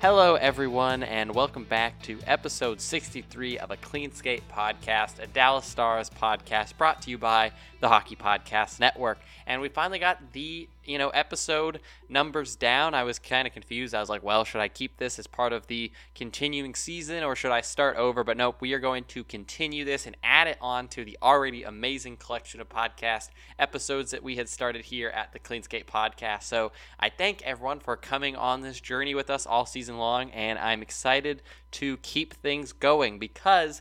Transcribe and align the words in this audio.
Hello, 0.00 0.36
everyone, 0.36 1.02
and 1.02 1.34
welcome 1.34 1.64
back 1.64 2.00
to 2.04 2.18
episode 2.26 2.80
63 2.80 3.58
of 3.58 3.70
a 3.70 3.76
Clean 3.76 4.10
Skate 4.10 4.48
podcast, 4.48 5.18
a 5.18 5.26
Dallas 5.26 5.66
Stars 5.66 6.08
podcast 6.08 6.78
brought 6.78 7.02
to 7.02 7.10
you 7.10 7.18
by 7.18 7.52
the 7.80 7.88
Hockey 7.88 8.14
Podcast 8.14 8.78
Network. 8.78 9.18
And 9.46 9.60
we 9.60 9.68
finally 9.68 9.98
got 9.98 10.32
the 10.32 10.68
you 10.84 10.98
know 10.98 11.08
episode 11.10 11.80
numbers 12.08 12.56
down. 12.56 12.94
I 12.94 13.02
was 13.04 13.18
kind 13.18 13.46
of 13.46 13.54
confused. 13.54 13.94
I 13.94 14.00
was 14.00 14.08
like, 14.08 14.22
well, 14.22 14.44
should 14.44 14.60
I 14.60 14.68
keep 14.68 14.98
this 14.98 15.18
as 15.18 15.26
part 15.26 15.52
of 15.52 15.66
the 15.66 15.90
continuing 16.14 16.74
season 16.74 17.24
or 17.24 17.34
should 17.34 17.50
I 17.50 17.62
start 17.62 17.96
over? 17.96 18.22
But 18.22 18.36
nope, 18.36 18.56
we 18.60 18.72
are 18.74 18.78
going 18.78 19.04
to 19.04 19.24
continue 19.24 19.84
this 19.84 20.06
and 20.06 20.16
add 20.22 20.46
it 20.46 20.58
on 20.60 20.88
to 20.88 21.04
the 21.04 21.18
already 21.22 21.62
amazing 21.64 22.18
collection 22.18 22.60
of 22.60 22.68
podcast 22.68 23.30
episodes 23.58 24.10
that 24.10 24.22
we 24.22 24.36
had 24.36 24.48
started 24.48 24.84
here 24.84 25.08
at 25.08 25.32
the 25.32 25.38
Clean 25.38 25.62
Skate 25.62 25.86
Podcast. 25.86 26.44
So 26.44 26.72
I 26.98 27.08
thank 27.08 27.42
everyone 27.42 27.80
for 27.80 27.96
coming 27.96 28.36
on 28.36 28.60
this 28.60 28.80
journey 28.80 29.14
with 29.14 29.30
us 29.30 29.46
all 29.46 29.66
season 29.66 29.98
long, 29.98 30.30
and 30.32 30.58
I'm 30.58 30.82
excited 30.82 31.42
to 31.72 31.96
keep 31.98 32.34
things 32.34 32.72
going 32.72 33.18
because 33.18 33.80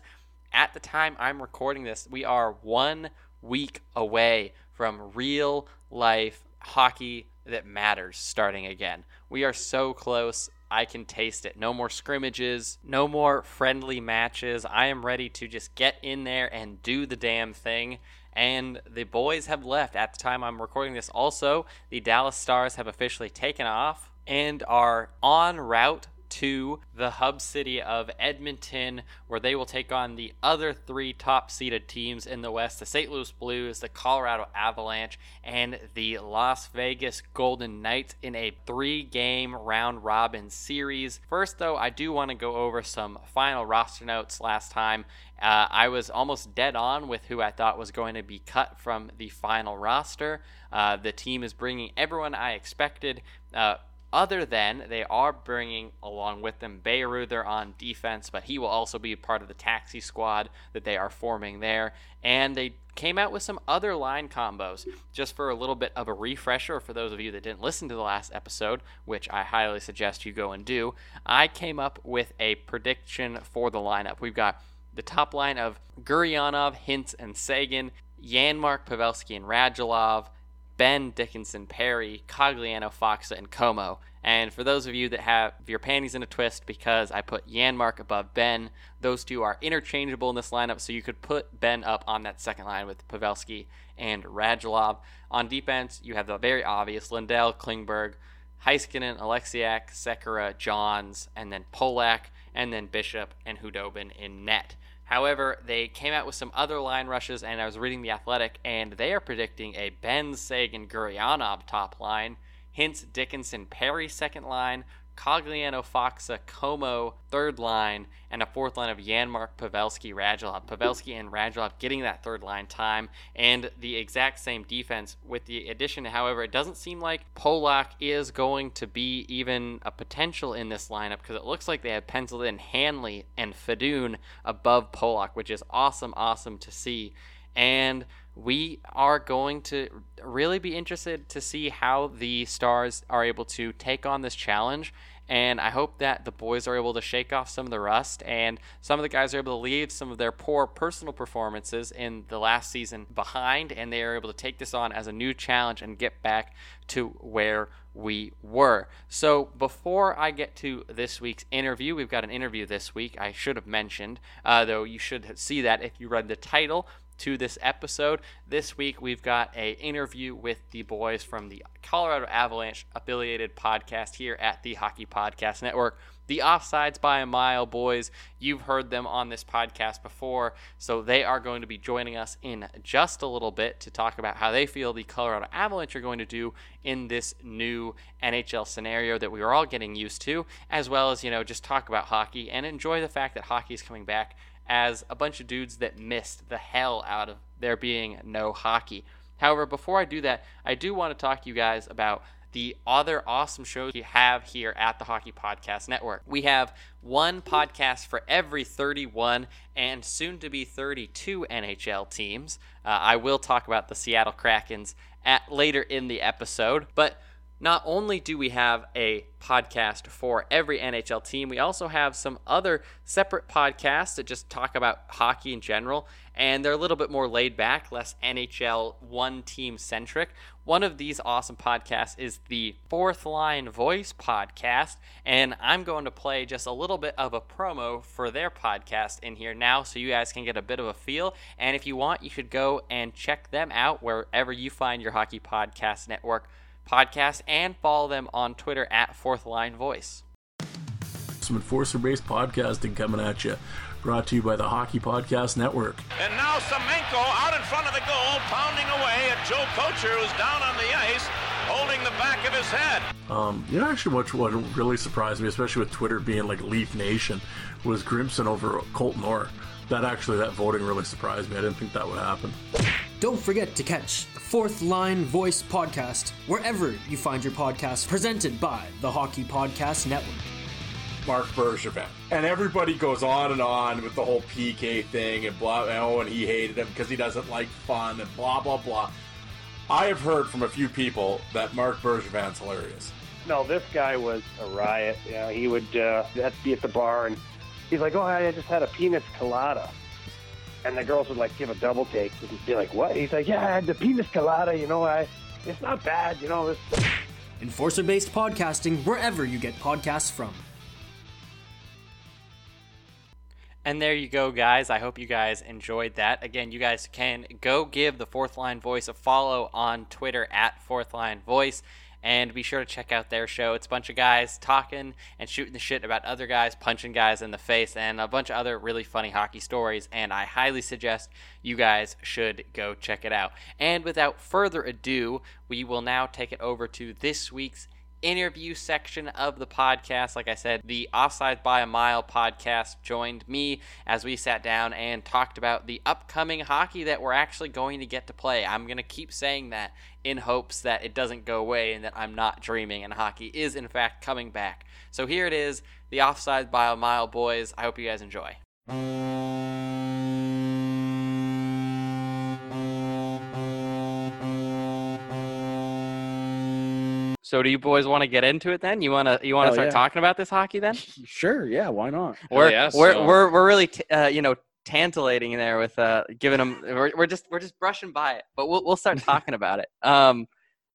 at 0.52 0.74
the 0.74 0.80
time 0.80 1.16
I'm 1.20 1.42
recording 1.42 1.84
this, 1.84 2.08
we 2.10 2.26
are 2.26 2.54
one 2.62 3.10
week 3.42 3.82
away 3.96 4.54
from 4.72 5.12
real 5.14 5.68
life 5.90 6.44
hockey 6.60 7.28
that 7.46 7.66
matters 7.66 8.18
starting 8.18 8.66
again. 8.66 9.04
We 9.30 9.44
are 9.44 9.54
so 9.54 9.94
close. 9.94 10.50
I 10.72 10.86
can 10.86 11.06
taste 11.06 11.46
it. 11.46 11.58
No 11.58 11.74
more 11.74 11.90
scrimmages, 11.90 12.78
no 12.84 13.08
more 13.08 13.42
friendly 13.42 14.00
matches. 14.00 14.66
I 14.66 14.88
am 14.88 15.06
ready 15.06 15.30
to 15.30 15.48
just 15.48 15.74
get 15.76 15.96
in 16.04 16.24
there 16.24 16.54
and 16.54 16.82
do 16.84 17.06
the 17.06 17.16
damn 17.16 17.54
thing. 17.54 17.98
And 18.34 18.80
the 18.88 19.04
boys 19.04 19.48
have 19.48 19.66
left 19.66 19.96
at 19.96 20.14
the 20.14 20.20
time 20.20 20.44
I'm 20.44 20.62
recording 20.62 20.94
this. 20.94 21.10
Also, 21.10 21.66
the 21.90 22.00
Dallas 22.00 22.36
Stars 22.36 22.76
have 22.76 22.88
officially 22.88 23.30
taken 23.30 23.66
off 23.66 24.12
and 24.28 24.64
are 24.68 25.10
en 25.24 25.60
route 25.60 26.08
to 26.30 26.80
the 26.96 27.12
hub 27.12 27.42
city 27.42 27.82
of 27.82 28.10
Edmonton, 28.20 29.04
where 29.28 29.40
they 29.40 29.56
will 29.56 29.66
take 29.66 29.92
on 29.92 30.16
the 30.16 30.34
other 30.42 30.74
three 30.74 31.14
top 31.14 31.52
seeded 31.52 31.88
teams 31.88 32.26
in 32.26 32.42
the 32.42 32.52
West 32.52 32.80
the 32.80 32.86
St. 32.86 33.12
Louis 33.12 33.32
Blues, 33.32 33.80
the 33.80 33.90
Colorado 33.90 34.48
Avalanche, 34.56 35.20
and 35.44 35.80
the 35.94 36.20
Las 36.20 36.68
Vegas 36.68 37.22
Golden 37.34 37.82
Knights 37.82 38.16
in 38.22 38.36
a 38.36 38.56
three 38.66 39.04
game 39.04 39.56
round 39.56 40.04
robin 40.04 40.50
series. 40.50 41.20
First, 41.30 41.58
though, 41.58 41.76
I 41.76 41.90
do 41.90 42.12
want 42.12 42.30
to 42.30 42.36
go 42.36 42.56
over 42.56 42.84
some 42.84 43.20
final 43.34 43.66
roster 43.66 44.06
notes 44.06 44.42
last 44.42 44.72
time. 44.72 45.06
Uh, 45.42 45.68
I 45.70 45.88
was 45.88 46.10
almost 46.10 46.54
dead 46.54 46.76
on 46.76 47.08
with 47.08 47.26
who 47.26 47.42
I 47.42 47.52
thought 47.52 47.78
was 47.78 47.92
going 47.92 48.16
to 48.16 48.24
be 48.24 48.40
cut 48.40 48.78
from 48.80 49.12
the 49.18 49.30
final 49.30 49.78
roster. 49.78 50.42
Uh, 50.72 50.98
the 50.98 51.12
team 51.12 51.44
is 51.44 51.54
bringing 51.54 51.92
everyone 51.96 52.36
I 52.36 52.54
expected. 52.54 53.22
Uh, 53.54 53.76
other 54.12 54.46
than 54.46 54.86
they 54.90 55.04
are 55.04 55.32
bringing 55.32 55.92
along 56.02 56.42
with 56.42 56.60
them 56.60 56.82
Bayreuther 56.84 57.46
on 57.46 57.76
defense, 57.78 58.30
but 58.30 58.44
he 58.44 58.58
will 58.58 58.68
also 58.68 59.00
be 59.00 59.16
part 59.16 59.42
of 59.42 59.48
the 59.48 59.54
taxi 59.54 60.00
squad 60.00 60.50
that 60.74 60.84
they 60.84 60.98
are 60.98 61.10
forming 61.10 61.60
there. 61.60 61.94
And 62.24 62.56
they 62.56 62.74
came 62.96 63.18
out 63.18 63.32
with 63.32 63.44
some 63.44 63.60
other 63.68 63.96
line 63.96 64.28
combos 64.28 64.86
just 65.14 65.36
for 65.36 65.50
a 65.50 65.56
little 65.56 65.76
bit 65.76 65.94
of 65.96 66.08
a 66.08 66.14
refresher 66.14 66.80
for 66.80 66.92
those 66.92 67.14
of 67.14 67.20
you 67.20 67.32
that 67.32 67.44
didn't 67.44 67.62
listen 67.62 67.88
to 67.88 67.96
the 67.96 68.02
last 68.02 68.32
episode, 68.34 68.82
which 69.06 69.30
I 69.30 69.44
highly 69.44 69.80
suggest 69.80 70.26
you 70.26 70.34
go 70.34 70.52
and 70.52 70.66
do. 70.66 70.96
I 71.26 71.48
came 71.48 71.80
up 71.80 72.00
with 72.04 72.34
a 72.40 72.56
prediction 72.56 73.40
for 73.42 73.72
the 73.72 73.78
lineup. 73.78 74.20
We've 74.20 74.34
got 74.34 74.62
the 74.94 75.02
top 75.02 75.34
line 75.34 75.58
of 75.58 75.80
Gurianov, 76.02 76.76
Hintz, 76.76 77.16
and 77.18 77.38
Seguin, 77.38 77.92
Janmark, 78.22 78.86
Pavelski, 78.86 79.36
and 79.36 79.46
Radulov. 79.46 80.28
Benn, 80.80 81.12
Dickinson, 81.12 81.68
Perry, 81.68 82.24
Cogliano, 82.30 82.90
Faksa, 82.90 83.38
and 83.38 83.52
Comeau. 83.52 83.98
And 84.24 84.54
for 84.54 84.64
those 84.64 84.88
of 84.88 84.96
you 84.96 85.10
that 85.10 85.20
have 85.20 85.52
your 85.68 85.78
panties 85.78 86.16
in 86.16 86.24
a 86.24 86.26
twist 86.26 86.66
because 86.66 87.12
I 87.12 87.22
put 87.22 87.50
Janmark 87.50 88.00
above 88.00 88.34
Benn, 88.34 88.70
those 89.02 89.26
two 89.26 89.44
are 89.44 89.58
interchangeable 89.62 90.30
in 90.30 90.38
this 90.38 90.52
lineup, 90.52 90.80
so 90.80 90.94
you 90.94 91.02
could 91.02 91.22
put 91.22 91.60
Benn 91.60 91.84
up 91.84 92.06
on 92.08 92.24
that 92.24 92.40
second 92.40 92.64
line 92.64 92.88
with 92.88 93.06
Pavelski 93.10 93.66
and 93.98 94.24
Radulov. 94.24 95.00
On 95.30 95.50
defense, 95.50 96.00
you 96.02 96.14
have 96.14 96.28
the 96.28 96.38
very 96.38 96.64
obvious 96.64 97.12
Lindell, 97.12 97.52
Klingberg, 97.52 98.14
Heiskanen, 98.66 99.20
Oleksiak, 99.20 99.92
Sekera, 99.92 100.58
Johns, 100.58 101.28
and 101.36 101.52
then 101.52 101.66
Polak, 101.74 102.32
and 102.56 102.72
then 102.72 102.86
Bishop 102.86 103.34
and 103.46 103.60
Khudobin 103.60 104.16
in 104.18 104.46
net. 104.46 104.78
However, 105.10 105.58
they 105.66 105.88
came 105.88 106.14
out 106.14 106.28
with 106.28 106.36
some 106.36 106.52
other 106.54 106.80
line 106.80 107.08
rushes, 107.08 107.42
and 107.42 107.60
I 107.60 107.66
was 107.66 107.80
reading 107.80 108.04
The 108.04 108.12
Athletic, 108.12 108.60
and 108.64 108.94
they 108.94 109.12
are 109.12 109.20
predicting 109.20 109.74
a 109.74 109.90
Benn 109.90 110.36
Seguin 110.36 110.88
Gurianov 110.88 111.66
top 111.66 112.00
line, 112.00 112.38
Hintz 112.78 113.12
Dickinson 113.12 113.66
Perry 113.66 114.08
second 114.08 114.44
line, 114.44 114.86
Cogliano, 115.20 115.84
Faksa, 115.84 116.40
Comeau, 116.48 117.14
third 117.30 117.60
line, 117.60 118.08
and 118.32 118.42
a 118.42 118.46
fourth 118.46 118.78
line 118.78 118.90
of 118.90 119.00
Janmark, 119.00 119.50
Pavelski, 119.58 120.14
Radulov. 120.14 120.66
Pavelski 120.66 121.20
and 121.20 121.30
Radulov 121.30 121.72
getting 121.78 122.02
that 122.02 122.24
third 122.24 122.42
line 122.42 122.68
time 122.68 123.10
and 123.36 123.70
the 123.80 123.98
exact 123.98 124.40
same 124.40 124.64
defense 124.64 125.18
with 125.28 125.46
the 125.46 125.68
addition, 125.68 126.06
however, 126.06 126.44
it 126.44 126.52
doesn't 126.52 126.78
seem 126.78 127.02
like 127.02 127.34
Polak 127.36 127.88
is 128.00 128.32
going 128.32 128.72
to 128.72 128.88
be 128.88 129.26
even 129.28 129.80
a 129.82 129.92
potential 129.92 130.54
in 130.54 130.70
this 130.70 130.88
lineup 130.88 131.18
because 131.20 131.36
it 131.36 131.44
looks 131.44 131.68
like 131.68 131.82
they 131.82 131.90
have 131.90 132.08
penciled 132.08 132.44
in 132.44 132.58
Hanley 132.58 133.26
and 133.38 133.54
Fedun 133.54 134.16
above 134.46 134.92
Polak, 134.94 135.32
which 135.34 135.50
is 135.50 135.64
awesome, 135.70 136.14
awesome 136.16 136.58
to 136.60 136.72
see. 136.72 137.14
And 137.56 138.06
we 138.36 138.80
are 138.94 139.20
going 139.20 139.62
to 139.62 139.90
really 140.24 140.60
be 140.60 140.76
interested 140.76 141.28
to 141.30 141.42
see 141.42 141.70
how 141.70 142.08
the 142.08 142.46
Stars 142.46 143.04
are 143.10 143.24
able 143.24 143.46
to 143.46 143.74
take 143.74 144.06
on 144.06 144.22
this 144.22 144.36
challenge. 144.36 144.94
And 145.30 145.62
I 145.62 145.70
hope 145.70 146.00
that 146.00 146.26
the 146.26 146.32
boys 146.32 146.68
are 146.68 146.76
able 146.76 146.96
to 146.96 147.02
shake 147.02 147.32
off 147.32 147.50
some 147.50 147.68
of 147.68 147.70
the 147.70 147.80
rust 147.80 148.24
and 148.26 148.60
some 148.82 149.00
of 149.00 149.04
the 149.04 149.10
guys 149.10 149.36
are 149.36 149.38
able 149.38 149.56
to 149.58 149.62
leave 149.62 149.92
some 149.92 150.12
of 150.12 150.18
their 150.18 150.32
poor 150.32 150.66
personal 150.66 151.14
performances 151.14 151.92
in 151.92 152.26
the 152.30 152.40
last 152.40 152.72
season 152.72 153.06
behind 153.14 153.72
and 153.72 153.94
they 153.94 154.02
are 154.02 154.16
able 154.16 154.30
to 154.30 154.36
take 154.36 154.58
this 154.58 154.74
on 154.74 154.92
as 154.92 155.06
a 155.06 155.12
new 155.12 155.36
challenge 155.36 155.84
and 155.84 156.00
get 156.00 156.24
back 156.24 156.56
to 156.88 157.10
where 157.20 157.70
we 157.94 158.32
were. 158.42 158.88
So 159.08 159.50
before 159.56 160.18
I 160.18 160.32
get 160.32 160.56
to 160.58 160.84
this 160.88 161.22
week's 161.22 161.46
interview, 161.52 161.96
we've 161.96 162.10
got 162.10 162.24
an 162.24 162.32
interview 162.32 162.66
this 162.66 162.96
week 162.96 163.16
I 163.20 163.32
should 163.32 163.56
have 163.56 163.68
mentioned, 163.68 164.20
uh, 164.44 164.66
though 164.66 164.84
you 164.84 164.98
should 164.98 165.38
see 165.38 165.62
that 165.62 165.84
if 165.84 165.92
you 166.00 166.08
read 166.08 166.28
the 166.28 166.36
title 166.36 166.88
to 167.20 167.38
this 167.38 167.58
episode. 167.62 168.22
This 168.48 168.78
week 168.78 169.02
we've 169.02 169.22
got 169.22 169.56
a 169.56 169.72
interview 169.74 170.34
with 170.34 170.60
the 170.72 170.82
boys 170.82 171.24
from 171.24 171.50
the 171.50 171.64
Colorado 171.84 172.26
Avalanche 172.26 172.86
affiliated 172.96 173.56
podcast 173.56 174.16
here 174.16 174.38
at 174.40 174.64
the 174.64 174.74
Hockey 174.76 175.06
Podcast 175.06 175.62
Network. 175.62 175.98
The 176.30 176.44
Offsides 176.46 177.02
by 177.02 177.22
a 177.22 177.26
Mile 177.26 177.66
boys, 177.66 178.12
you've 178.38 178.62
heard 178.62 178.92
them 178.92 179.08
on 179.08 179.30
this 179.30 179.44
podcast 179.44 180.04
before, 180.04 180.54
so 180.78 181.02
they 181.02 181.24
are 181.24 181.40
going 181.40 181.62
to 181.62 181.68
be 181.68 181.80
joining 181.80 182.16
us 182.16 182.38
in 182.44 182.68
just 182.84 183.24
a 183.24 183.28
little 183.28 183.50
bit 183.50 183.80
to 183.80 183.90
talk 183.90 184.20
about 184.20 184.38
how 184.38 184.52
they 184.52 184.68
feel 184.68 184.94
the 184.94 185.04
Colorado 185.04 185.48
Avalanche 185.52 185.96
are 185.96 186.02
going 186.02 186.20
to 186.20 186.28
do 186.28 186.54
in 186.84 187.08
this 187.08 187.34
new 187.42 187.96
NHL 188.22 188.68
scenario 188.68 189.18
that 189.18 189.32
we 189.32 189.42
are 189.42 189.52
all 189.52 189.66
getting 189.66 189.96
used 189.96 190.22
to, 190.22 190.46
as 190.70 190.88
well 190.88 191.10
as, 191.10 191.24
you 191.24 191.32
know, 191.32 191.44
just 191.44 191.64
talk 191.64 191.90
about 191.90 192.06
hockey 192.06 192.52
and 192.52 192.64
enjoy 192.64 193.02
the 193.02 193.08
fact 193.08 193.34
that 193.34 193.46
hockey 193.46 193.74
is 193.74 193.82
coming 193.82 194.06
back 194.06 194.38
as 194.70 195.04
a 195.10 195.16
bunch 195.16 195.42
of 195.42 195.48
dudes 195.48 195.78
that 195.78 195.98
missed 195.98 196.48
the 196.48 196.58
hell 196.58 197.04
out 197.08 197.28
of 197.28 197.38
there 197.60 197.76
being 197.76 198.20
no 198.24 198.54
hockey. 198.54 199.04
However, 199.38 199.66
before 199.66 200.00
I 200.00 200.06
do 200.06 200.22
that, 200.22 200.44
I 200.64 200.76
do 200.76 200.94
want 200.94 201.18
to 201.18 201.20
talk 201.20 201.42
to 201.42 201.50
you 201.50 201.56
guys 201.56 201.88
about 201.90 202.24
the 202.52 202.76
other 202.86 203.24
awesome 203.28 203.64
shows 203.64 203.94
we 203.94 204.02
have 204.02 204.44
here 204.44 204.74
at 204.76 204.98
the 204.98 205.06
Hockey 205.06 205.32
Podcast 205.32 205.88
Network. 205.88 206.24
We 206.26 206.44
have 206.44 206.76
one 207.02 207.42
podcast 207.42 208.08
for 208.08 208.24
every 208.28 208.64
31 208.64 209.48
and 209.76 210.04
soon 210.04 210.40
to 210.40 210.50
be 210.50 210.66
32 210.66 211.46
NHL 211.50 212.10
teams. 212.10 212.58
Uh, 212.84 212.90
I 212.90 213.18
will 213.18 213.40
talk 213.40 213.68
about 213.68 213.88
the 213.88 213.96
Seattle 213.96 214.34
Krakens 214.34 214.96
at 215.24 215.52
later 215.52 215.82
in 215.82 216.08
the 216.08 216.22
episode, 216.22 216.88
but 216.96 217.22
not 217.60 217.84
only 217.86 218.20
do 218.20 218.38
we 218.38 218.50
have 218.50 218.86
a 218.96 219.26
podcast 219.42 220.08
for 220.08 220.46
every 220.50 220.80
NHL 220.80 221.24
team, 221.24 221.50
we 221.50 221.60
also 221.60 221.90
have 221.90 222.16
some 222.16 222.40
other 222.48 222.84
separate 223.04 223.48
podcasts 223.48 224.16
that 224.16 224.26
just 224.26 224.50
talk 224.50 224.76
about 224.76 225.02
hockey 225.10 225.52
in 225.52 225.60
general, 225.60 226.08
and 226.36 226.64
they're 226.64 226.72
a 226.72 226.78
little 226.78 226.96
bit 226.96 227.12
more 227.12 227.28
laid 227.28 227.58
back, 227.58 227.92
less 227.92 228.16
NHL 228.24 228.96
one 229.02 229.44
team 229.44 229.78
centric. 229.78 230.30
One 230.64 230.84
of 230.84 230.98
these 230.98 231.20
awesome 231.26 231.58
podcasts 231.58 232.18
is 232.18 232.40
the 232.48 232.76
Fourth 232.90 233.26
Line 233.26 233.70
Voice 233.70 234.14
podcast, 234.14 234.96
and 235.26 235.56
I'm 235.60 235.84
going 235.84 236.06
to 236.06 236.12
play 236.12 236.46
just 236.46 236.66
a 236.66 236.72
little 236.72 236.98
bit 236.98 237.16
of 237.18 237.34
a 237.34 237.42
promo 237.42 238.04
for 238.04 238.32
their 238.32 238.50
podcast 238.50 239.20
in 239.22 239.36
here 239.36 239.54
now 239.54 239.84
so 239.84 240.00
you 240.00 240.10
guys 240.10 240.32
can 240.32 240.46
get 240.46 240.56
a 240.56 240.62
bit 240.62 240.80
of 240.80 240.86
a 240.86 240.94
feel. 240.94 241.34
And 241.58 241.76
if 241.76 241.86
you 241.86 241.98
want, 241.98 242.24
you 242.24 242.30
should 242.30 242.50
go 242.50 242.84
and 242.90 243.14
check 243.14 243.52
them 243.52 243.70
out 243.74 244.02
wherever 244.02 244.54
you 244.54 244.70
find 244.70 245.02
your 245.02 245.12
Hockey 245.12 245.40
Podcast 245.40 246.08
Network 246.08 246.48
podcast 246.90 247.42
and 247.48 247.76
follow 247.78 248.08
them 248.08 248.30
on 248.34 248.56
Twitter 248.56 248.88
at 248.90 249.16
Fourth 249.16 249.46
Line 249.46 249.76
Voice. 249.76 250.24
Some 251.42 251.56
enforcer 251.56 251.98
based 251.98 252.26
podcasting 252.26 252.96
coming 252.96 253.20
at 253.20 253.44
you. 253.44 253.58
Brought 254.02 254.28
to 254.28 254.36
you 254.36 254.42
by 254.42 254.56
the 254.56 254.70
Hockey 254.70 255.00
Podcast 255.00 255.58
Network. 255.58 255.98
And 256.22 256.34
now 256.38 256.58
Semenko 256.60 257.20
out 257.20 257.54
in 257.54 257.62
front 257.64 257.86
of 257.86 257.94
the 257.94 258.00
goal, 258.00 258.40
pounding 258.48 258.86
away 258.86 259.30
at 259.30 259.46
Joe 259.46 259.66
Kocur, 259.76 260.16
who's 260.18 260.32
down 260.38 260.62
on 260.64 260.78
the 260.78 260.96
ice, 260.96 261.28
holding 261.68 262.02
the 262.06 262.12
back 262.12 262.48
of 262.48 262.54
his 262.54 262.68
head. 262.68 263.02
Um, 263.30 263.66
you 263.70 263.80
know, 263.80 263.90
actually, 263.90 264.16
what, 264.16 264.34
what 264.34 264.54
really 264.78 264.96
surprised 264.96 265.42
me, 265.42 265.50
especially 265.50 265.82
with 265.82 265.92
Twitter 265.92 266.20
being 266.20 266.48
like 266.48 266.62
Leaf 266.62 266.96
Nation, 266.96 267.42
was 267.84 268.02
Grimson 268.02 268.48
over 268.48 268.82
Colton 268.94 269.24
Orr. 269.24 269.50
That 269.90 270.06
actually, 270.06 270.38
that 270.38 270.54
voting 270.54 270.86
really 270.86 271.04
surprised 271.04 271.50
me. 271.50 271.58
I 271.58 271.62
didn't 271.62 271.76
think 271.76 271.92
that 271.94 272.08
would 272.08 272.20
happen. 272.20 272.54
Don't 273.20 273.40
forget 273.40 273.76
to 273.76 273.84
catch 273.84 274.34
the 274.34 274.40
Fourth 274.40 274.82
Line 274.82 275.26
Voice 275.26 275.62
podcast 275.62 276.30
wherever 276.48 276.96
you 277.10 277.18
find 277.18 277.44
your 277.44 277.52
podcast, 277.52 278.08
presented 278.08 278.62
by 278.62 278.86
the 279.02 279.12
Hockey 279.12 279.44
Podcast 279.44 280.08
Network. 280.08 280.42
Marc 281.28 281.48
Bergevin. 281.48 282.08
And 282.32 282.46
everybody 282.46 282.94
goes 282.94 283.22
on 283.22 283.52
and 283.52 283.62
on 283.62 284.02
with 284.04 284.16
the 284.16 284.24
whole 284.24 284.40
PK 284.44 285.04
thing 285.04 285.48
and 285.48 285.60
blah, 285.60 285.82
oh, 285.90 286.22
and 286.22 286.30
he 286.30 286.46
hated 286.46 286.78
him 286.78 286.88
because 286.88 287.10
he 287.10 287.18
doesn't 287.18 287.50
like 287.50 287.68
fun 287.68 288.22
and 288.22 288.36
blah, 288.38 288.62
blah, 288.62 288.78
blah. 288.78 289.12
I 289.90 290.06
have 290.06 290.22
heard 290.22 290.48
from 290.48 290.64
a 290.64 290.70
few 290.70 290.88
people 290.88 291.42
that 291.52 291.76
Marc 291.76 291.98
Bergevin's 291.98 292.60
hilarious. 292.60 293.12
No, 293.50 293.66
this 293.66 293.84
guy 293.94 294.16
was 294.16 294.44
a 294.62 294.70
riot. 294.70 295.18
You 295.26 295.34
know, 295.34 295.50
he 295.50 295.68
would 295.68 295.94
uh, 295.94 296.24
have 296.24 296.58
to 296.58 296.64
be 296.64 296.72
at 296.72 296.82
the 296.82 296.88
bar 296.88 297.28
and 297.28 297.36
he's 297.90 298.00
like, 298.00 298.16
oh, 298.16 298.22
I 298.22 298.50
just 298.54 298.68
had 298.68 298.82
a 298.82 298.88
penis 298.88 299.24
colada. 299.38 299.92
And 300.86 300.98
the 300.98 301.04
girls 301.04 301.30
would 301.30 301.38
like 301.38 301.56
give 301.58 301.70
a 301.70 301.76
double 301.76 302.06
take 302.06 302.32
and 302.42 302.66
be 302.66 302.76
like, 302.76 302.94
what? 302.94 303.16
He's 303.16 303.34
like, 303.34 303.48
yeah, 303.48 303.66
I 303.66 303.72
had 303.72 303.86
the 303.86 303.94
penis 303.94 304.28
colada, 304.32 304.78
you 304.78 304.88
know, 304.88 305.04
I, 305.04 305.28
it's 305.66 305.82
not 305.82 306.04
bad, 306.04 306.42
you 306.42 306.48
know. 306.48 306.70
It's... 306.70 306.80
Enforcer 307.62 308.04
based 308.04 308.32
podcasting 308.32 309.04
wherever 309.06 309.44
you 309.44 309.60
get 309.60 309.74
podcasts 309.76 310.32
from. 310.32 310.54
And 313.86 314.02
there 314.02 314.14
you 314.14 314.28
go, 314.28 314.52
guys. 314.52 314.90
I 314.90 315.00
hope 315.00 315.18
you 315.18 315.26
guys 315.26 315.62
enjoyed 315.62 316.16
that. 316.16 316.44
Again, 316.44 316.72
you 316.72 316.80
guys 316.80 317.10
can 317.12 317.46
go 317.60 317.86
give 317.86 318.18
the 318.18 318.26
Fourth 318.26 318.58
Line 318.58 318.80
Voice 318.80 319.08
a 319.08 319.14
follow 319.14 319.70
on 319.74 320.06
Twitter 320.06 320.48
at 320.52 320.82
Fourth 320.84 321.14
Line 321.14 321.40
Voice. 321.40 321.82
And 322.22 322.54
be 322.54 322.64
sure 322.64 322.80
to 322.80 322.86
check 322.86 323.12
out 323.12 323.30
their 323.30 323.48
show. 323.48 323.74
It's 323.74 323.86
a 323.86 323.90
bunch 323.90 324.10
of 324.10 324.16
guys 324.16 324.58
talking 324.58 325.14
and 325.40 325.50
shooting 325.50 325.74
the 325.74 325.80
shit 325.80 326.04
about 326.04 326.26
other 326.26 326.48
guys, 326.48 326.76
punching 326.76 327.14
guys 327.14 327.42
in 327.42 327.52
the 327.52 327.58
face, 327.58 327.96
and 327.96 328.20
a 328.20 328.28
bunch 328.28 328.50
of 328.50 328.58
other 328.58 328.78
really 328.78 329.04
funny 329.04 329.30
hockey 329.30 329.60
stories. 329.60 330.10
And 330.12 330.34
I 330.34 330.46
highly 330.46 330.82
suggest 330.82 331.30
you 331.62 331.76
guys 331.76 332.16
should 332.22 332.66
go 332.74 332.94
check 332.94 333.24
it 333.24 333.32
out. 333.32 333.52
And 333.80 334.04
without 334.04 334.42
further 334.42 334.82
ado, 334.82 335.42
we 335.68 335.84
will 335.84 336.02
now 336.02 336.26
take 336.26 336.52
it 336.52 336.60
over 336.62 336.88
to 336.90 337.14
this 337.14 337.52
week's 337.52 337.88
interview 338.22 338.74
section 338.74 339.28
of 339.30 339.60
the 339.60 339.68
podcast. 339.68 340.36
Like 340.36 340.48
I 340.48 340.56
said, 340.56 340.82
the 340.84 341.10
Offside 341.14 341.64
by 341.64 341.82
a 341.82 341.86
Mile 341.86 342.24
podcast 342.24 342.96
joined 343.02 343.48
me 343.48 343.82
as 344.06 344.24
we 344.24 344.36
sat 344.36 344.64
down 344.64 344.94
and 344.94 345.24
talked 345.24 345.58
about 345.58 345.88
the 345.88 346.02
upcoming 346.06 346.62
hockey 346.62 347.04
that 347.06 347.22
we're 347.22 347.34
actually 347.34 347.70
going 347.70 348.00
to 348.00 348.06
get 348.06 348.28
to 348.28 348.34
play. 348.34 348.66
I'm 348.66 348.86
going 348.86 348.98
to 348.98 349.04
keep 349.04 349.32
saying 349.32 349.70
that 349.70 349.94
in 350.24 350.38
hopes 350.38 350.82
that 350.82 351.04
it 351.04 351.14
doesn't 351.14 351.46
go 351.46 351.60
away 351.60 351.94
and 351.94 352.04
that 352.04 352.14
I'm 352.16 352.36
not 352.36 352.62
dreaming 352.62 353.04
and 353.04 353.14
hockey 353.14 353.48
is 353.48 353.76
in 353.76 353.88
fact 353.88 354.24
coming 354.24 354.52
back. 354.52 354.86
So 355.12 355.26
here 355.26 355.48
it 355.48 355.54
is, 355.54 355.82
the 356.10 356.22
Offside 356.22 356.72
by 356.72 356.92
a 356.92 356.96
Mile 356.96 357.28
boys. 357.28 357.74
I 357.78 357.84
hope 357.84 357.98
you 357.98 358.08
guys 358.08 358.22
enjoy. 358.22 358.58
So 367.50 367.64
do 367.64 367.70
you 367.72 367.80
boys 367.80 368.06
want 368.06 368.22
to 368.22 368.28
get 368.28 368.44
into 368.44 368.70
it 368.70 368.80
then? 368.80 369.02
You 369.02 369.10
want 369.10 369.28
to 369.28 369.40
you 369.42 369.56
want 369.56 369.70
to 369.70 369.74
start 369.74 369.88
yeah. 369.88 369.92
talking 369.92 370.20
about 370.20 370.38
this 370.38 370.52
hockey 370.52 370.78
then? 370.78 370.96
Sure, 371.26 371.66
yeah, 371.66 371.90
why 371.90 372.12
not? 372.12 372.38
We're 372.52 372.70
yeah, 372.70 372.92
we're, 372.94 373.26
we're 373.26 373.52
we're 373.52 373.66
really 373.66 373.88
t- 373.88 374.04
uh, 374.12 374.28
you 374.28 374.44
know 374.44 374.54
tantalating 374.86 375.58
there 375.58 375.80
with 375.80 375.98
uh 375.98 376.26
giving 376.38 376.60
them 376.60 376.80
we're, 376.84 377.12
we're 377.18 377.26
just 377.26 377.48
we're 377.50 377.60
just 377.60 377.80
brushing 377.80 378.12
by 378.12 378.34
it, 378.34 378.44
but 378.56 378.70
we'll 378.70 378.86
we'll 378.86 378.96
start 378.96 379.18
talking 379.24 379.56
about 379.56 379.80
it. 379.80 379.88
Um, 380.04 380.48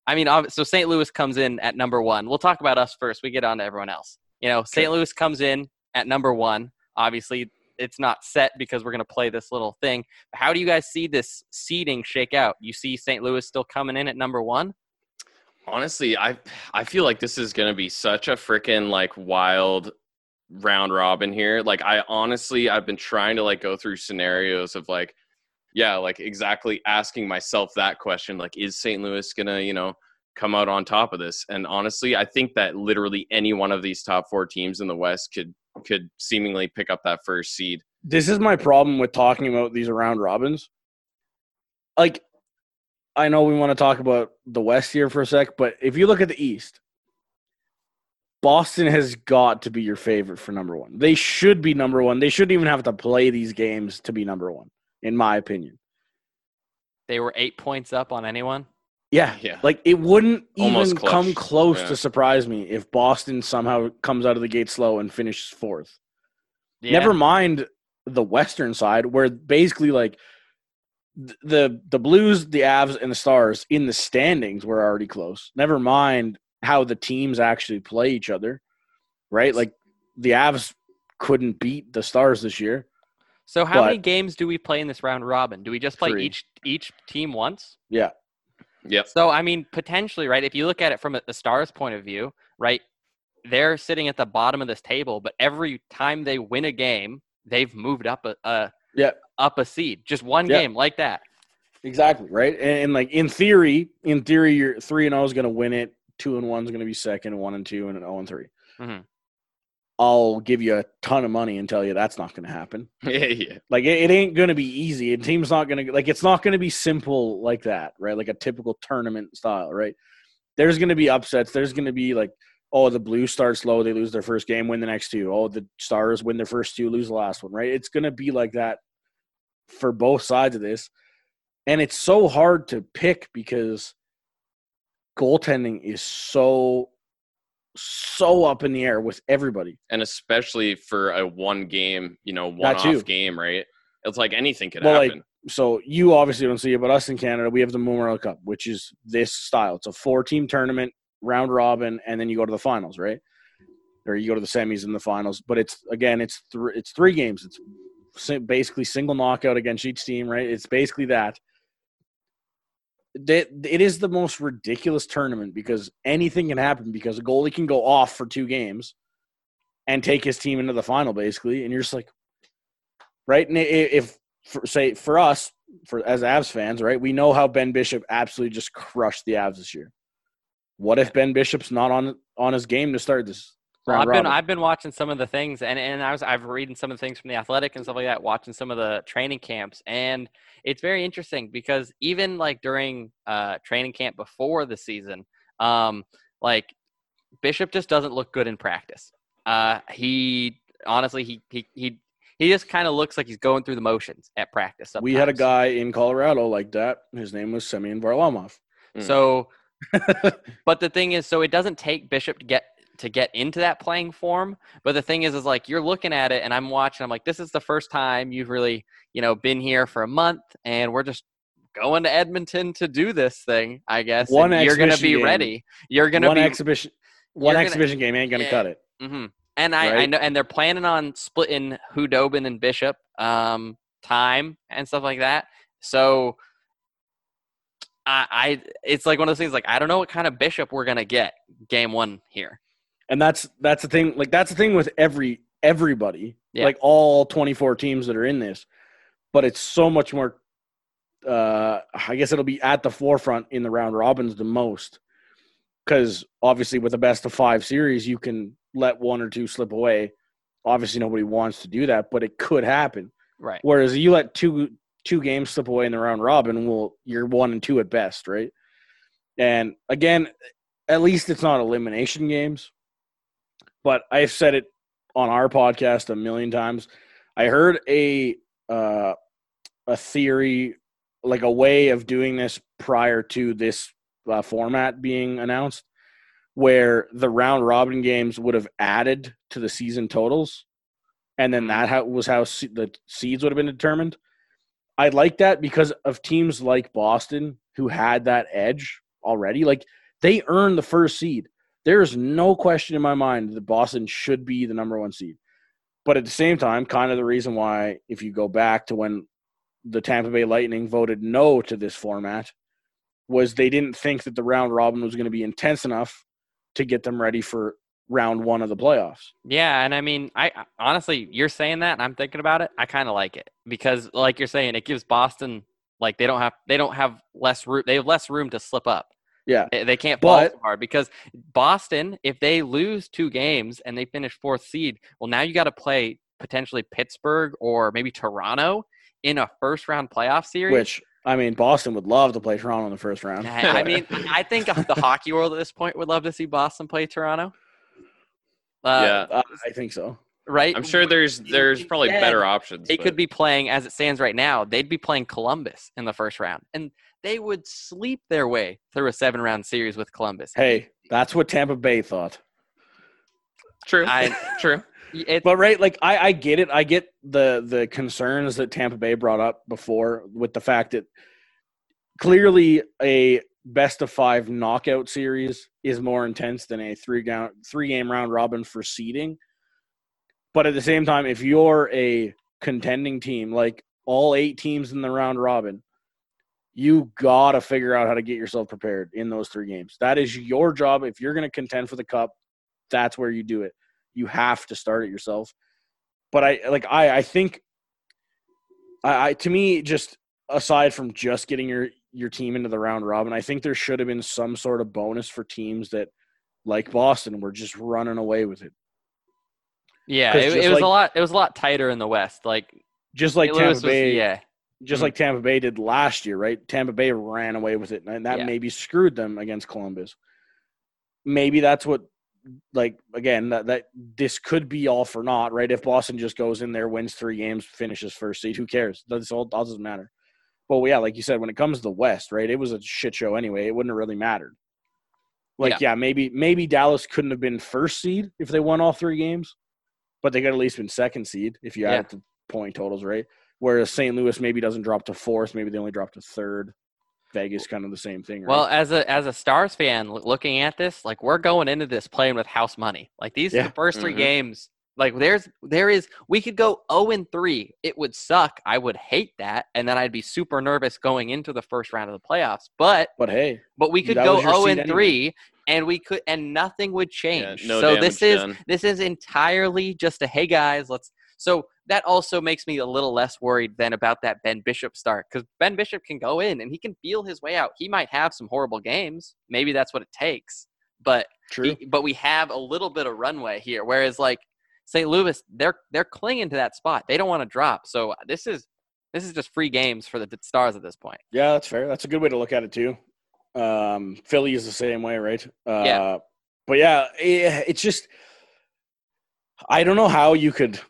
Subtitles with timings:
[0.06, 0.88] I mean, so St.
[0.88, 2.28] Louis comes in at number one.
[2.28, 3.24] We'll talk about us first.
[3.24, 4.18] We get on to everyone else.
[4.40, 4.92] You know, St.
[4.92, 6.70] Louis comes in at number one.
[6.96, 10.04] Obviously, it's not set because we're going to play this little thing.
[10.34, 12.54] How do you guys see this seeding shake out?
[12.60, 13.24] You see St.
[13.24, 14.74] Louis still coming in at number one?
[15.66, 16.38] Honestly, I
[16.72, 19.92] I feel like this is gonna be such a freaking like wild
[20.50, 21.62] round robin here.
[21.62, 25.14] Like I honestly I've been trying to like go through scenarios of like
[25.74, 29.02] yeah, like exactly asking myself that question like is St.
[29.02, 29.94] Louis gonna, you know,
[30.36, 31.44] come out on top of this?
[31.48, 34.96] And honestly, I think that literally any one of these top 4 teams in the
[34.96, 35.52] West could
[35.84, 37.80] could seemingly pick up that first seed.
[38.04, 40.70] This is my problem with talking about these round robins.
[41.96, 42.22] Like,
[43.16, 45.96] I know we want to talk about the West here for a sec, but if
[45.96, 46.80] you look at the East,
[48.42, 50.98] Boston has got to be your favorite for number one.
[50.98, 52.18] They should be number one.
[52.18, 54.68] They shouldn't even have to play these games to be number one,
[55.02, 55.78] in my opinion.
[57.08, 58.66] They were eight points up on anyone.
[59.10, 59.60] Yeah, Yeah.
[59.62, 61.10] Like it wouldn't Almost even clutch.
[61.12, 61.86] come close Yeah.
[61.88, 65.98] to surprise me if Boston somehow comes out of the gate slow and finishes fourth.
[66.80, 66.98] Yeah.
[66.98, 67.68] Never mind
[68.06, 70.20] the Western side, where basically like th-
[71.16, 75.52] the the Blues, the Avs, and the Stars in the standings were already close.
[75.54, 78.60] Never mind how the teams actually play each other,
[79.30, 79.54] right?
[79.54, 79.72] Like
[80.16, 80.74] the Avs
[81.18, 82.86] couldn't beat the Stars this year.
[83.46, 85.62] So how many games do we play in this round robin?
[85.62, 86.26] Do we just play Three.
[86.26, 87.76] each each team once?
[87.90, 88.10] Yeah,
[88.84, 89.02] Yeah.
[89.06, 90.42] So I mean, potentially, right?
[90.42, 92.80] If you look at it from the Stars' point of view, right?
[93.44, 97.20] They're sitting at the bottom of this table, but every time they win a game,
[97.44, 99.12] they've moved up a, a Yeah.
[99.38, 100.02] up a seed.
[100.04, 100.60] Just one Yeah.
[100.60, 101.22] game like that.
[101.82, 102.54] exactly, right?
[102.54, 105.72] And, and like in theory, in theory, you're three and zero is going to win
[105.72, 105.94] it.
[106.18, 107.36] Two and one is going to be second.
[107.36, 108.46] One and two and an zero and 3
[108.80, 109.04] Mhm.
[109.98, 112.88] I'll give you a ton of money and tell you that's not going to happen.
[113.04, 113.58] yeah, yeah.
[113.70, 115.12] Like it, it ain't going to be easy.
[115.12, 118.16] A team's not going to like it's not going to be simple like that, right?
[118.16, 119.94] Like a typical tournament style, right?
[120.56, 121.52] There's going to be upsets.
[121.52, 122.30] There's going to be like,
[122.72, 125.32] oh, the Blues start slow, they lose their first game, win the next two.
[125.32, 127.70] Oh, the Stars win their first two, lose the last one, right?
[127.70, 128.78] It's going to be like that
[129.68, 130.90] for both sides of this,
[131.66, 133.94] and it's so hard to pick because
[135.18, 136.90] goaltending is so
[137.76, 139.78] so up in the air with everybody.
[139.90, 143.64] and especially for a one game, you know, one off game, right?
[144.04, 145.24] It's like anything could Well, like, happen.
[145.48, 148.38] So you obviously don't see it, but us in Canada, we have the Memorial Cup,
[148.44, 149.76] which is this style.
[149.76, 153.18] It's a four-team tournament, round robin, and then you go to the finals, right?
[154.06, 155.40] Or you go to the semis and the finals.
[155.40, 157.44] But it's again, it's three, it's three games.
[157.44, 157.58] It's
[158.46, 160.48] basically single knockout against each team, right?
[160.48, 161.38] It's basically that.
[163.14, 167.84] It is the most ridiculous tournament because anything can happen because a goalie can go
[167.84, 168.94] off for two games
[169.86, 172.08] and take his team into the final, basically, and you're just like,
[173.26, 173.48] right?
[173.48, 175.52] And if for, say for us,
[175.86, 179.56] for as Avs fans, right, we know how Ben Bishop absolutely just crushed the Avs
[179.58, 179.92] this year.
[180.76, 183.54] What if Ben Bishop's not on on his game to start this?
[183.86, 184.26] Well, I've been?
[184.26, 186.98] I've been watching some of the things, and and I was I've reading some of
[186.98, 189.82] the things from the Athletic and stuff like that, watching some of the training camps,
[189.86, 190.28] and
[190.64, 195.26] it's very interesting because even like during uh, training camp before the season,
[195.60, 196.04] um,
[196.40, 196.74] like
[197.42, 199.12] Bishop just doesn't look good in practice.
[199.44, 201.98] Uh, he honestly he he he
[202.38, 204.94] he just kind of looks like he's going through the motions at practice.
[205.00, 206.98] we had a guy in Colorado like that.
[207.12, 208.58] His name was Semyon Varlamov.
[208.96, 209.02] Mm.
[209.02, 209.48] So,
[210.64, 212.64] but the thing is, so it doesn't take Bishop to get
[212.98, 214.56] to get into that playing form.
[214.82, 217.04] But the thing is, is like you're looking at it, and I'm watching.
[217.04, 220.08] I'm like, this is the first time you've really, you know, been here for a
[220.08, 221.24] month, and we're just
[221.74, 223.82] going to Edmonton to do this thing.
[223.88, 225.24] I guess One you're gonna be game.
[225.24, 225.64] ready.
[225.88, 226.42] You're gonna one be.
[226.42, 226.92] exhibition,
[227.32, 228.50] one gonna- exhibition game ain't gonna Yeah.
[228.50, 228.78] cut it.
[229.00, 234.56] hmm And I, I know, and they're planning on splitting Khudobin and Bishop um, time
[234.70, 235.46] and stuff like that.
[235.80, 236.36] So,
[238.06, 239.52] I, I, it's like one of those things.
[239.52, 241.34] Like I don't know what kind of Bishop we're gonna get
[241.68, 242.60] game one here.
[243.08, 244.14] And that's that's the thing.
[244.16, 246.36] Like that's the thing with every everybody.
[246.52, 246.64] Yeah.
[246.64, 248.66] Like all 24 teams that are in this,
[249.32, 250.36] but it's so much more.
[251.26, 255.00] Uh, I guess it'll be at the forefront in the round robins the most,
[255.84, 259.72] because obviously with a best of five series, you can let one or two slip
[259.72, 260.12] away.
[260.66, 263.10] Obviously, nobody wants to do that, but it could happen.
[263.38, 263.60] Right.
[263.62, 264.70] Whereas you let two
[265.04, 268.26] two games slip away in the round robin, well, you're one and two at best,
[268.26, 268.50] right?
[269.38, 270.28] And again,
[270.88, 272.70] at least it's not elimination games.
[273.84, 274.64] But I've said it
[275.14, 276.88] on our podcast a million times.
[277.36, 278.36] I heard a
[278.68, 279.14] uh,
[279.86, 280.76] a theory,
[281.22, 283.92] like a way of doing this prior to this
[284.28, 285.84] uh, format being announced,
[286.54, 290.64] where the round robin games would have added to the season totals,
[291.36, 294.16] and then that was how se- the seeds would have been determined.
[294.96, 299.64] I like that because of teams like Boston who had that edge already.
[299.64, 299.84] Like
[300.22, 301.48] they earned the first seed.
[301.84, 305.36] There is no question in my mind that Boston should be the number one seed.
[306.04, 308.94] But at the same time, kind of the reason why, if you go back to
[308.94, 309.26] when
[309.84, 312.50] the Tampa Bay Lightning voted no to this format,
[313.28, 316.24] was they didn't think that the round robin was going to be intense enough
[316.74, 317.76] to get them ready for
[318.08, 319.30] round one of the playoffs.
[319.44, 322.70] Yeah, and I mean, I honestly, you're saying that, and I'm thinking about it.
[322.78, 325.64] I kind of like it because, like you're saying, it gives Boston
[326.00, 327.84] like they don't have they don't have less room.
[327.86, 329.13] They have less room to slip up.
[329.46, 329.68] Yeah.
[329.70, 331.10] They, they can't fall But- so hard because
[331.52, 335.64] Boston, if they lose two games and they finish fourth seed, well, now you got
[335.64, 338.84] to play potentially Pittsburgh or maybe Toronto
[339.22, 340.72] in a first round playoff series.
[340.72, 343.46] Which I mean, Boston would love to play Toronto in the first round.
[343.48, 346.44] I I mean, I think the hockey world at this point would love to see
[346.46, 347.52] Boston play Toronto.
[348.82, 350.18] Uh, yeah, Uh, I think so.
[350.46, 350.76] Right.
[350.76, 352.88] I'm sure there's there's probably Instead, better options.
[352.88, 354.64] They but- could be playing as it stands right now.
[354.64, 356.90] They'd be playing Columbus in the first round, and
[357.22, 360.52] they would sleep their way through a seven round series with Columbus.
[360.54, 362.38] Hey, that's what Tampa Bay thought.
[363.86, 364.04] true.
[364.06, 364.82] I- true.
[365.12, 366.68] It, But right, like I, I get it.
[366.72, 371.04] I get the the concerns that Tampa Bay brought up before with the fact that
[372.20, 377.88] clearly a best of five knockout series is more intense than a three game three
[377.88, 379.38] game round robin for seeding.
[380.54, 385.02] But at the same time, if you're a contending team, like all eight teams in
[385.02, 385.82] the round robin,
[386.72, 389.96] you gotta figure out how to get yourself prepared in those three games.
[390.00, 391.02] That is your job.
[391.02, 392.30] If you're gonna contend for the cup,
[392.90, 393.72] that's where you do it.
[394.14, 395.52] You have to start it yourself.
[396.32, 397.60] But I like I I think
[399.02, 400.16] I, I to me just
[400.48, 403.98] aside from just getting your your team into the round robin, I think there should
[403.98, 406.08] have been some sort of bonus for teams that
[406.64, 408.72] like Boston were just running away with it.
[410.06, 411.12] Yeah, it, it was like- a lot.
[411.14, 412.44] It was a lot tighter in the West.
[412.44, 412.72] Like
[413.14, 413.56] Just like St.
[413.56, 414.40] Louis Tampa was- Bay, yeah,
[414.82, 415.02] just Mhm.
[415.04, 416.66] like Tampa Bay did last year, right?
[416.68, 418.44] Tampa Bay ran away with it, and that Yeah.
[418.44, 420.16] maybe screwed them against Columbus.
[421.24, 422.02] Maybe that's what,
[422.74, 425.70] like, again, that, that this could be all for naught, right?
[425.70, 429.04] If Boston just goes in there, wins three games, finishes first seed, who cares?
[429.08, 429.46] That's all.
[429.46, 430.10] That doesn't matter.
[430.68, 432.50] But yeah, like you said, when it comes to the West, right?
[432.50, 433.66] It was a shit show anyway.
[433.66, 434.54] It wouldn't have really mattered.
[435.56, 435.94] Like, yeah.
[435.94, 439.54] maybe maybe Dallas couldn't have been first seed if they won all three games,
[440.24, 441.92] but they could at least been second seed if you Yeah.
[441.96, 443.26] add the point totals, right?
[443.58, 444.16] Whereas St.
[444.16, 446.72] Louis maybe doesn't drop to fourth, maybe they only drop to third.
[447.34, 448.48] Vegas kind of the same thing, right?
[448.48, 452.06] Well, as a as a Stars fan looking at this, like we're going into this
[452.06, 453.10] playing with house money.
[453.20, 454.18] Like these are the 1st three Mhm.
[454.18, 454.70] games.
[454.96, 457.74] Like there's there is we could go 0 and 3.
[457.82, 458.60] It would suck.
[458.64, 462.08] I would hate that and then I'd be super nervous going into the first round
[462.08, 462.70] of the playoffs.
[462.78, 465.34] But but hey, but we could go was 0 seed and 3
[465.66, 467.66] and we could and nothing would change.
[467.66, 468.56] no so this is done.
[468.66, 473.12] this is entirely just a hey guys, let's so that also makes me a little
[473.12, 476.70] less worried than about that Ben Bishop start because Ben Bishop can go in and
[476.70, 477.72] he can feel his way out.
[477.76, 479.34] He might have some horrible games.
[479.50, 480.66] Maybe that's what it takes.
[481.04, 481.76] But true.
[481.78, 483.84] he- but we have a little bit of runway here.
[483.84, 484.38] Whereas like
[484.86, 485.08] St.
[485.08, 487.04] Louis, they're they're clinging to that spot.
[487.08, 487.82] They don't want to drop.
[487.86, 488.66] So uh, this is
[489.12, 491.20] this is just free games for the Stars at this point.
[491.30, 491.86] Yeah, that's fair.
[491.86, 492.96] That's a good way to look at it too.
[493.54, 495.44] Um, Philly is the same way, right?
[495.66, 496.18] Uh, Yeah.
[496.66, 498.08] But yeah, it, it's just
[499.68, 500.80] I don't know how you could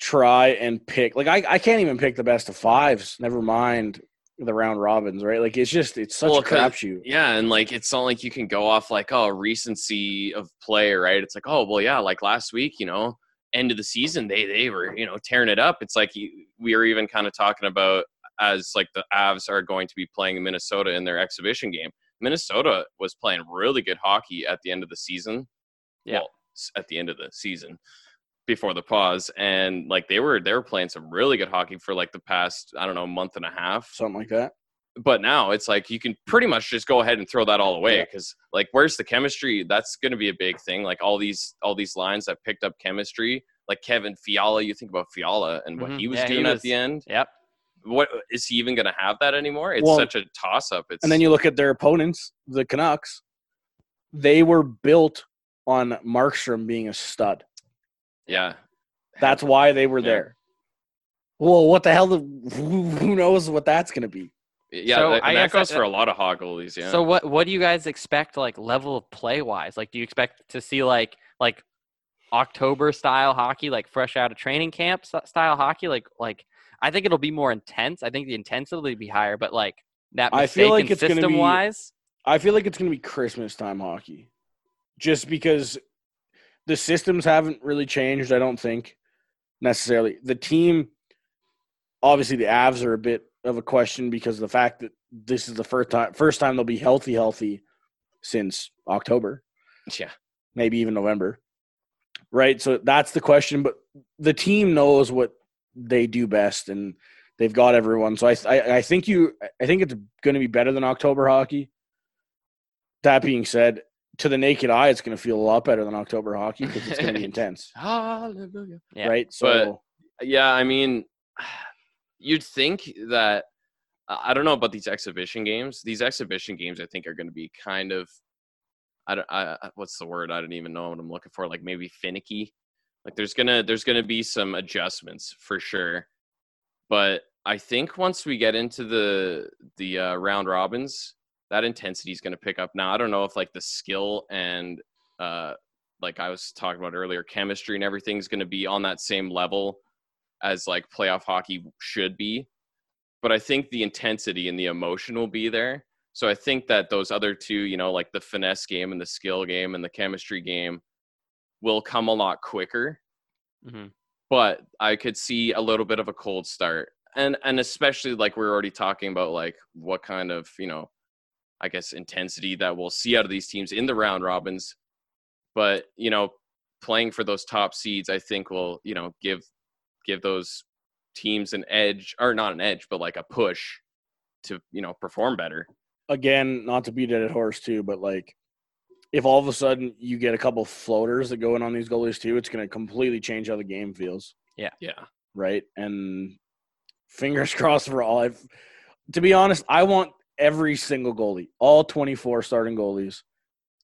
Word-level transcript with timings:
try 0.00 0.48
and 0.48 0.84
pick. 0.84 1.16
Like 1.16 1.26
I, 1.26 1.42
I 1.48 1.58
can't 1.58 1.80
even 1.80 1.98
pick 1.98 2.16
the 2.16 2.24
best 2.24 2.48
of 2.48 2.56
fives. 2.56 3.16
Never 3.20 3.42
mind 3.42 4.00
the 4.38 4.54
round 4.54 4.80
robins, 4.80 5.22
right? 5.22 5.40
Like 5.40 5.56
it's 5.56 5.70
just 5.70 5.98
it's 5.98 6.16
such 6.16 6.30
Well, 6.30 6.40
a 6.40 6.44
crapshoot. 6.44 7.02
Yeah, 7.04 7.36
and 7.36 7.48
like 7.48 7.72
it's 7.72 7.92
not 7.92 8.02
like 8.02 8.24
you 8.24 8.30
can 8.30 8.46
go 8.46 8.66
off 8.66 8.90
like 8.90 9.12
oh 9.12 9.28
recency 9.28 10.34
of 10.34 10.48
play, 10.62 10.92
right? 10.92 11.22
It's 11.22 11.34
like 11.34 11.46
oh 11.46 11.64
well 11.64 11.80
yeah, 11.80 11.98
like 11.98 12.22
last 12.22 12.52
week, 12.52 12.80
you 12.80 12.86
know, 12.86 13.18
end 13.52 13.70
of 13.70 13.76
the 13.76 13.84
season 13.84 14.26
they 14.28 14.46
they 14.46 14.70
were 14.70 14.96
you 14.96 15.06
know 15.06 15.18
tearing 15.22 15.48
it 15.48 15.58
up. 15.58 15.78
It's 15.80 15.96
like 15.96 16.14
you, 16.16 16.46
we 16.58 16.74
were 16.74 16.84
even 16.84 17.06
kind 17.06 17.26
of 17.26 17.32
talking 17.32 17.68
about 17.68 18.04
as 18.40 18.72
like 18.74 18.88
the 18.94 19.04
Avs 19.14 19.48
are 19.48 19.62
going 19.62 19.86
to 19.88 19.94
be 19.96 20.08
playing 20.14 20.42
Minnesota 20.42 20.90
in 20.94 21.04
their 21.04 21.18
exhibition 21.18 21.70
game. 21.70 21.90
Minnesota 22.20 22.84
was 23.00 23.14
playing 23.14 23.42
really 23.50 23.82
good 23.82 23.98
hockey 24.02 24.46
at 24.46 24.58
the 24.62 24.70
end 24.70 24.82
of 24.82 24.88
the 24.88 24.96
season. 24.96 25.48
Yeah. 26.04 26.18
Well, 26.20 26.30
at 26.76 26.86
the 26.88 26.98
end 26.98 27.08
of 27.08 27.16
the 27.16 27.30
season 27.32 27.78
before 28.46 28.74
the 28.74 28.82
pause 28.82 29.30
and 29.38 29.88
like 29.88 30.06
they 30.08 30.20
were 30.20 30.38
they 30.40 30.52
were 30.52 30.62
playing 30.62 30.88
some 30.88 31.08
really 31.08 31.36
good 31.38 31.48
hockey 31.48 31.76
for 31.78 31.94
like 31.94 32.10
the 32.12 32.18
past 32.20 32.74
I 32.78 32.84
don't 32.84 32.94
know 32.96 33.06
month 33.06 33.36
and 33.36 33.44
a 33.46 33.50
half 33.56 33.88
Something 33.92 34.18
like 34.18 34.28
that. 34.28 34.52
but 34.96 35.22
now 35.22 35.52
it's 35.52 35.68
like 35.68 35.88
you 35.88 35.98
can 36.00 36.14
pretty 36.26 36.46
much 36.48 36.68
just 36.68 36.86
go 36.88 37.00
ahead 37.00 37.18
and 37.18 37.26
throw 37.30 37.44
that 37.46 37.60
all 37.60 37.76
away 37.76 37.98
Yeah. 37.98 38.04
because 38.04 38.34
like 38.52 38.68
where's 38.72 38.96
the 38.96 39.04
chemistry 39.04 39.64
that's 39.66 39.96
going 40.02 40.10
to 40.10 40.18
be 40.18 40.28
a 40.28 40.34
big 40.38 40.60
thing 40.60 40.82
like 40.82 41.02
all 41.02 41.16
these 41.18 41.54
all 41.62 41.74
these 41.76 41.96
lines 41.96 42.24
that 42.26 42.36
picked 42.44 42.64
up 42.64 42.72
chemistry 42.80 43.42
like 43.68 43.80
kevin 43.80 44.14
fiala 44.16 44.60
you 44.60 44.74
think 44.74 44.90
about 44.90 45.06
fiala 45.14 45.62
and 45.64 45.80
what 45.80 45.92
Mhm. 45.92 46.00
he 46.00 46.08
was 46.08 46.18
Yeah, 46.18 46.26
he 46.28 46.34
doing 46.34 46.46
at 46.46 46.60
the 46.62 46.72
end 46.74 47.04
Yep. 47.06 47.28
What 47.84 48.08
is 48.30 48.46
he 48.46 48.54
even 48.56 48.74
going 48.74 48.86
to 48.86 48.94
have 48.96 49.16
that 49.20 49.34
anymore 49.34 49.74
it's 49.74 49.84
Well, 49.86 49.96
such 49.98 50.14
a 50.14 50.24
toss 50.40 50.72
up 50.72 50.86
it's 50.90 51.02
And 51.02 51.10
then 51.12 51.20
you 51.20 51.30
look 51.30 51.44
at 51.46 51.56
their 51.56 51.70
opponents, 51.70 52.32
the 52.46 52.64
Canucks. 52.64 53.22
They 54.12 54.42
were 54.42 54.62
built 54.62 55.24
on 55.66 55.92
Markstrom 56.06 56.66
being 56.66 56.88
a 56.88 56.94
stud. 56.94 57.44
yeah 58.26 58.54
That's 59.20 59.42
why 59.42 59.72
they 59.72 59.86
were 59.86 60.00
Yeah. 60.00 60.06
there. 60.06 60.36
Well, 61.38 61.66
what 61.66 61.82
the 61.82 61.92
hell? 61.92 62.06
Who, 62.06 62.88
who 62.90 63.16
knows 63.16 63.50
what 63.50 63.64
that's 63.64 63.90
going 63.90 64.02
to 64.02 64.08
be? 64.08 64.30
yeah 64.70 64.96
So 64.96 65.10
that, 65.10 65.24
I 65.24 65.34
that 65.34 65.40
guess 65.42 65.52
that- 65.52 65.58
goes 65.58 65.70
for 65.72 65.84
uh, 65.84 65.88
a 65.88 65.90
lot 65.90 66.08
of 66.08 66.16
hog 66.16 66.40
goalies 66.40 66.76
yeah 66.76 66.90
So 66.90 67.02
what 67.02 67.24
what 67.28 67.44
do 67.46 67.52
you 67.52 67.58
guys 67.60 67.86
expect 67.86 68.36
like 68.36 68.56
level 68.58 68.96
of 68.96 69.10
play 69.10 69.42
wise? 69.42 69.76
Like 69.76 69.90
do 69.90 69.98
you 69.98 70.04
expect 70.04 70.42
to 70.50 70.60
see 70.60 70.82
like 70.82 71.16
like 71.40 71.62
October 72.32 72.92
style 72.92 73.34
hockey, 73.34 73.70
like 73.70 73.88
fresh 73.88 74.16
out 74.16 74.32
of 74.32 74.38
training 74.38 74.70
camp 74.70 75.04
style 75.04 75.56
hockey? 75.56 75.88
Like 75.88 76.06
like 76.18 76.44
I 76.80 76.90
think 76.90 77.06
it'll 77.06 77.18
be 77.18 77.30
more 77.30 77.52
intense. 77.52 78.02
I 78.02 78.10
think 78.10 78.26
the 78.26 78.34
intensity 78.34 78.80
will 78.80 78.96
be 78.96 79.08
higher, 79.08 79.36
but 79.36 79.52
like 79.52 79.76
that 80.12 80.34
I 80.34 80.46
feel 80.46 80.70
like 80.70 80.90
it's 80.90 81.00
gonna 81.00 81.14
system 81.14 81.32
be- 81.32 81.38
wise. 81.38 81.92
I 82.24 82.38
feel 82.38 82.54
like 82.54 82.66
it's 82.66 82.78
going 82.78 82.88
to 82.88 82.96
be 82.96 83.00
Christmas 83.00 83.56
time 83.56 83.80
hockey, 83.80 84.30
just 84.96 85.28
because 85.28 85.76
the 86.66 86.76
systems 86.76 87.24
haven't 87.24 87.60
really 87.64 87.84
changed. 87.84 88.32
I 88.32 88.38
don't 88.38 88.60
think 88.60 88.96
necessarily 89.60 90.18
the 90.22 90.36
team. 90.36 90.88
Obviously, 92.00 92.36
the 92.36 92.44
Avs 92.44 92.84
are 92.84 92.94
a 92.94 92.98
bit 92.98 93.24
of 93.44 93.56
a 93.56 93.62
question 93.62 94.08
because 94.08 94.36
of 94.36 94.42
the 94.42 94.48
fact 94.48 94.80
that 94.80 94.92
this 95.10 95.48
is 95.48 95.54
the 95.54 95.64
first 95.64 95.90
time 95.90 96.12
first 96.12 96.38
time 96.38 96.54
they'll 96.54 96.64
be 96.64 96.78
healthy, 96.78 97.14
healthy 97.14 97.62
since 98.22 98.70
October, 98.86 99.42
yeah 99.98 100.10
maybe 100.54 100.78
even 100.78 100.94
November. 100.94 101.38
Right, 102.32 102.60
so 102.60 102.78
that's 102.82 103.12
the 103.12 103.20
question. 103.20 103.62
But 103.62 103.74
the 104.18 104.32
team 104.32 104.74
knows 104.74 105.12
what 105.12 105.32
they 105.76 106.06
do 106.06 106.26
best, 106.26 106.68
and 106.68 106.94
they've 107.38 107.52
got 107.52 107.74
everyone. 107.74 108.16
So 108.16 108.26
I, 108.26 108.36
I, 108.48 108.76
I 108.76 108.82
think 108.82 109.06
you, 109.06 109.32
I 109.60 109.66
think 109.66 109.82
it's 109.82 109.94
going 110.22 110.34
to 110.34 110.40
be 110.40 110.46
better 110.46 110.72
than 110.72 110.84
October 110.84 111.28
hockey. 111.28 111.70
That 113.02 113.22
being 113.22 113.44
said, 113.44 113.82
to 114.18 114.28
the 114.28 114.38
naked 114.38 114.70
eye, 114.70 114.88
it's 114.88 115.00
going 115.00 115.16
to 115.16 115.22
feel 115.22 115.36
a 115.36 115.42
lot 115.42 115.64
better 115.64 115.84
than 115.84 115.94
October 115.94 116.34
hockey 116.36 116.66
because 116.66 116.86
it's 116.86 116.98
going 116.98 117.12
to 117.14 117.18
be 117.18 117.24
intense, 117.32 117.70
hallelujah 117.74 118.80
Yeah. 118.94 119.08
right? 119.08 119.32
So 119.32 119.80
yeah 120.20 120.52
i 120.52 120.62
mean 120.62 121.04
you'd 122.18 122.44
think 122.44 122.88
that 123.08 123.44
I 124.08 124.30
I 124.30 124.34
don't 124.34 124.44
know 124.44 124.52
about 124.52 124.72
these 124.72 124.86
exhibition 124.86 125.42
games. 125.44 125.80
These 125.82 126.02
exhibition 126.02 126.56
games, 126.56 126.80
I 126.80 126.86
think, 126.86 127.06
are 127.06 127.14
going 127.14 127.28
to 127.28 127.32
be 127.32 127.50
kind 127.64 127.92
of, 127.92 128.08
I 129.06 129.14
don't, 129.16 129.26
I, 129.30 129.56
what's 129.74 129.98
the 129.98 130.06
word? 130.06 130.30
I 130.30 130.40
don't 130.40 130.52
even 130.52 130.72
know 130.72 130.90
what 130.90 130.98
I'm 130.98 131.10
looking 131.10 131.32
for. 131.34 131.48
Like 131.48 131.62
maybe 131.62 131.88
finicky. 131.88 132.52
Like 133.04 133.16
there's 133.16 133.34
gonna 133.34 133.62
there's 133.62 133.84
gonna 133.84 134.02
be 134.02 134.22
some 134.22 134.54
adjustments 134.54 135.34
for 135.40 135.58
sure, 135.58 136.06
but 136.88 137.22
I 137.44 137.58
think 137.58 137.98
once 137.98 138.24
we 138.24 138.38
get 138.38 138.54
into 138.54 138.84
the 138.84 139.48
the 139.76 139.98
uh, 139.98 140.14
round 140.14 140.46
robins, 140.46 141.14
that 141.50 141.64
intensity 141.64 142.12
is 142.12 142.20
gonna 142.20 142.36
pick 142.36 142.60
up. 142.60 142.70
Now 142.74 142.94
I 142.94 142.98
don't 142.98 143.10
know 143.10 143.24
if 143.24 143.34
like 143.34 143.52
the 143.52 143.60
skill 143.60 144.24
and 144.30 144.80
uh, 145.18 145.54
like 146.00 146.20
I 146.20 146.28
was 146.28 146.52
talking 146.52 146.80
about 146.80 146.94
earlier, 146.94 147.24
chemistry 147.24 147.74
and 147.74 147.82
everything 147.82 148.18
is 148.18 148.28
gonna 148.28 148.46
be 148.46 148.66
on 148.66 148.82
that 148.82 149.00
same 149.00 149.28
level 149.28 149.78
as 150.44 150.68
like 150.68 150.84
playoff 150.96 151.24
hockey 151.24 151.64
should 151.80 152.16
be 152.16 152.46
but 153.22 153.32
I 153.32 153.38
think 153.38 153.70
the 153.70 153.84
intensity 153.84 154.48
and 154.48 154.58
the 154.58 154.66
emotion 154.66 155.14
will 155.14 155.28
be 155.28 155.48
there. 155.48 155.84
So 156.14 156.28
I 156.28 156.34
think 156.34 156.66
that 156.66 156.90
those 156.90 157.10
other 157.10 157.34
two, 157.34 157.60
you 157.62 157.76
know, 157.76 157.92
like 157.92 158.12
the 158.12 158.20
finesse 158.20 158.66
game 158.66 158.92
and 158.92 159.00
the 159.00 159.06
skill 159.06 159.44
game 159.44 159.74
and 159.74 159.82
the 159.84 159.88
chemistry 159.88 160.40
game 160.42 160.80
will 161.62 161.82
come 161.82 162.08
a 162.08 162.14
lot 162.14 162.42
quicker. 162.42 163.00
Mhm. 163.66 163.92
But 164.30 164.62
I 164.80 164.96
could 164.96 165.16
see 165.16 165.52
a 165.52 165.60
little 165.60 165.86
bit 165.86 165.98
of 166.00 166.08
a 166.08 166.12
cold 166.14 166.46
start. 166.46 166.90
And 167.16 167.36
and 167.44 167.60
especially 167.60 168.14
like 168.14 168.36
we're 168.36 168.50
already 168.50 168.70
talking 168.70 169.12
about 169.12 169.32
like 169.32 169.56
what 169.74 170.02
kind 170.02 170.30
of, 170.32 170.48
you 170.58 170.66
know, 170.66 170.90
I 171.60 171.68
guess 171.68 171.92
intensity 171.94 172.56
that 172.56 172.76
we'll 172.76 172.90
see 172.90 173.16
out 173.16 173.24
of 173.26 173.30
these 173.30 173.48
teams 173.48 173.72
in 173.72 173.86
the 173.86 173.94
round 173.94 174.24
robins. 174.24 174.76
But, 175.54 175.86
you 175.96 176.10
know, 176.10 176.34
playing 176.82 177.12
for 177.12 177.24
those 177.24 177.44
top 177.44 177.74
seeds 177.74 178.08
I 178.10 178.18
think 178.20 178.50
will, 178.50 178.80
you 178.84 178.94
know, 178.94 179.14
give 179.22 179.42
give 180.06 180.22
those 180.22 180.64
teams 181.16 181.52
an 181.54 181.64
edge 181.68 182.14
or 182.20 182.34
not 182.34 182.52
an 182.52 182.60
edge 182.60 182.86
but 182.90 183.00
like 183.00 183.16
a 183.18 183.24
push 183.24 183.78
to 184.44 184.60
you 184.72 184.82
know 184.82 184.94
perform 184.94 185.36
better 185.36 185.66
again, 186.08 186.64
not 186.66 186.84
to 186.84 186.92
beat 186.92 187.10
a 187.10 187.20
dead 187.20 187.30
horse 187.30 187.60
too, 187.60 187.82
but 187.82 188.00
like 188.00 188.34
if 189.12 189.24
all 189.24 189.38
of 189.38 189.48
a 189.48 189.52
sudden 189.52 189.94
you 189.98 190.18
get 190.18 190.34
a 190.34 190.38
couple 190.38 190.64
floaters 190.64 191.30
that 191.30 191.36
go 191.38 191.56
in 191.56 191.62
on 191.62 191.72
these 191.72 191.88
goalies 191.88 192.20
too, 192.20 192.36
it's 192.36 192.48
going 192.48 192.64
to 192.64 192.68
completely 192.68 193.20
change 193.20 193.48
how 193.48 193.56
the 193.56 193.64
game 193.64 193.92
feels, 193.94 194.34
yeah 194.56 194.70
Yeah. 194.80 194.92
right? 195.34 195.62
And 195.76 196.36
fingers 197.08 197.54
crossed 197.54 197.88
for 197.88 198.02
all. 198.02 198.18
I've, 198.20 198.40
to 199.12 199.20
be 199.20 199.32
honest, 199.32 199.64
I 199.68 199.82
want 199.82 200.12
every 200.38 200.76
single 200.76 201.14
goalie, 201.14 201.48
all 201.58 201.84
24 201.84 202.42
starting 202.42 202.76
goalies, 202.76 203.22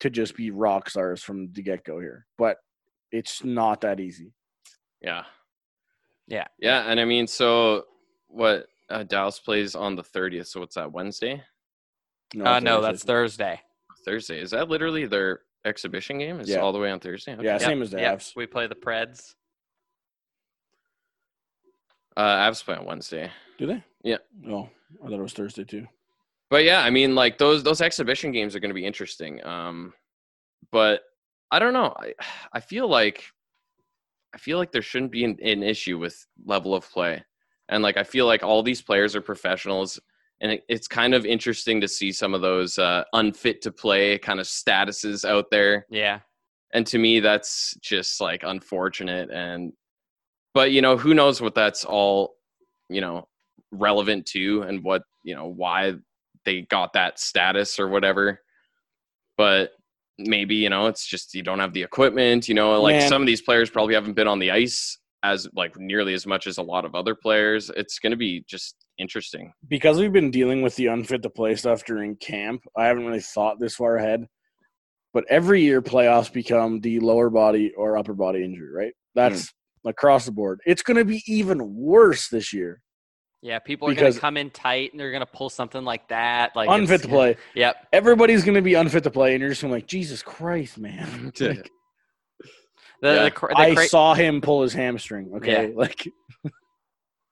to 0.01 0.09
just 0.11 0.37
be 0.37 0.51
rock 0.51 0.89
stars 0.89 1.23
from 1.23 1.53
the 1.53 1.61
get 1.63 1.85
go 1.85 1.99
here, 2.01 2.25
but 2.39 2.57
it's 3.11 3.43
not 3.45 3.81
that 3.83 4.01
easy. 4.01 4.33
yeah 5.03 5.25
Yeah. 6.27 6.47
yeah 6.59 6.91
and 6.91 7.01
i 7.01 7.05
mean 7.05 7.27
so 7.27 7.85
what 8.29 8.67
uh, 8.91 9.03
dallas 9.03 9.39
plays 9.41 9.75
on 9.75 9.97
the 9.97 10.03
30th 10.03 10.47
so 10.49 10.61
what's 10.61 10.75
that 10.75 10.93
wednesday 10.93 11.43
Uh, 12.41 12.61
no, 12.61 12.81
that's 12.81 13.05
Thursday. 13.05 13.61
thursday 14.05 14.41
is 14.41 14.51
that 14.51 14.69
literally 14.69 15.07
their 15.07 15.41
exhibition 15.65 16.19
game 16.19 16.41
is 16.41 16.49
Yeah. 16.49 16.59
all 16.59 16.73
the 16.73 16.79
way 16.79 16.91
on 16.91 17.01
thursday 17.01 17.33
okay. 17.35 17.45
Yeah, 17.45 17.53
Yep, 17.55 17.61
same 17.63 17.83
as 17.83 17.91
the 17.91 18.01
yep. 18.01 18.19
Avs. 18.19 18.37
We 18.37 18.47
play 18.47 18.67
the 18.67 18.75
Preds. 18.75 19.35
uh 22.17 22.51
avs 22.51 22.65
play 22.65 22.77
on 22.77 22.85
wednesday 22.85 23.31
Do 23.59 23.67
they? 23.67 23.83
Yeah. 24.05 24.19
Oh, 24.49 24.69
I 25.05 25.09
thought 25.09 25.19
it 25.19 25.23
was 25.23 25.33
Thursday 25.33 25.65
too. 25.65 25.87
but 26.51 26.65
yeah, 26.65 26.81
I 26.83 26.91
mean, 26.91 27.15
like 27.15 27.37
those 27.39 27.63
those 27.65 27.81
exhibition 27.81 28.31
games 28.33 28.55
are 28.55 28.61
going 28.61 28.71
to 28.71 28.75
be 28.75 28.87
interesting. 28.87 29.45
Um, 29.45 29.93
but 30.71 31.03
I 31.51 31.59
don't 31.59 31.73
know. 31.73 31.93
I 31.99 32.15
I 32.53 32.61
feel 32.61 32.89
like 32.89 33.25
I 34.35 34.39
feel 34.39 34.59
like 34.59 34.71
there 34.71 34.83
shouldn't 34.83 35.11
be 35.13 35.25
an, 35.25 35.37
an 35.43 35.63
issue 35.65 35.99
with 35.99 36.25
level 36.45 36.75
of 36.75 36.89
play, 36.91 37.25
and 37.69 37.83
like 37.83 37.97
I 37.97 38.05
feel 38.05 38.27
like 38.27 38.43
all 38.45 38.63
these 38.63 38.81
players 38.81 39.17
are 39.17 39.21
professionals, 39.21 39.99
and 40.41 40.53
it, 40.53 40.65
it's 40.69 40.89
kind 40.89 41.15
of 41.15 41.27
interesting 41.27 41.81
to 41.81 41.89
see 41.89 42.13
some 42.13 42.35
of 42.35 42.41
those 42.41 42.79
uh, 42.79 43.05
unfit 43.13 43.63
to 43.63 43.73
play 43.73 44.19
kind 44.19 44.41
of 44.41 44.47
statuses 44.47 45.25
out 45.25 45.47
there. 45.51 45.87
Yeah. 45.91 46.21
And 46.73 46.87
to 46.89 46.99
me, 46.99 47.21
that's 47.21 47.75
just 47.81 48.21
like 48.21 48.43
unfortunate. 48.45 49.31
And 49.31 49.73
but 50.55 50.71
you 50.71 50.83
know, 50.83 50.97
who 50.97 51.15
knows 51.15 51.41
what 51.41 51.55
that's 51.55 51.85
all 51.85 52.35
you 52.89 53.01
know 53.01 53.27
relevant 53.71 54.27
to, 54.27 54.63
and 54.63 54.83
what 54.85 55.03
you 55.25 55.35
know 55.35 55.47
why 55.47 55.95
they 56.45 56.63
got 56.63 56.93
that 56.93 57.19
status 57.19 57.79
or 57.79 57.89
whatever. 57.89 58.41
But 59.37 59.71
maybe 60.19 60.57
you 60.57 60.69
know 60.69 60.87
it's 60.87 61.07
just 61.07 61.35
you 61.35 61.43
don't 61.43 61.61
have 61.61 61.73
the 61.73 61.83
equipment. 61.83 62.49
You 62.49 62.55
know, 62.55 62.81
like 62.83 62.97
Man. 62.97 63.09
some 63.09 63.23
of 63.23 63.27
these 63.27 63.43
players 63.43 63.71
probably 63.71 63.95
haven't 63.95 64.15
been 64.15 64.29
on 64.29 64.39
the 64.39 64.51
ice 64.51 64.99
as 65.23 65.49
like 65.55 65.77
nearly 65.79 66.15
as 66.15 66.27
much 66.27 66.47
as 66.47 66.59
a 66.59 66.63
lot 66.63 66.85
of 66.85 66.95
other 66.95 67.15
players. 67.15 67.71
It's 67.77 67.99
going 67.99 68.13
to 68.13 68.17
be 68.17 68.45
just 68.47 68.77
interesting. 68.99 69.53
because 69.69 69.99
we've 69.99 70.13
been 70.13 70.31
dealing 70.31 70.63
with 70.63 70.77
the 70.77 70.87
unfit 70.87 71.23
to 71.23 71.31
play 71.31 71.55
stuff 71.55 71.85
during 71.85 72.17
camp, 72.17 72.63
I 72.77 72.87
haven't 72.87 73.07
really 73.07 73.21
thought 73.21 73.59
this 73.59 73.75
far 73.75 73.97
ahead. 73.97 74.27
But 75.15 75.25
every 75.31 75.63
year, 75.63 75.81
playoffs 75.81 76.33
become 76.33 76.81
the 76.81 77.01
lower 77.01 77.31
body 77.31 77.73
or 77.77 77.97
upper 77.97 78.15
body 78.15 78.45
injury, 78.45 78.71
right? 78.71 78.93
That's 79.15 79.53
hmm. 79.83 79.89
across 79.89 80.27
the 80.27 80.33
board. 80.33 80.61
It's 80.67 80.83
going 80.83 80.99
to 80.99 81.05
be 81.05 81.23
even 81.27 81.75
worse 81.75 82.29
this 82.29 82.53
year. 82.53 82.83
Yeah, 83.41 83.61
people 83.61 83.89
are 83.89 83.95
going 83.95 84.13
to 84.13 84.19
come 84.19 84.37
in 84.37 84.51
tight 84.51 84.93
and 84.93 84.99
they're 85.01 85.13
going 85.13 85.21
to 85.21 85.27
pull 85.27 85.49
something 85.49 85.85
like 85.85 86.09
that. 86.09 86.57
Like 86.57 86.69
unfit 86.69 87.03
to 87.03 87.09
play. 87.09 87.37
Yep. 87.55 87.87
Everybody's 87.93 88.43
going 88.45 88.57
to 88.57 88.63
be 88.63 88.75
unfit 88.75 89.05
to 89.05 89.11
play, 89.11 89.33
and 89.35 89.41
you're 89.41 89.51
just 89.51 89.63
gonna 89.63 89.75
be 89.75 89.77
like, 89.77 89.87
Jesus 89.87 90.23
Christ, 90.23 90.79
man! 90.79 91.33
Like, 91.41 91.71
The, 93.01 93.15
Yeah. 93.15 93.25
the, 93.25 93.31
cra- 93.31 93.55
the 93.55 93.61
I 93.61 93.87
saw 93.87 94.15
him 94.15 94.41
pull 94.41 94.63
his 94.63 94.73
hamstring. 94.73 95.31
Okay, 95.37 95.69
Yeah. 95.69 95.75
like 95.77 96.07
it- 96.07 96.13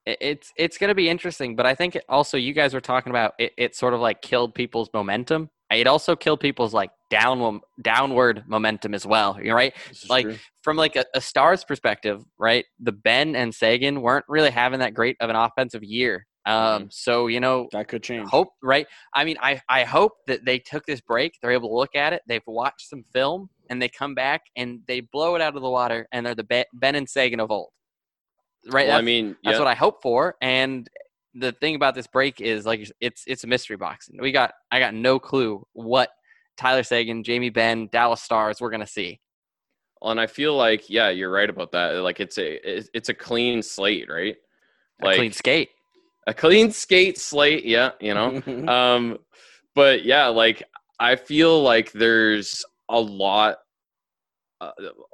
it's 0.07 0.53
it's 0.57 0.79
going 0.79 0.89
to 0.89 0.95
be 0.95 1.09
interesting, 1.09 1.57
but 1.57 1.67
I 1.67 1.75
think 1.75 1.99
also 2.09 2.37
you 2.37 2.53
guys 2.53 2.73
were 2.73 2.81
talking 2.81 3.11
about 3.11 3.35
it, 3.39 3.53
it 3.57 3.77
sort 3.77 3.93
of 3.93 4.01
like 4.01 4.23
killed 4.23 4.55
people's 4.55 4.89
momentum. 4.95 5.51
It 5.71 5.89
also 5.89 6.15
killed 6.15 6.39
people's 6.39 6.73
like 6.73 6.91
down 7.11 7.61
downward 7.83 8.45
momentum 8.47 8.95
as 8.95 9.05
well. 9.05 9.37
You're 9.43 9.57
right. 9.57 9.75
Like 10.09 10.25
true. 10.25 10.37
from 10.63 10.77
like 10.77 10.95
a, 10.95 11.05
a 11.15 11.21
stars 11.21 11.65
perspective, 11.65 12.25
right? 12.39 12.65
The 12.79 12.93
Benn 12.93 13.35
and 13.35 13.53
Seguin 13.53 14.01
weren't 14.01 14.25
really 14.29 14.51
having 14.51 14.79
that 14.79 14.95
great 14.95 15.17
of 15.21 15.29
an 15.29 15.37
offensive 15.37 15.83
year. 15.83 16.27
Um, 16.47 16.89
so 16.93 17.27
you 17.27 17.41
know, 17.41 17.69
that 17.73 17.89
could 17.89 18.05
change. 18.05 18.29
hope 18.29 18.51
right. 18.63 18.87
I 19.13 19.25
mean, 19.25 19.37
I 19.43 19.61
I 19.69 19.83
hope 19.83 20.13
that 20.29 20.45
they 20.45 20.61
took 20.61 20.87
this 20.87 21.01
break. 21.01 21.35
They're 21.43 21.51
able 21.51 21.71
to 21.71 21.75
look 21.75 21.97
at 21.97 22.13
it. 22.13 22.23
They've 22.29 22.41
watched 22.47 22.89
some 22.89 23.03
film, 23.13 23.51
and 23.69 23.83
they 23.83 23.89
come 23.89 24.15
back 24.15 24.43
and 24.55 24.81
they 24.87 25.01
blow 25.01 25.35
it 25.35 25.43
out 25.43 25.57
of 25.57 25.63
the 25.63 25.69
water, 25.69 26.07
and 26.13 26.25
they're 26.25 26.37
the 26.37 26.65
Benn 26.73 26.95
and 26.95 27.09
Seguin 27.09 27.41
of 27.41 27.51
old. 27.51 27.71
Right. 28.69 28.89
Well, 28.89 28.99
I 28.99 29.03
mean, 29.03 29.37
that's 29.45 29.55
yeah. 29.55 29.59
what 29.59 29.69
I 29.69 29.75
hope 29.75 30.03
for. 30.03 30.37
And 30.41 30.89
the 31.35 31.53
thing 31.53 31.75
about 31.75 31.95
this 31.95 32.07
break 32.07 32.41
is 32.41 32.67
like 32.67 32.91
it's 33.01 33.25
it's 33.27 33.45
a 33.45 33.47
mystery 33.47 33.77
box. 33.77 34.09
We 34.19 34.33
got 34.33 34.53
I 34.71 34.79
got 34.79 34.95
no 34.95 35.19
clue 35.19 35.65
what 35.73 36.11
Tyler 36.57 36.83
Seguin, 36.83 37.23
Jamie 37.23 37.51
Benn, 37.51 37.89
Dallas 37.93 38.23
Stars 38.23 38.61
we're 38.61 38.71
gonna 38.71 38.87
see. 38.87 39.21
Well, 40.01 40.11
and 40.11 40.21
I 40.21 40.27
feel 40.27 40.57
like 40.57 40.89
yeah, 40.89 41.11
you're 41.11 41.31
right 41.31 41.49
about 41.49 41.73
that. 41.73 41.93
Like 42.03 42.21
it's 42.21 42.39
a 42.39 42.55
it's- 42.69 43.09
a 43.09 43.15
clean 43.15 43.63
slate, 43.63 44.11
right? 44.11 44.37
A 45.03 45.15
clean 45.15 45.33
skate. 45.33 45.69
a 46.27 46.35
clean 46.35 46.73
skate 46.73 47.19
slate. 47.19 47.65
Yeah, 47.65 47.91
you 48.01 48.15
know. 48.15 48.43
um, 48.69 49.19
but 49.75 50.05
yeah, 50.05 50.27
like 50.29 50.63
I 50.99 51.17
feel 51.17 51.63
like 51.63 51.93
there's 51.93 52.65
a 52.89 52.99
lot. 52.99 53.59
Uh, 54.59 54.71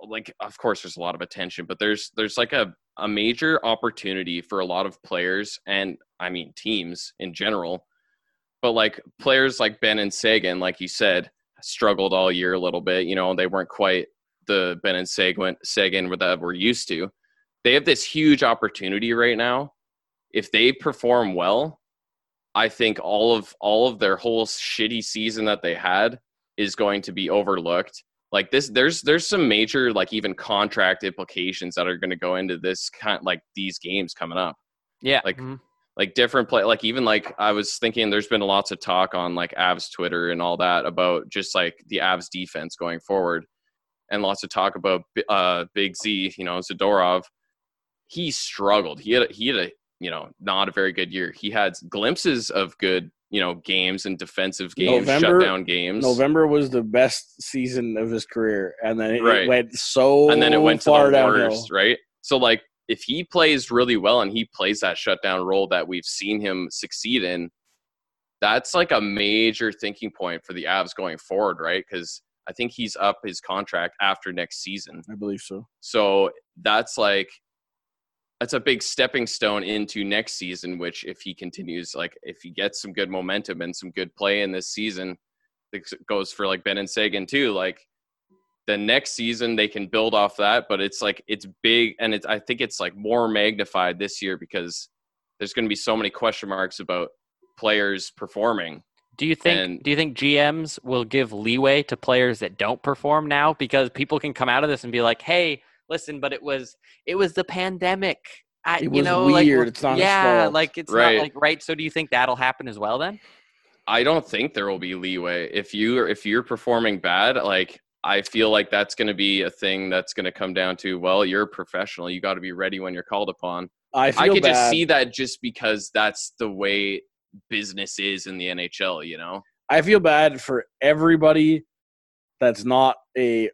like, 0.07 0.33
of 0.39 0.57
course, 0.57 0.83
there's 0.83 0.97
a 0.97 1.01
lot 1.01 1.17
of 1.17 1.21
attention, 1.21 1.67
but 1.67 1.81
there's 1.81 2.13
there's 2.17 2.39
like 2.39 2.53
a 2.53 2.73
a 2.99 3.09
major 3.09 3.65
opportunity 3.65 4.41
for 4.41 4.61
a 4.61 4.67
lot 4.67 4.87
of 4.87 5.03
players 5.03 5.59
and 5.67 5.97
I 6.21 6.31
mean 6.31 6.53
teams 6.57 7.15
in 7.19 7.35
general. 7.35 7.87
But 8.61 8.73
like 8.73 9.01
players 9.19 9.59
like 9.59 9.81
Benn 9.81 9.99
and 9.99 10.13
Seguin, 10.13 10.61
like 10.61 10.81
you 10.81 10.89
said, 10.89 11.31
struggled 11.63 12.13
all 12.13 12.31
year 12.31 12.55
a 12.55 12.61
little 12.61 12.81
bit. 12.81 13.07
You 13.07 13.17
know, 13.17 13.35
they 13.35 13.47
weren't 13.47 13.69
quite 13.69 14.07
the 14.47 14.79
Benn 14.83 14.97
and 14.97 15.09
Seguin 15.09 15.57
Seguin 15.65 16.11
that 16.19 16.41
we're 16.41 16.53
used 16.53 16.89
to. 16.89 17.11
They 17.65 17.75
have 17.75 17.85
this 17.85 18.05
huge 18.05 18.43
opportunity 18.43 19.13
right 19.13 19.37
now. 19.37 19.73
If 20.33 20.51
they 20.51 20.73
perform 20.73 21.35
well, 21.35 21.81
I 22.55 22.69
think 22.69 22.99
all 23.03 23.35
of 23.35 23.55
all 23.61 23.89
of 23.89 23.99
their 23.99 24.17
whole 24.17 24.47
shitty 24.47 25.03
season 25.03 25.45
that 25.47 25.63
they 25.63 25.75
had 25.75 26.19
is 26.57 26.75
going 26.75 27.03
to 27.03 27.13
be 27.13 27.31
overlooked. 27.31 28.03
Like 28.33 28.51
this, 28.51 28.71
there's 28.71 29.03
there's 29.03 29.27
some 29.27 29.49
major 29.49 29.93
like 29.93 30.13
even 30.13 30.35
contract 30.35 31.05
implications 31.05 31.75
that 31.75 31.87
are 31.87 31.99
going 31.99 32.11
to 32.11 32.17
go 32.17 32.37
into 32.37 32.59
this 32.59 32.89
kind 32.89 33.23
like 33.23 33.41
these 33.55 33.79
games 33.79 34.15
coming 34.15 34.39
up. 34.39 34.57
Yeah. 35.03 35.21
Like 35.25 35.37
mhm. 35.39 35.61
like 35.97 36.15
different 36.15 36.49
play 36.49 36.65
like 36.65 36.83
even 36.85 37.05
like 37.05 37.35
I 37.39 37.53
was 37.53 37.77
thinking 37.77 38.09
there's 38.09 38.29
been 38.29 38.41
lots 38.41 38.71
of 38.71 38.81
talk 38.81 39.15
on 39.15 39.35
like 39.35 39.53
Avs 39.57 39.93
Twitter 39.93 40.31
and 40.31 40.41
all 40.41 40.57
that 40.57 40.87
about 40.87 41.29
just 41.29 41.55
like 41.55 41.75
the 41.89 41.99
Avs 41.99 42.29
defense 42.31 42.75
going 42.77 43.01
forward 43.01 43.45
and 44.11 44.23
lots 44.23 44.43
of 44.43 44.51
talk 44.51 44.77
about 44.77 45.03
uh 45.29 45.67
Big 45.75 45.97
Z, 45.97 46.35
you 46.39 46.45
know, 46.45 46.59
Zadorov. 46.59 47.25
He 48.07 48.31
struggled. 48.31 49.01
He 49.01 49.13
had 49.13 49.31
a, 49.31 49.33
he 49.33 49.49
had 49.49 49.57
a 49.57 49.71
you 50.03 50.11
know, 50.11 50.29
not 50.41 50.69
a 50.69 50.73
very 50.73 50.93
good 50.93 51.13
year. 51.13 51.33
He 51.35 51.49
had 51.49 51.75
glimpses 51.89 52.51
of 52.51 52.77
good, 52.79 53.13
you 53.33 53.41
know, 53.41 53.55
games 53.65 54.05
and 54.07 54.19
defensive 54.19 54.75
games, 54.77 55.07
November- 55.07 55.41
shutdown 55.41 55.65
games. 55.65 56.05
November 56.05 56.47
was 56.47 56.69
the 56.71 56.83
best 56.83 57.43
season 57.43 57.97
of 57.97 58.11
his 58.11 58.27
career, 58.27 58.75
and 58.85 59.01
then 59.01 59.15
it, 59.17 59.23
Right. 59.23 59.43
it 59.45 59.49
went 59.49 59.73
so 59.75 60.31
and 60.31 60.41
then 60.41 60.53
it 60.53 60.61
went 60.61 60.83
to 60.83 60.91
far 60.91 61.07
the 61.07 61.13
downhill. 61.13 61.49
worst, 61.49 61.71
right? 61.71 61.99
So 62.21 62.37
like 62.37 62.63
if 62.89 63.03
he 63.03 63.25
plays 63.25 63.71
really 63.71 63.97
well 63.97 64.21
and 64.21 64.31
he 64.31 64.45
plays 64.55 64.81
that 64.81 64.99
shutdown 64.99 65.41
role 65.43 65.67
that 65.69 65.89
we've 65.89 66.05
seen 66.05 66.41
him 66.43 66.69
succeed 66.71 67.25
in, 67.25 67.49
that's 68.43 68.75
like 68.75 68.93
a 68.93 69.01
major 69.01 69.73
thinking 69.73 70.11
point 70.11 70.45
for 70.45 70.53
the 70.53 70.65
Avs 70.65 70.95
going 70.95 71.17
forward, 71.17 71.59
right? 71.59 71.85
Because 71.89 72.21
I 72.49 72.53
think 72.53 72.73
he's 72.73 72.97
up 72.97 73.19
his 73.25 73.41
contract 73.41 73.95
after 74.03 74.31
next 74.33 74.63
season. 74.63 75.01
I 75.11 75.15
believe 75.15 75.41
so. 75.41 75.67
So 75.81 76.31
that's 76.61 76.99
like 76.99 77.31
that's 78.43 78.55
a 78.55 78.61
big 78.61 78.83
stepping 78.83 79.25
stone 79.25 79.63
into 79.63 80.03
next 80.03 80.33
season, 80.33 80.77
which 80.77 81.05
if 81.05 81.21
he 81.21 81.33
continues, 81.33 81.95
like 81.95 82.19
if 82.25 82.43
he 82.43 82.51
gets 82.51 82.83
some 82.83 82.93
good 82.93 83.09
momentum 83.09 83.61
and 83.63 83.75
some 83.75 83.93
good 83.93 84.13
play 84.17 84.43
in 84.43 84.51
this 84.51 84.67
season, 84.67 85.17
it 85.73 85.89
goes 86.09 86.33
for 86.33 86.45
like 86.49 86.65
Benn 86.65 86.79
and 86.79 86.91
Seguin 86.91 87.25
too. 87.25 87.53
Like 87.53 87.87
the 88.67 88.77
next 88.77 89.13
season 89.13 89.55
they 89.55 89.69
can 89.69 89.87
build 89.87 90.13
off 90.13 90.39
that, 90.39 90.65
but 90.69 90.81
it's 90.81 91.01
like 91.01 91.23
it's 91.29 91.47
big 91.63 91.95
and 92.01 92.13
it's 92.13 92.27
I 92.27 92.41
think 92.41 92.61
it's 92.61 92.81
like 92.81 92.97
more 92.97 93.29
magnified 93.29 94.01
this 94.01 94.21
year 94.21 94.37
because 94.37 94.89
there's 95.39 95.53
gonna 95.53 95.69
be 95.69 95.77
so 95.77 95.97
many 95.97 96.11
question 96.11 96.49
marks 96.49 96.81
about 96.81 97.11
players 97.57 98.11
performing. 98.11 98.83
Do 99.19 99.25
you 99.25 99.37
think 99.37 99.57
And- 99.57 99.83
do 99.85 99.91
you 99.93 99.97
think 99.97 100.19
GMs 100.19 100.81
will 100.83 101.05
give 101.05 101.33
leeway 101.33 101.85
to 101.85 101.97
players 101.97 102.41
that 102.41 102.59
don't 102.59 102.83
perform 102.83 103.29
now 103.29 103.55
because 103.55 103.89
people 103.91 104.19
can 104.19 104.35
come 104.35 104.49
out 104.49 104.65
of 104.65 104.69
this 104.69 104.83
and 104.83 104.93
be 104.93 105.01
like, 105.01 105.23
"Hey, 105.23 105.63
listen, 105.89 106.21
but 106.21 106.33
it 106.33 106.43
was 106.43 106.77
it 107.07 107.15
was 107.15 107.33
the 107.33 107.45
pandemic." 107.45 108.19
I, 108.65 108.77
It 108.79 108.83
you 108.85 108.91
was 108.91 109.05
know, 109.05 109.27
weird. 109.27 109.59
Like, 109.59 109.69
It's 109.69 109.83
not 109.83 109.99
yeah, 109.99 110.49
like 110.53 110.79
it's 110.79 110.93
Right. 110.93 111.17
not 111.17 111.23
like 111.23 111.33
right. 111.35 111.63
So 111.63 111.75
do 111.75 111.83
you 111.83 111.91
think 111.91 112.11
that'll 112.11 112.37
happen 112.37 112.69
as 112.69 112.79
well 112.79 112.97
then? 112.99 113.19
I 113.89 114.05
don't 114.05 114.27
think 114.27 114.55
there 114.55 114.69
will 114.69 114.79
be 114.79 114.95
leeway 114.95 115.51
if 115.53 115.75
you 115.75 116.07
if 116.07 116.25
you're 116.25 116.45
performing 116.45 117.01
bad. 117.01 117.37
Like 117.37 117.81
I 118.05 118.23
feel 118.23 118.51
like 118.51 118.71
that's 118.71 118.95
going 118.95 119.09
to 119.09 119.15
be 119.15 119.43
a 119.43 119.51
thing 119.51 119.91
that's 119.91 120.13
going 120.13 120.25
to 120.25 120.33
come 120.33 120.55
down 120.55 120.77
to 120.79 120.99
well, 120.99 121.25
you're 121.25 121.43
a 121.43 121.47
professional. 121.49 122.09
You 122.09 122.21
got 122.21 122.35
to 122.35 122.41
be 122.41 122.53
ready 122.53 122.79
when 122.81 122.95
you're 122.95 123.03
called 123.03 123.29
upon. 123.29 123.69
I 123.95 124.09
I 124.09 124.13
feel 124.13 124.35
could 124.35 124.43
bad. 124.45 124.51
just 124.55 124.71
see 124.71 124.85
that 124.87 125.13
just 125.13 125.43
because 125.43 125.91
that's 125.93 126.33
the 126.39 126.49
way 126.49 127.03
business 127.51 127.99
is 127.99 128.27
in 128.27 128.39
the 128.39 128.47
NHL. 128.49 129.07
You 129.07 129.19
know, 129.19 129.43
I 129.69 129.83
feel 129.83 130.01
bad 130.01 130.41
for 130.41 130.65
everybody 130.81 131.65
that's 132.41 132.65
not 132.65 132.97
a 133.19 133.51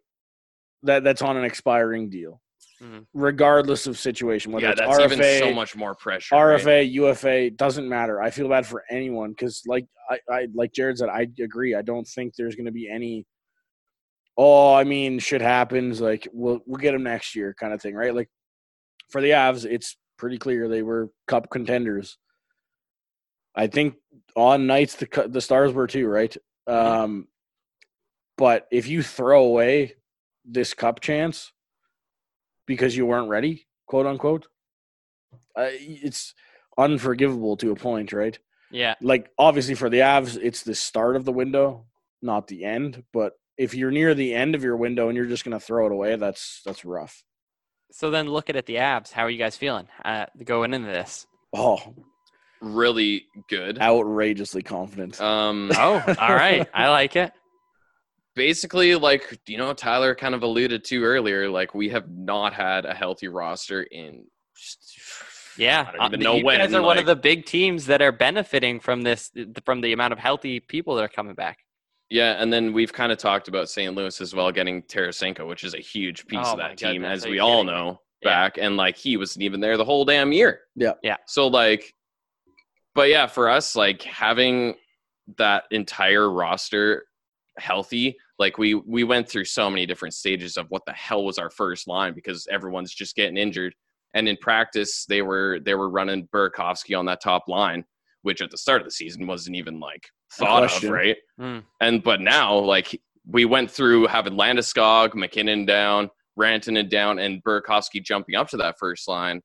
that 0.83 1.03
that's 1.03 1.21
on 1.21 1.37
an 1.37 1.43
expiring 1.43 2.09
deal, 2.09 2.41
Mhm. 2.81 3.05
regardless 3.13 3.87
of 3.87 3.97
situation. 3.97 4.51
Whether 4.51 4.67
yeah, 4.67 4.71
it's 4.71 4.79
that's 4.81 4.97
RFA, 4.99 5.05
even 5.39 5.49
so 5.49 5.53
much 5.53 5.75
more 5.75 5.95
pressure. 5.95 6.35
right? 6.35 6.59
RFA, 6.59 6.83
UFA 6.93 7.49
doesn't 7.49 7.87
matter. 7.87 8.21
I 8.21 8.29
feel 8.29 8.47
bad 8.49 8.65
for 8.65 8.83
anyone 8.89 9.31
because, 9.31 9.61
like 9.67 9.85
I, 10.09 10.19
I, 10.29 10.47
like 10.53 10.71
Jared 10.73 10.97
said, 10.97 11.09
I 11.09 11.27
agree. 11.41 11.75
I 11.75 11.81
don't 11.81 12.07
think 12.07 12.35
there's 12.35 12.55
going 12.55 12.65
to 12.65 12.71
be 12.71 12.89
any. 12.89 13.25
Oh, 14.37 14.73
I 14.73 14.85
mean, 14.85 15.19
shit 15.19 15.41
happens. 15.41 15.99
Like 15.99 16.27
we'll 16.31 16.61
we'll 16.65 16.79
get 16.79 16.93
him 16.95 17.03
next 17.03 17.35
year, 17.35 17.53
kind 17.59 17.73
of 17.73 17.81
thing, 17.81 17.93
right? 17.95 18.15
Like 18.15 18.29
for 19.09 19.21
the 19.21 19.31
Avs, 19.31 19.65
it's 19.65 19.97
pretty 20.17 20.37
clear 20.37 20.67
they 20.69 20.81
were 20.81 21.09
Cup 21.27 21.49
contenders. 21.49 22.17
I 23.55 23.67
think 23.67 23.95
on 24.35 24.67
nights 24.67 24.95
the 24.95 25.27
the 25.29 25.41
Stars 25.41 25.73
were 25.73 25.87
too, 25.87 26.07
right? 26.07 26.35
Um, 26.67 27.27
but 28.37 28.67
if 28.71 28.87
you 28.87 29.03
throw 29.03 29.43
away 29.43 29.95
this 30.49 30.73
Cup 30.73 30.99
chance 30.99 31.51
because 32.65 32.95
you 32.95 33.05
weren't 33.05 33.29
ready, 33.29 33.67
quote 33.87 34.05
unquote, 34.05 34.47
uh, 35.55 35.69
it's 35.71 36.33
unforgivable 36.77 37.57
to 37.57 37.71
a 37.71 37.75
point, 37.75 38.13
right? 38.13 38.37
Yeah. 38.71 38.95
Like 39.01 39.29
obviously 39.37 39.75
for 39.75 39.89
the 39.89 39.99
Avs, 39.99 40.37
it's 40.41 40.63
the 40.63 40.75
start 40.75 41.15
of 41.15 41.25
the 41.25 41.31
window, 41.31 41.85
not 42.21 42.47
the 42.47 42.63
end. 42.65 43.03
But 43.11 43.33
if 43.57 43.73
you're 43.73 43.91
near 43.91 44.13
the 44.13 44.33
end 44.33 44.55
of 44.55 44.63
your 44.63 44.77
window 44.77 45.07
and 45.09 45.17
you're 45.17 45.25
just 45.25 45.43
gonna 45.43 45.59
throw 45.59 45.85
it 45.87 45.91
away, 45.91 46.15
that's 46.15 46.61
that's 46.65 46.85
rough. 46.85 47.23
So 47.91 48.11
then 48.11 48.27
looking 48.27 48.55
at 48.55 48.67
the 48.67 48.75
Avs, 48.75 49.11
how 49.11 49.23
are 49.23 49.29
you 49.29 49.39
guys 49.39 49.57
feeling 49.57 49.87
uh, 50.05 50.27
going 50.43 50.73
into 50.73 50.87
this? 50.87 51.25
Oh, 51.53 51.95
Really 52.61 53.25
good. 53.47 53.79
outrageously 53.79 54.61
confident. 54.63 55.19
Um, 55.19 55.71
Oh, 55.75 56.03
all 56.19 56.33
right. 56.35 56.67
I 56.73 56.89
like 56.89 57.15
it. 57.15 57.31
Basically, 58.39 58.95
like 58.95 59.37
you 59.47 59.57
know, 59.57 59.73
Tyler 59.73 60.15
kind 60.15 60.33
of 60.33 60.43
alluded 60.43 60.85
to 60.85 61.03
earlier, 61.03 61.49
like 61.49 61.75
we 61.75 61.89
have 61.89 62.09
not 62.09 62.53
had 62.53 62.85
a 62.85 62.93
healthy 62.93 63.27
roster 63.27 63.83
in. 63.83 64.25
Yeah, 65.57 65.85
I 65.89 65.91
don't 65.91 66.01
uh, 66.01 66.07
even 66.07 66.19
know 66.21 66.35
you 66.37 66.45
when. 66.45 66.59
guys 66.59 66.73
are 66.73 66.81
one 66.81 66.97
of 66.97 67.05
the 67.05 67.17
big 67.17 67.45
teams 67.45 67.85
that 67.87 68.01
are 68.01 68.13
benefiting 68.13 68.79
from 68.79 69.01
this, 69.01 69.29
from 69.65 69.81
the 69.81 69.91
amount 69.91 70.13
of 70.13 70.19
healthy 70.19 70.61
people 70.61 70.95
that 70.95 71.03
are 71.03 71.09
coming 71.09 71.35
back. 71.35 71.57
Yeah, 72.09 72.41
and 72.41 72.51
then 72.51 72.71
we've 72.71 72.93
kind 72.93 73.11
of 73.11 73.17
talked 73.17 73.49
about 73.49 73.69
St. 73.69 73.93
Louis 73.93 74.21
as 74.21 74.33
well, 74.33 74.51
getting 74.53 74.83
Tarasenko, 74.83 75.45
which 75.45 75.65
is 75.65 75.73
a 75.73 75.79
huge 75.79 76.25
piece 76.25 76.39
Oh 76.45 76.53
of 76.53 76.59
that 76.59 76.77
team, 76.77 77.01
goodness, 77.01 77.25
as 77.25 77.29
we 77.29 77.39
all 77.39 77.65
know 77.65 77.99
Yeah. 78.21 78.29
back. 78.29 78.57
And 78.57 78.77
like 78.77 78.95
he 78.95 79.17
wasn't 79.17 79.43
even 79.43 79.59
there 79.59 79.75
the 79.75 79.85
whole 79.85 80.05
damn 80.05 80.31
year. 80.31 80.61
Yeah. 80.77 80.93
Yeah. 81.03 81.17
So 81.27 81.47
like, 81.47 81.93
but 82.95 83.09
yeah, 83.09 83.27
for 83.27 83.49
us, 83.49 83.75
like 83.75 84.01
having 84.01 84.75
that 85.37 85.65
entire 85.71 86.31
roster 86.31 87.03
healthy, 87.59 88.17
like 88.37 88.57
we 88.57 88.75
we 88.75 89.03
went 89.03 89.29
through 89.29 89.45
so 89.45 89.69
many 89.69 89.85
different 89.85 90.13
stages 90.13 90.57
of 90.57 90.65
what 90.69 90.85
the 90.85 90.93
hell 90.93 91.25
was 91.25 91.37
our 91.37 91.49
first 91.49 91.87
line 91.87 92.13
because 92.13 92.47
everyone's 92.51 92.93
just 92.93 93.15
getting 93.15 93.37
injured. 93.37 93.73
And 94.13 94.27
in 94.27 94.37
practice, 94.37 95.05
they 95.05 95.21
were 95.21 95.59
they 95.63 95.75
were 95.75 95.89
running 95.89 96.27
Burakovsky 96.33 96.97
on 96.97 97.05
that 97.05 97.21
top 97.21 97.47
line, 97.47 97.85
which 98.23 98.41
at 98.41 98.51
the 98.51 98.57
start 98.57 98.81
of 98.81 98.85
the 98.85 98.91
season 98.91 99.27
wasn't 99.27 99.55
even 99.55 99.79
like 99.79 100.03
thought 100.33 100.63
of, 100.63 100.89
right? 100.89 101.17
Mm. 101.39 101.63
And 101.81 102.03
but 102.03 102.21
now, 102.21 102.57
like 102.57 102.99
we 103.27 103.45
went 103.45 103.69
through 103.69 104.07
having 104.07 104.33
Landeskog, 104.33 105.13
MacKinnon 105.13 105.65
down, 105.65 106.09
Rantanen 106.39 106.89
down, 106.89 107.19
and 107.19 107.43
Burakovsky 107.43 108.03
jumping 108.03 108.35
up 108.35 108.47
to 108.49 108.57
that 108.57 108.79
first 108.79 109.07
line, 109.07 109.41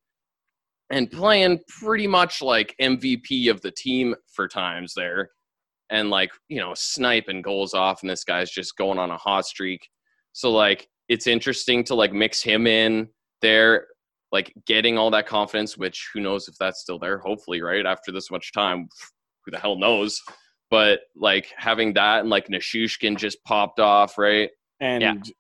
and 0.91 1.11
playing 1.11 1.61
pretty 1.81 2.07
much 2.07 2.41
like 2.41 2.75
MVP 2.81 3.51
of 3.51 3.61
the 3.61 3.71
team 3.71 4.15
for 4.33 4.49
times 4.49 4.95
there, 4.95 5.31
and 5.91 6.11
like 6.11 6.31
you 6.49 6.61
know 6.61 6.73
sniping 6.75 7.43
goals 7.43 7.75
off, 7.75 8.03
and 8.03 8.11
this 8.11 8.25
guy's 8.25 8.51
just 8.51 8.77
going 8.77 8.99
on 8.99 9.11
a 9.11 9.17
hot 9.17 9.47
streak. 9.47 9.89
So 10.33 10.51
like 10.51 10.89
it's 11.09 11.27
interesting 11.27 11.85
to 11.85 11.95
like 11.95 12.13
mix 12.13 12.43
him 12.43 12.67
in 12.67 13.09
there, 13.43 13.87
like 14.33 14.53
getting 14.67 14.97
all 14.99 15.11
that 15.11 15.27
confidence. 15.27 15.77
Which 15.77 16.09
who 16.13 16.21
knows 16.21 16.49
if 16.49 16.57
that's 16.59 16.81
still 16.81 16.99
there? 16.99 17.19
Hopefully, 17.19 17.61
right 17.63 17.85
after 17.87 18.11
this 18.13 18.31
much 18.31 18.53
time, 18.53 18.89
who 19.45 19.51
the 19.51 19.59
hell 19.59 19.77
knows? 19.77 20.21
But 20.71 21.01
like 21.15 21.53
having 21.57 21.93
that 21.95 22.21
and 22.21 22.31
like 22.31 22.49
Nichushkin 22.49 23.17
just 23.17 23.43
popped 23.45 23.79
off, 23.81 24.19
right? 24.19 24.51
and 24.81 25.31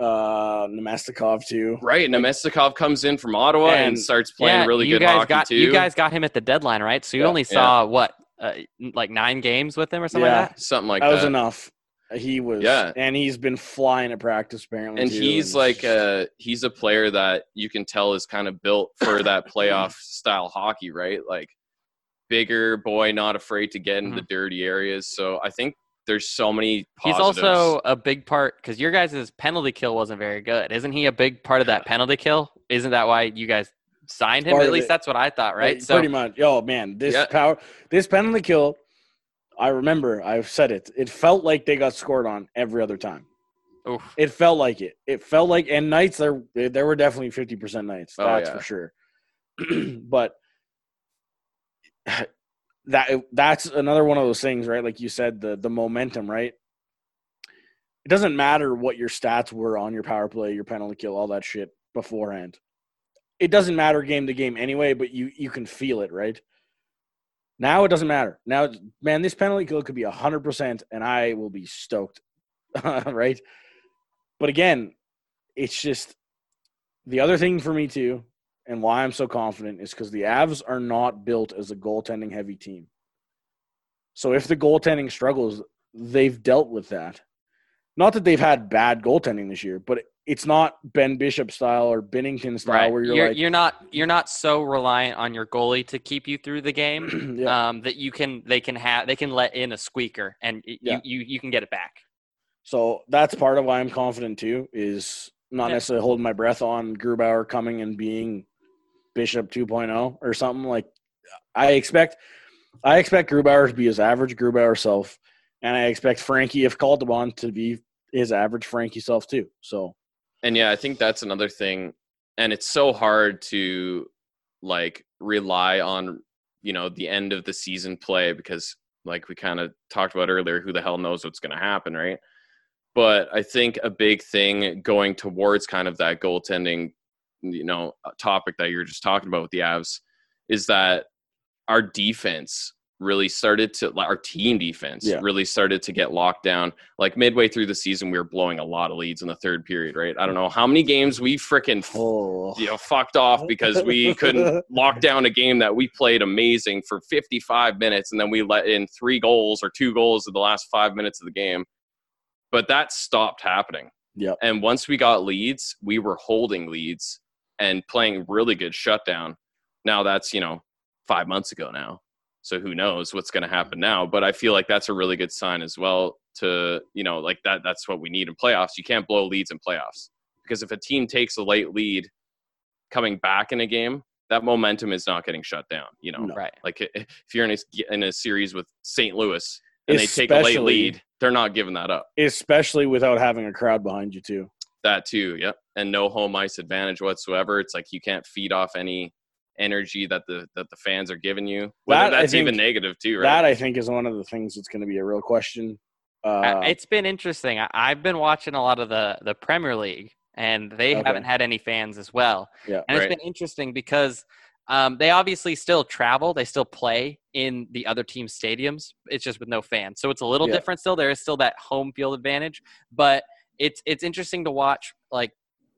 uh 0.00 0.66
Namestnikov 0.68 1.46
too. 1.46 1.78
Right. 1.82 2.08
Namestnikov 2.10 2.74
comes 2.74 3.04
in 3.04 3.16
from 3.16 3.34
Ottawa 3.34 3.70
and, 3.70 3.86
And- 3.88 3.98
starts 3.98 4.32
playing 4.32 4.60
yeah, 4.60 4.66
really 4.66 4.86
you 4.86 4.98
good 4.98 5.04
guys 5.04 5.16
hockey 5.18 5.28
got 5.28 5.46
too. 5.46 5.56
you 5.56 5.72
guys 5.72 5.94
got 5.94 6.12
him 6.12 6.24
at 6.24 6.34
the 6.34 6.40
deadline, 6.40 6.82
right? 6.82 7.04
So 7.04 7.16
you 7.16 7.22
Yeah. 7.24 7.28
only 7.28 7.44
saw 7.44 7.84
what, 7.84 8.12
uh, 8.40 8.52
like 8.94 9.10
nine 9.10 9.40
games 9.40 9.76
with 9.76 9.92
him 9.92 10.02
or 10.02 10.08
something 10.08 10.26
Yeah. 10.30 10.40
like 10.40 10.48
that. 10.50 10.60
something 10.60 10.88
like 10.88 11.02
that 11.02 11.08
that. 11.08 11.14
was 11.14 11.24
enough. 11.24 11.70
He 12.14 12.40
was 12.40 12.62
Yeah. 12.62 12.92
and 12.96 13.16
he's 13.16 13.36
been 13.38 13.56
flying 13.56 14.12
at 14.12 14.18
practice 14.20 14.64
apparently. 14.64 15.02
and 15.02 15.10
too, 15.10 15.20
he's 15.20 15.54
like 15.54 15.82
a 15.84 16.28
he's 16.38 16.62
a 16.62 16.70
player 16.70 17.10
that 17.10 17.44
you 17.54 17.68
can 17.70 17.84
tell 17.84 18.14
is 18.14 18.26
kind 18.26 18.46
of 18.46 18.60
built 18.62 18.90
for 19.02 19.22
that 19.22 19.48
playoff 19.54 19.92
style 19.94 20.48
hockey, 20.48 20.90
right? 20.90 21.20
Like 21.28 21.48
bigger 22.28 22.76
boy, 22.76 23.12
not 23.12 23.36
afraid 23.36 23.70
to 23.72 23.78
get 23.78 23.98
into 23.98 24.16
the 24.16 24.26
dirty 24.28 24.64
areas. 24.64 25.06
So 25.08 25.40
I 25.42 25.50
think 25.50 25.74
there's 26.06 26.28
so 26.28 26.52
many. 26.52 26.86
He's 27.02 27.16
also 27.18 27.80
a 27.84 27.96
big 27.96 28.26
part 28.26 28.56
because 28.58 28.78
your 28.78 28.90
guys' 28.90 29.30
penalty 29.38 29.72
kill 29.72 29.94
wasn't 29.94 30.18
very 30.18 30.42
good. 30.42 30.70
Isn't 30.72 30.92
he 30.92 31.06
a 31.06 31.12
big 31.12 31.42
part 31.42 31.60
of 31.62 31.66
that 31.68 31.86
penalty 31.86 32.16
kill? 32.16 32.50
Isn't 32.68 32.90
that 32.90 33.06
why 33.08 33.22
you 33.22 33.46
guys 33.46 33.70
signed 34.06 34.46
him? 34.46 34.58
At 34.60 34.72
least 34.72 34.84
it. 34.84 34.88
that's 34.88 35.06
what 35.06 35.16
I 35.16 35.30
thought, 35.30 35.56
right? 35.56 35.76
Like, 35.76 35.82
So 35.82 35.94
pretty 35.94 36.08
much. 36.08 36.38
Oh 36.40 36.60
man, 36.62 36.98
this 36.98 37.14
Yeah. 37.14 37.26
power, 37.26 37.58
this 37.90 38.06
penalty 38.06 38.40
kill. 38.40 38.76
I 39.58 39.68
remember 39.68 40.22
I've 40.22 40.48
said 40.48 40.72
it. 40.72 40.90
It 40.96 41.08
felt 41.08 41.44
like 41.44 41.64
they 41.66 41.76
got 41.76 41.94
scored 41.94 42.26
on 42.26 42.48
every 42.56 42.82
other 42.82 42.96
time. 42.96 43.26
oof. 43.88 44.02
It 44.16 44.30
felt 44.32 44.58
like 44.58 44.80
it. 44.80 44.94
It 45.06 45.22
felt 45.22 45.48
like 45.48 45.68
and 45.70 45.90
nights 45.90 46.16
there 46.16 46.42
there 46.54 46.86
were 46.86 46.96
definitely 46.96 47.30
fifty 47.30 47.56
percent 47.56 47.86
nights. 47.86 48.14
Oh, 48.18 48.24
That's 48.24 48.48
yeah. 48.48 48.56
for 48.56 48.62
sure. 48.62 48.92
but 50.02 50.34
that 52.86 53.08
that's 53.32 53.66
another 53.66 54.04
one 54.04 54.18
of 54.18 54.24
those 54.24 54.40
things, 54.40 54.66
right? 54.66 54.84
Like 54.84 55.00
you 55.00 55.08
said, 55.08 55.40
the 55.40 55.56
the 55.56 55.70
momentum, 55.70 56.30
right? 56.30 56.52
It 58.04 58.08
doesn't 58.08 58.36
matter 58.36 58.74
what 58.74 58.98
your 58.98 59.08
stats 59.08 59.50
were 59.52 59.78
on 59.78 59.94
your 59.94 60.02
power 60.02 60.28
play, 60.28 60.52
your 60.52 60.64
penalty 60.64 60.94
kill, 60.94 61.16
all 61.16 61.28
that 61.28 61.44
shit 61.44 61.70
beforehand. 61.94 62.58
It 63.40 63.50
doesn't 63.50 63.76
matter 63.76 64.02
game 64.02 64.26
to 64.26 64.34
game 64.34 64.56
anyway, 64.56 64.94
but 64.94 65.10
you 65.10 65.30
you 65.34 65.50
can 65.50 65.66
feel 65.66 66.00
it, 66.00 66.12
right? 66.12 66.40
Now 67.58 67.84
it 67.84 67.88
doesn't 67.88 68.08
matter. 68.08 68.38
Now, 68.46 68.70
man, 69.00 69.22
this 69.22 69.34
penalty 69.34 69.64
kill 69.64 69.82
could 69.82 69.94
be 69.94 70.02
hundred 70.02 70.40
percent, 70.40 70.82
and 70.90 71.04
I 71.04 71.34
will 71.34 71.50
be 71.50 71.66
stoked, 71.66 72.20
right? 72.84 73.40
But 74.40 74.48
again, 74.48 74.94
it's 75.56 75.80
just 75.80 76.14
the 77.06 77.20
other 77.20 77.38
thing 77.38 77.60
for 77.60 77.72
me 77.72 77.86
too, 77.86 78.24
and 78.66 78.82
why 78.82 79.04
I'm 79.04 79.12
so 79.12 79.26
confident 79.28 79.80
is 79.80 79.90
because 79.90 80.10
the 80.10 80.22
Avs 80.22 80.62
are 80.66 80.80
not 80.80 81.24
built 81.24 81.52
as 81.52 81.70
a 81.70 81.76
goaltending 81.76 82.32
heavy 82.32 82.56
team. 82.56 82.86
So 84.14 84.32
if 84.32 84.46
the 84.46 84.56
goaltending 84.56 85.10
struggles, 85.10 85.62
they've 85.92 86.42
dealt 86.42 86.70
with 86.70 86.88
that. 86.90 87.20
Not 87.96 88.12
that 88.14 88.24
they've 88.24 88.40
had 88.40 88.68
bad 88.68 89.02
goaltending 89.02 89.48
this 89.48 89.62
year, 89.62 89.78
but 89.78 90.00
it's 90.26 90.46
not 90.46 90.78
Ben 90.84 91.16
Bishop 91.16 91.52
style 91.52 91.84
or 91.86 92.02
Binnington 92.02 92.58
style 92.58 92.74
right. 92.74 92.92
where 92.92 93.02
You're 93.02 93.14
you're, 93.16 93.30
you're, 93.32 93.50
not 93.50 93.74
you're 93.92 94.06
not 94.06 94.28
so 94.28 94.62
reliant 94.62 95.18
on 95.18 95.34
your 95.34 95.46
goalie 95.46 95.86
to 95.88 95.98
keep 95.98 96.26
you 96.26 96.38
through 96.38 96.62
the 96.62 96.72
game 96.72 97.36
yeah. 97.38 97.68
um, 97.68 97.82
that 97.82 97.96
you 97.96 98.10
can 98.10 98.42
they 98.46 98.60
can 98.60 98.74
have 98.74 99.06
they 99.06 99.16
can 99.16 99.30
let 99.30 99.54
in 99.54 99.72
a 99.72 99.76
squeaker 99.76 100.36
and 100.42 100.62
y- 100.66 100.78
Yeah. 100.80 101.00
you, 101.04 101.20
you 101.20 101.26
you 101.28 101.40
can 101.40 101.50
get 101.50 101.62
it 101.62 101.70
back. 101.70 101.96
So 102.62 103.02
that's 103.08 103.34
part 103.34 103.58
of 103.58 103.66
why 103.66 103.80
I'm 103.80 103.90
confident 103.90 104.38
too. 104.38 104.68
Is 104.72 105.30
not 105.50 105.68
Yeah. 105.68 105.74
necessarily 105.74 106.02
holding 106.02 106.22
my 106.22 106.32
breath 106.32 106.62
on 106.62 106.96
Grubauer 106.96 107.46
coming 107.46 107.82
and 107.82 107.96
being 107.96 108.46
Bishop 109.14 109.52
2.0 109.52 110.18
or 110.20 110.34
something 110.34 110.64
like. 110.64 110.86
I 111.54 111.72
expect, 111.72 112.16
I 112.82 112.98
expect 112.98 113.30
Grubauer 113.30 113.68
to 113.68 113.74
be 113.74 113.86
his 113.86 114.00
average 114.00 114.36
Grubauer 114.36 114.76
self, 114.76 115.18
and 115.64 115.74
I 115.76 115.86
expect 115.86 116.20
Frankie, 116.20 116.64
if 116.64 116.78
called 116.78 117.02
upon, 117.02 117.32
to 117.32 117.50
be 117.50 117.78
his 118.12 118.30
average 118.30 118.66
Frankie 118.66 119.00
self 119.00 119.26
too. 119.26 119.48
So 119.60 119.96
and 120.44 120.56
yeah, 120.56 120.70
I 120.70 120.76
think 120.76 120.98
that's 120.98 121.22
another 121.22 121.48
thing. 121.48 121.94
And 122.36 122.52
it's 122.52 122.68
so 122.68 122.92
hard 122.92 123.40
to 123.42 124.06
like 124.62 125.04
rely 125.18 125.80
on, 125.80 126.20
you 126.62 126.72
know, 126.72 126.90
the 126.90 127.08
end 127.08 127.32
of 127.32 127.44
the 127.44 127.52
season 127.52 127.96
play 127.96 128.32
because, 128.32 128.76
like 129.06 129.28
we 129.28 129.34
kind 129.34 129.58
of 129.58 129.72
talked 129.90 130.14
about 130.14 130.30
earlier, 130.30 130.60
who 130.60 130.72
the 130.72 130.82
hell 130.82 130.98
knows 130.98 131.24
what's 131.24 131.40
going 131.40 131.56
to 131.56 131.62
happen, 131.62 131.94
right? 131.94 132.18
But 132.94 133.28
I 133.32 133.42
think 133.42 133.78
a 133.82 133.90
big 133.90 134.22
thing 134.22 134.82
going 134.82 135.14
towards 135.14 135.66
kind 135.66 135.88
of 135.88 135.96
that 135.98 136.20
goaltending, 136.20 136.92
you 137.42 137.64
know, 137.64 137.92
topic 138.18 138.54
that 138.58 138.70
you're 138.70 138.84
just 138.84 139.02
talking 139.02 139.28
about 139.28 139.42
with 139.42 139.50
the 139.50 139.58
Avs 139.60 140.00
is 140.48 140.66
that 140.66 141.06
our 141.68 141.82
defense 141.82 142.72
really 143.04 143.28
started 143.28 143.72
to 143.74 143.92
our 143.98 144.16
team 144.16 144.58
defense 144.58 145.06
Yeah. 145.06 145.18
really 145.22 145.44
started 145.44 145.82
to 145.82 145.92
get 145.92 146.12
locked 146.12 146.42
down. 146.42 146.72
Like 146.98 147.16
midway 147.16 147.48
through 147.48 147.66
the 147.66 147.74
season 147.74 148.10
we 148.10 148.18
were 148.18 148.24
blowing 148.24 148.58
a 148.58 148.64
lot 148.64 148.90
of 148.90 148.96
leads 148.96 149.22
in 149.22 149.28
the 149.28 149.36
third 149.36 149.64
period 149.64 149.94
right? 149.96 150.16
I 150.18 150.26
don't 150.26 150.34
know 150.34 150.48
how 150.48 150.66
many 150.66 150.82
games 150.82 151.20
we 151.20 151.36
freaking 151.36 151.84
oh, 151.94 152.54
you 152.58 152.66
know 152.66 152.76
fucked 152.76 153.16
off 153.16 153.42
because 153.46 153.82
we 153.82 154.14
couldn't 154.20 154.64
lock 154.70 155.00
down 155.00 155.26
a 155.26 155.30
game 155.30 155.58
that 155.60 155.74
we 155.74 155.88
played 155.88 156.22
amazing 156.22 156.82
for 156.88 157.00
55 157.08 157.78
minutes 157.78 158.10
and 158.12 158.20
then 158.20 158.30
we 158.30 158.42
let 158.42 158.66
in 158.66 158.86
three 158.98 159.20
goals 159.20 159.62
or 159.62 159.70
two 159.76 159.92
goals 159.94 160.26
in 160.26 160.32
the 160.32 160.40
last 160.40 160.66
five 160.72 160.94
minutes 160.96 161.20
of 161.20 161.26
the 161.26 161.32
game. 161.32 161.64
But 162.50 162.68
that 162.68 162.92
stopped 162.92 163.42
happening. 163.42 163.90
Yeah. 164.16 164.34
and 164.42 164.62
once 164.62 164.86
we 164.88 164.96
got 164.96 165.24
leads 165.24 165.76
we 165.82 165.98
were 165.98 166.16
holding 166.16 166.70
leads 166.70 167.20
and 167.58 167.82
playing 167.88 168.24
really 168.28 168.54
good 168.54 168.74
shutdown. 168.74 169.36
Now 169.84 170.02
that's 170.02 170.32
you 170.32 170.40
know 170.40 170.62
five 171.08 171.28
months 171.28 171.52
ago 171.52 171.70
now 171.70 172.00
so 172.44 172.60
who 172.60 172.74
knows 172.74 173.12
what's 173.12 173.30
going 173.30 173.42
to 173.42 173.48
mm-hmm. 173.48 173.56
happen 173.56 173.80
now 173.80 174.06
but 174.06 174.22
i 174.22 174.30
feel 174.30 174.52
like 174.52 174.68
that's 174.68 174.88
a 174.88 174.92
really 174.92 175.16
good 175.16 175.32
sign 175.32 175.62
as 175.62 175.76
well 175.76 176.18
to 176.36 176.80
you 176.92 177.02
know 177.02 177.18
like 177.18 177.38
that 177.44 177.62
that's 177.64 177.88
what 177.88 178.00
we 178.00 178.08
need 178.08 178.28
in 178.28 178.34
playoffs 178.36 178.76
you 178.78 178.84
can't 178.84 179.06
blow 179.08 179.26
leads 179.26 179.50
in 179.50 179.58
playoffs 179.58 180.10
because 180.44 180.62
if 180.62 180.70
a 180.70 180.76
team 180.76 181.06
takes 181.06 181.36
a 181.36 181.42
late 181.42 181.74
lead 181.74 182.08
coming 182.90 183.16
back 183.18 183.50
in 183.50 183.60
a 183.60 183.66
game 183.66 184.02
that 184.30 184.44
momentum 184.44 184.92
is 184.92 185.06
not 185.06 185.24
getting 185.24 185.42
shut 185.42 185.64
down 185.68 185.86
you 186.00 186.12
know 186.12 186.24
No. 186.24 186.34
Right. 186.34 186.52
like 186.62 186.80
if 186.80 187.06
you're 187.34 187.44
in 187.44 187.50
a, 187.50 187.92
in 187.92 188.04
a 188.04 188.12
series 188.12 188.54
with 188.54 188.66
st 188.82 189.16
louis 189.16 189.60
and 189.88 189.98
they 189.98 190.06
take 190.06 190.30
a 190.30 190.40
late 190.40 190.60
lead 190.60 191.02
they're 191.20 191.30
not 191.30 191.54
giving 191.54 191.74
that 191.74 191.90
up 191.90 192.06
especially 192.18 192.86
without 192.86 193.18
having 193.18 193.46
a 193.46 193.52
crowd 193.52 193.82
behind 193.82 194.14
you 194.14 194.20
too. 194.20 194.48
that 194.82 195.04
too 195.06 195.36
yep 195.36 195.56
and 195.76 195.90
no 195.90 196.08
home 196.08 196.36
ice 196.36 196.58
advantage 196.58 197.00
whatsoever 197.00 197.58
it's 197.58 197.74
like 197.74 197.86
you 197.90 198.00
can't 198.00 198.26
feed 198.26 198.52
off 198.52 198.72
any 198.76 199.12
energy 199.58 200.06
that 200.06 200.22
the 200.26 200.46
that 200.56 200.68
the 200.70 200.76
fans 200.76 201.10
are 201.10 201.16
giving 201.16 201.46
you. 201.46 201.70
Whether 201.84 202.04
That, 202.10 202.14
I 202.14 202.22
that's 202.22 202.34
even 202.34 202.56
negative 202.56 202.98
too, 202.98 203.18
right? 203.18 203.24
That 203.24 203.44
I 203.44 203.54
think 203.54 203.76
is 203.76 203.88
one 203.88 204.06
of 204.06 204.16
the 204.16 204.24
things 204.24 204.54
that's 204.54 204.68
going 204.68 204.80
to 204.82 204.86
be 204.86 204.98
a 204.98 205.04
real 205.04 205.20
question. 205.20 205.78
Uh, 206.24 206.62
it's 206.64 206.86
been 206.86 207.06
interesting. 207.06 207.58
I, 207.58 207.68
I've 207.72 208.02
been 208.02 208.18
watching 208.18 208.54
a 208.54 208.62
lot 208.62 208.78
of 208.78 208.88
the 208.88 209.18
the 209.22 209.34
Premier 209.34 209.76
League, 209.76 210.12
and 210.34 210.72
they 210.72 210.94
Okay. 210.94 211.02
haven't 211.06 211.24
had 211.24 211.40
any 211.42 211.58
fans 211.58 211.98
as 211.98 212.12
well. 212.12 212.48
Yeah. 212.66 212.80
and 212.88 212.98
Right. 212.98 213.04
it's 213.10 213.14
been 213.14 213.26
interesting 213.26 213.72
because 213.72 214.24
um, 214.68 214.96
they 214.98 215.10
obviously 215.10 215.54
still 215.54 215.84
travel. 215.84 216.32
They 216.32 216.46
still 216.46 216.64
play 216.64 217.18
in 217.34 217.66
the 217.72 217.86
other 217.86 218.02
team's 218.02 218.38
stadiums. 218.38 218.94
It's 219.06 219.22
just 219.22 219.38
with 219.38 219.48
no 219.48 219.60
fans, 219.62 220.00
so 220.00 220.10
it's 220.10 220.22
a 220.22 220.26
little 220.26 220.46
Yeah. 220.48 220.54
different. 220.54 220.80
Still, 220.80 220.96
there 220.96 221.10
is 221.10 221.20
still 221.20 221.36
that 221.38 221.54
home 221.58 221.92
field 221.94 222.14
advantage, 222.14 222.62
but 222.90 223.24
it's 223.58 223.82
it's 223.86 224.02
interesting 224.02 224.44
to 224.44 224.50
watch 224.50 224.94
like 225.12 225.30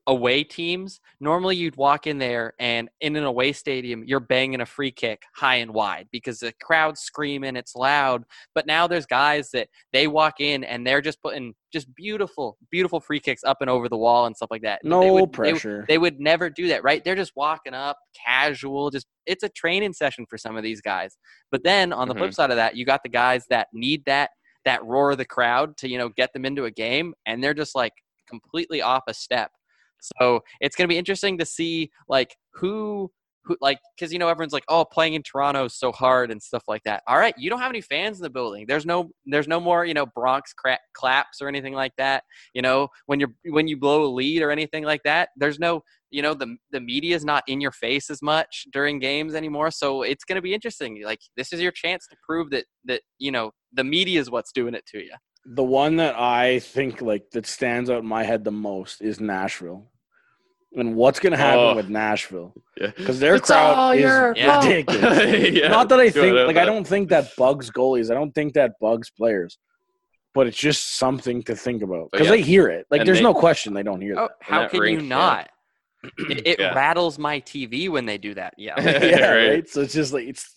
away 0.06 0.44
teams. 0.44 1.00
Normally, 1.20 1.56
you'd 1.56 1.76
walk 1.76 2.06
in 2.06 2.18
there 2.18 2.54
and 2.58 2.88
in 3.00 3.16
an 3.16 3.24
away 3.24 3.52
stadium, 3.52 4.04
you're 4.06 4.20
banging 4.20 4.60
a 4.60 4.66
free 4.66 4.90
kick 4.90 5.22
high 5.34 5.56
and 5.56 5.72
wide 5.72 6.08
because 6.12 6.38
the 6.40 6.52
crowd's 6.62 7.00
screaming, 7.00 7.56
it's 7.56 7.74
loud. 7.74 8.24
But 8.54 8.66
now 8.66 8.86
there's 8.86 9.06
guys 9.06 9.50
that 9.52 9.68
they 9.92 10.06
walk 10.06 10.40
in 10.40 10.64
and 10.64 10.86
they're 10.86 11.00
just 11.00 11.20
putting 11.22 11.54
just 11.72 11.92
beautiful, 11.94 12.56
beautiful 12.70 13.00
free 13.00 13.20
kicks 13.20 13.44
up 13.44 13.58
and 13.60 13.68
over 13.68 13.88
the 13.88 13.96
wall 13.96 14.26
and 14.26 14.36
stuff 14.36 14.50
like 14.50 14.62
that. 14.62 14.80
No 14.84 15.00
they 15.00 15.10
would- 15.10 15.32
pressure. 15.32 15.84
they 15.88 15.98
would 15.98 16.20
never 16.20 16.48
do 16.50 16.68
that, 16.68 16.84
right? 16.84 17.02
They're 17.02 17.16
just 17.16 17.32
walking 17.36 17.74
up, 17.74 17.98
casual, 18.14 18.90
just 18.90 19.06
it's 19.26 19.42
a 19.42 19.48
training 19.48 19.92
session 19.92 20.24
for 20.28 20.38
some 20.38 20.56
of 20.56 20.62
these 20.62 20.80
guys. 20.80 21.16
But 21.50 21.64
then 21.64 21.92
on 21.92 22.08
the 22.08 22.14
flip 22.14 22.30
mm-hmm. 22.30 22.34
side 22.34 22.50
of 22.50 22.56
that, 22.56 22.76
you 22.76 22.84
got 22.84 23.02
the 23.02 23.08
guys 23.08 23.44
that 23.50 23.68
need 23.72 24.04
that 24.06 24.30
that 24.64 24.84
roar 24.84 25.12
of 25.12 25.18
the 25.18 25.24
crowd 25.24 25.76
to, 25.78 25.88
you 25.88 25.96
know, 25.96 26.08
get 26.10 26.32
them 26.32 26.44
into 26.44 26.64
a 26.64 26.70
game 26.70 27.14
and 27.24 27.42
they're 27.42 27.54
just 27.54 27.74
like 27.74 27.92
completely 28.28 28.82
off 28.82 29.04
a 29.08 29.14
step. 29.14 29.50
So, 30.00 30.42
it's 30.60 30.76
going 30.76 30.86
to 30.88 30.92
be 30.92 30.98
interesting 30.98 31.38
to 31.38 31.46
see 31.46 31.90
like 32.08 32.36
who 32.54 33.10
who 33.44 33.56
like 33.60 33.78
cuz 33.98 34.12
you 34.12 34.18
know 34.18 34.28
everyone's 34.28 34.52
like, 34.52 34.64
"Oh, 34.68 34.84
playing 34.84 35.14
in 35.14 35.22
Toronto 35.22 35.66
is 35.66 35.74
so 35.74 35.92
hard 35.92 36.30
and 36.30 36.42
stuff 36.42 36.64
like 36.68 36.82
that." 36.84 37.02
All 37.06 37.18
right, 37.18 37.34
you 37.38 37.48
don't 37.50 37.60
have 37.60 37.70
any 37.70 37.80
fans 37.80 38.18
in 38.18 38.22
the 38.22 38.30
building. 38.30 38.66
There's 38.66 38.84
no 38.86 39.10
there's 39.24 39.48
no 39.48 39.60
more, 39.60 39.84
you 39.84 39.94
know, 39.94 40.06
Bronx 40.06 40.52
cra- 40.52 40.78
claps 40.94 41.40
or 41.40 41.48
anything 41.48 41.74
like 41.74 41.92
that. 41.96 42.24
You 42.54 42.62
know, 42.62 42.88
when 43.06 43.20
you're 43.20 43.32
when 43.44 43.68
you 43.68 43.76
blow 43.76 44.04
a 44.04 44.10
lead 44.12 44.42
or 44.42 44.50
anything 44.50 44.84
like 44.84 45.02
that, 45.04 45.30
there's 45.36 45.58
no 45.58 45.82
you 46.10 46.22
know 46.22 46.34
the 46.34 46.56
the 46.70 46.80
media 46.80 47.14
is 47.16 47.24
not 47.24 47.44
in 47.46 47.60
your 47.60 47.72
face 47.72 48.10
as 48.10 48.22
much 48.22 48.66
during 48.72 48.98
games 49.00 49.34
anymore 49.34 49.70
so 49.72 50.02
it's 50.02 50.24
going 50.24 50.36
to 50.36 50.42
be 50.42 50.54
interesting 50.54 51.02
like 51.04 51.20
this 51.36 51.52
is 51.52 51.60
your 51.60 51.72
chance 51.72 52.06
to 52.06 52.16
prove 52.24 52.48
that 52.50 52.64
that 52.84 53.02
you 53.18 53.30
know 53.32 53.50
the 53.72 53.82
media 53.84 54.20
is 54.20 54.30
what's 54.30 54.52
doing 54.52 54.74
it 54.74 54.86
to 54.86 54.98
you 55.02 55.12
the 55.46 55.62
one 55.64 55.96
that 55.96 56.18
I 56.18 56.58
think 56.58 57.00
like 57.00 57.30
that 57.30 57.46
stands 57.46 57.88
out 57.90 58.00
in 58.02 58.06
my 58.06 58.24
head 58.24 58.44
the 58.44 58.50
most 58.52 59.00
is 59.02 59.20
Nashville. 59.20 59.90
And 60.74 60.94
what's 60.94 61.20
going 61.20 61.30
to 61.30 61.38
happen 61.38 61.60
Oh. 61.60 61.74
with 61.76 61.88
Nashville? 61.88 62.52
Yeah. 62.78 62.90
Because 62.96 63.18
their 63.18 63.36
It's 63.36 63.50
all 63.50 63.72
crowd 63.74 63.96
is 63.96 64.00
your 64.02 64.28
ridiculous. 64.30 65.52
Yeah. 65.62 65.68
Not 65.68 65.88
that 65.88 66.00
I 66.00 66.10
think 66.10 66.34
like 66.34 66.56
I 66.58 66.64
don't 66.66 66.86
think 66.86 67.08
that 67.10 67.30
bugs 67.38 67.70
goalies. 67.70 68.10
I 68.10 68.14
don't 68.14 68.32
think 68.34 68.54
that 68.54 68.72
bugs 68.80 69.08
players. 69.10 69.58
But 70.34 70.46
it's 70.48 70.58
just 70.58 70.98
something 70.98 71.42
to 71.44 71.56
think 71.56 71.82
about 71.82 72.10
because 72.12 72.26
yeah. 72.26 72.32
they 72.32 72.42
hear 72.42 72.68
it. 72.68 72.86
Like 72.90 73.00
And 73.00 73.08
there's 73.08 73.18
they- 73.18 73.24
no 73.24 73.32
question 73.32 73.72
they 73.72 73.82
don't 73.82 74.02
hear 74.02 74.18
oh 74.18 74.28
that. 74.28 74.32
how 74.40 74.60
that 74.62 74.70
can 74.70 74.80
rink, 74.80 75.00
you 75.00 75.06
yeah. 75.06 75.16
not 75.16 75.50
it, 76.28 76.46
it 76.46 76.60
Yeah. 76.60 76.74
rattles 76.74 77.18
my 77.18 77.40
tv 77.40 77.88
when 77.88 78.04
they 78.04 78.18
do 78.18 78.34
that 78.34 78.52
yeah 78.58 78.74
yeah, 78.80 79.30
Right. 79.32 79.48
right. 79.48 79.68
So 79.68 79.80
it's 79.80 79.94
just 79.94 80.12
like 80.12 80.26
it's 80.28 80.54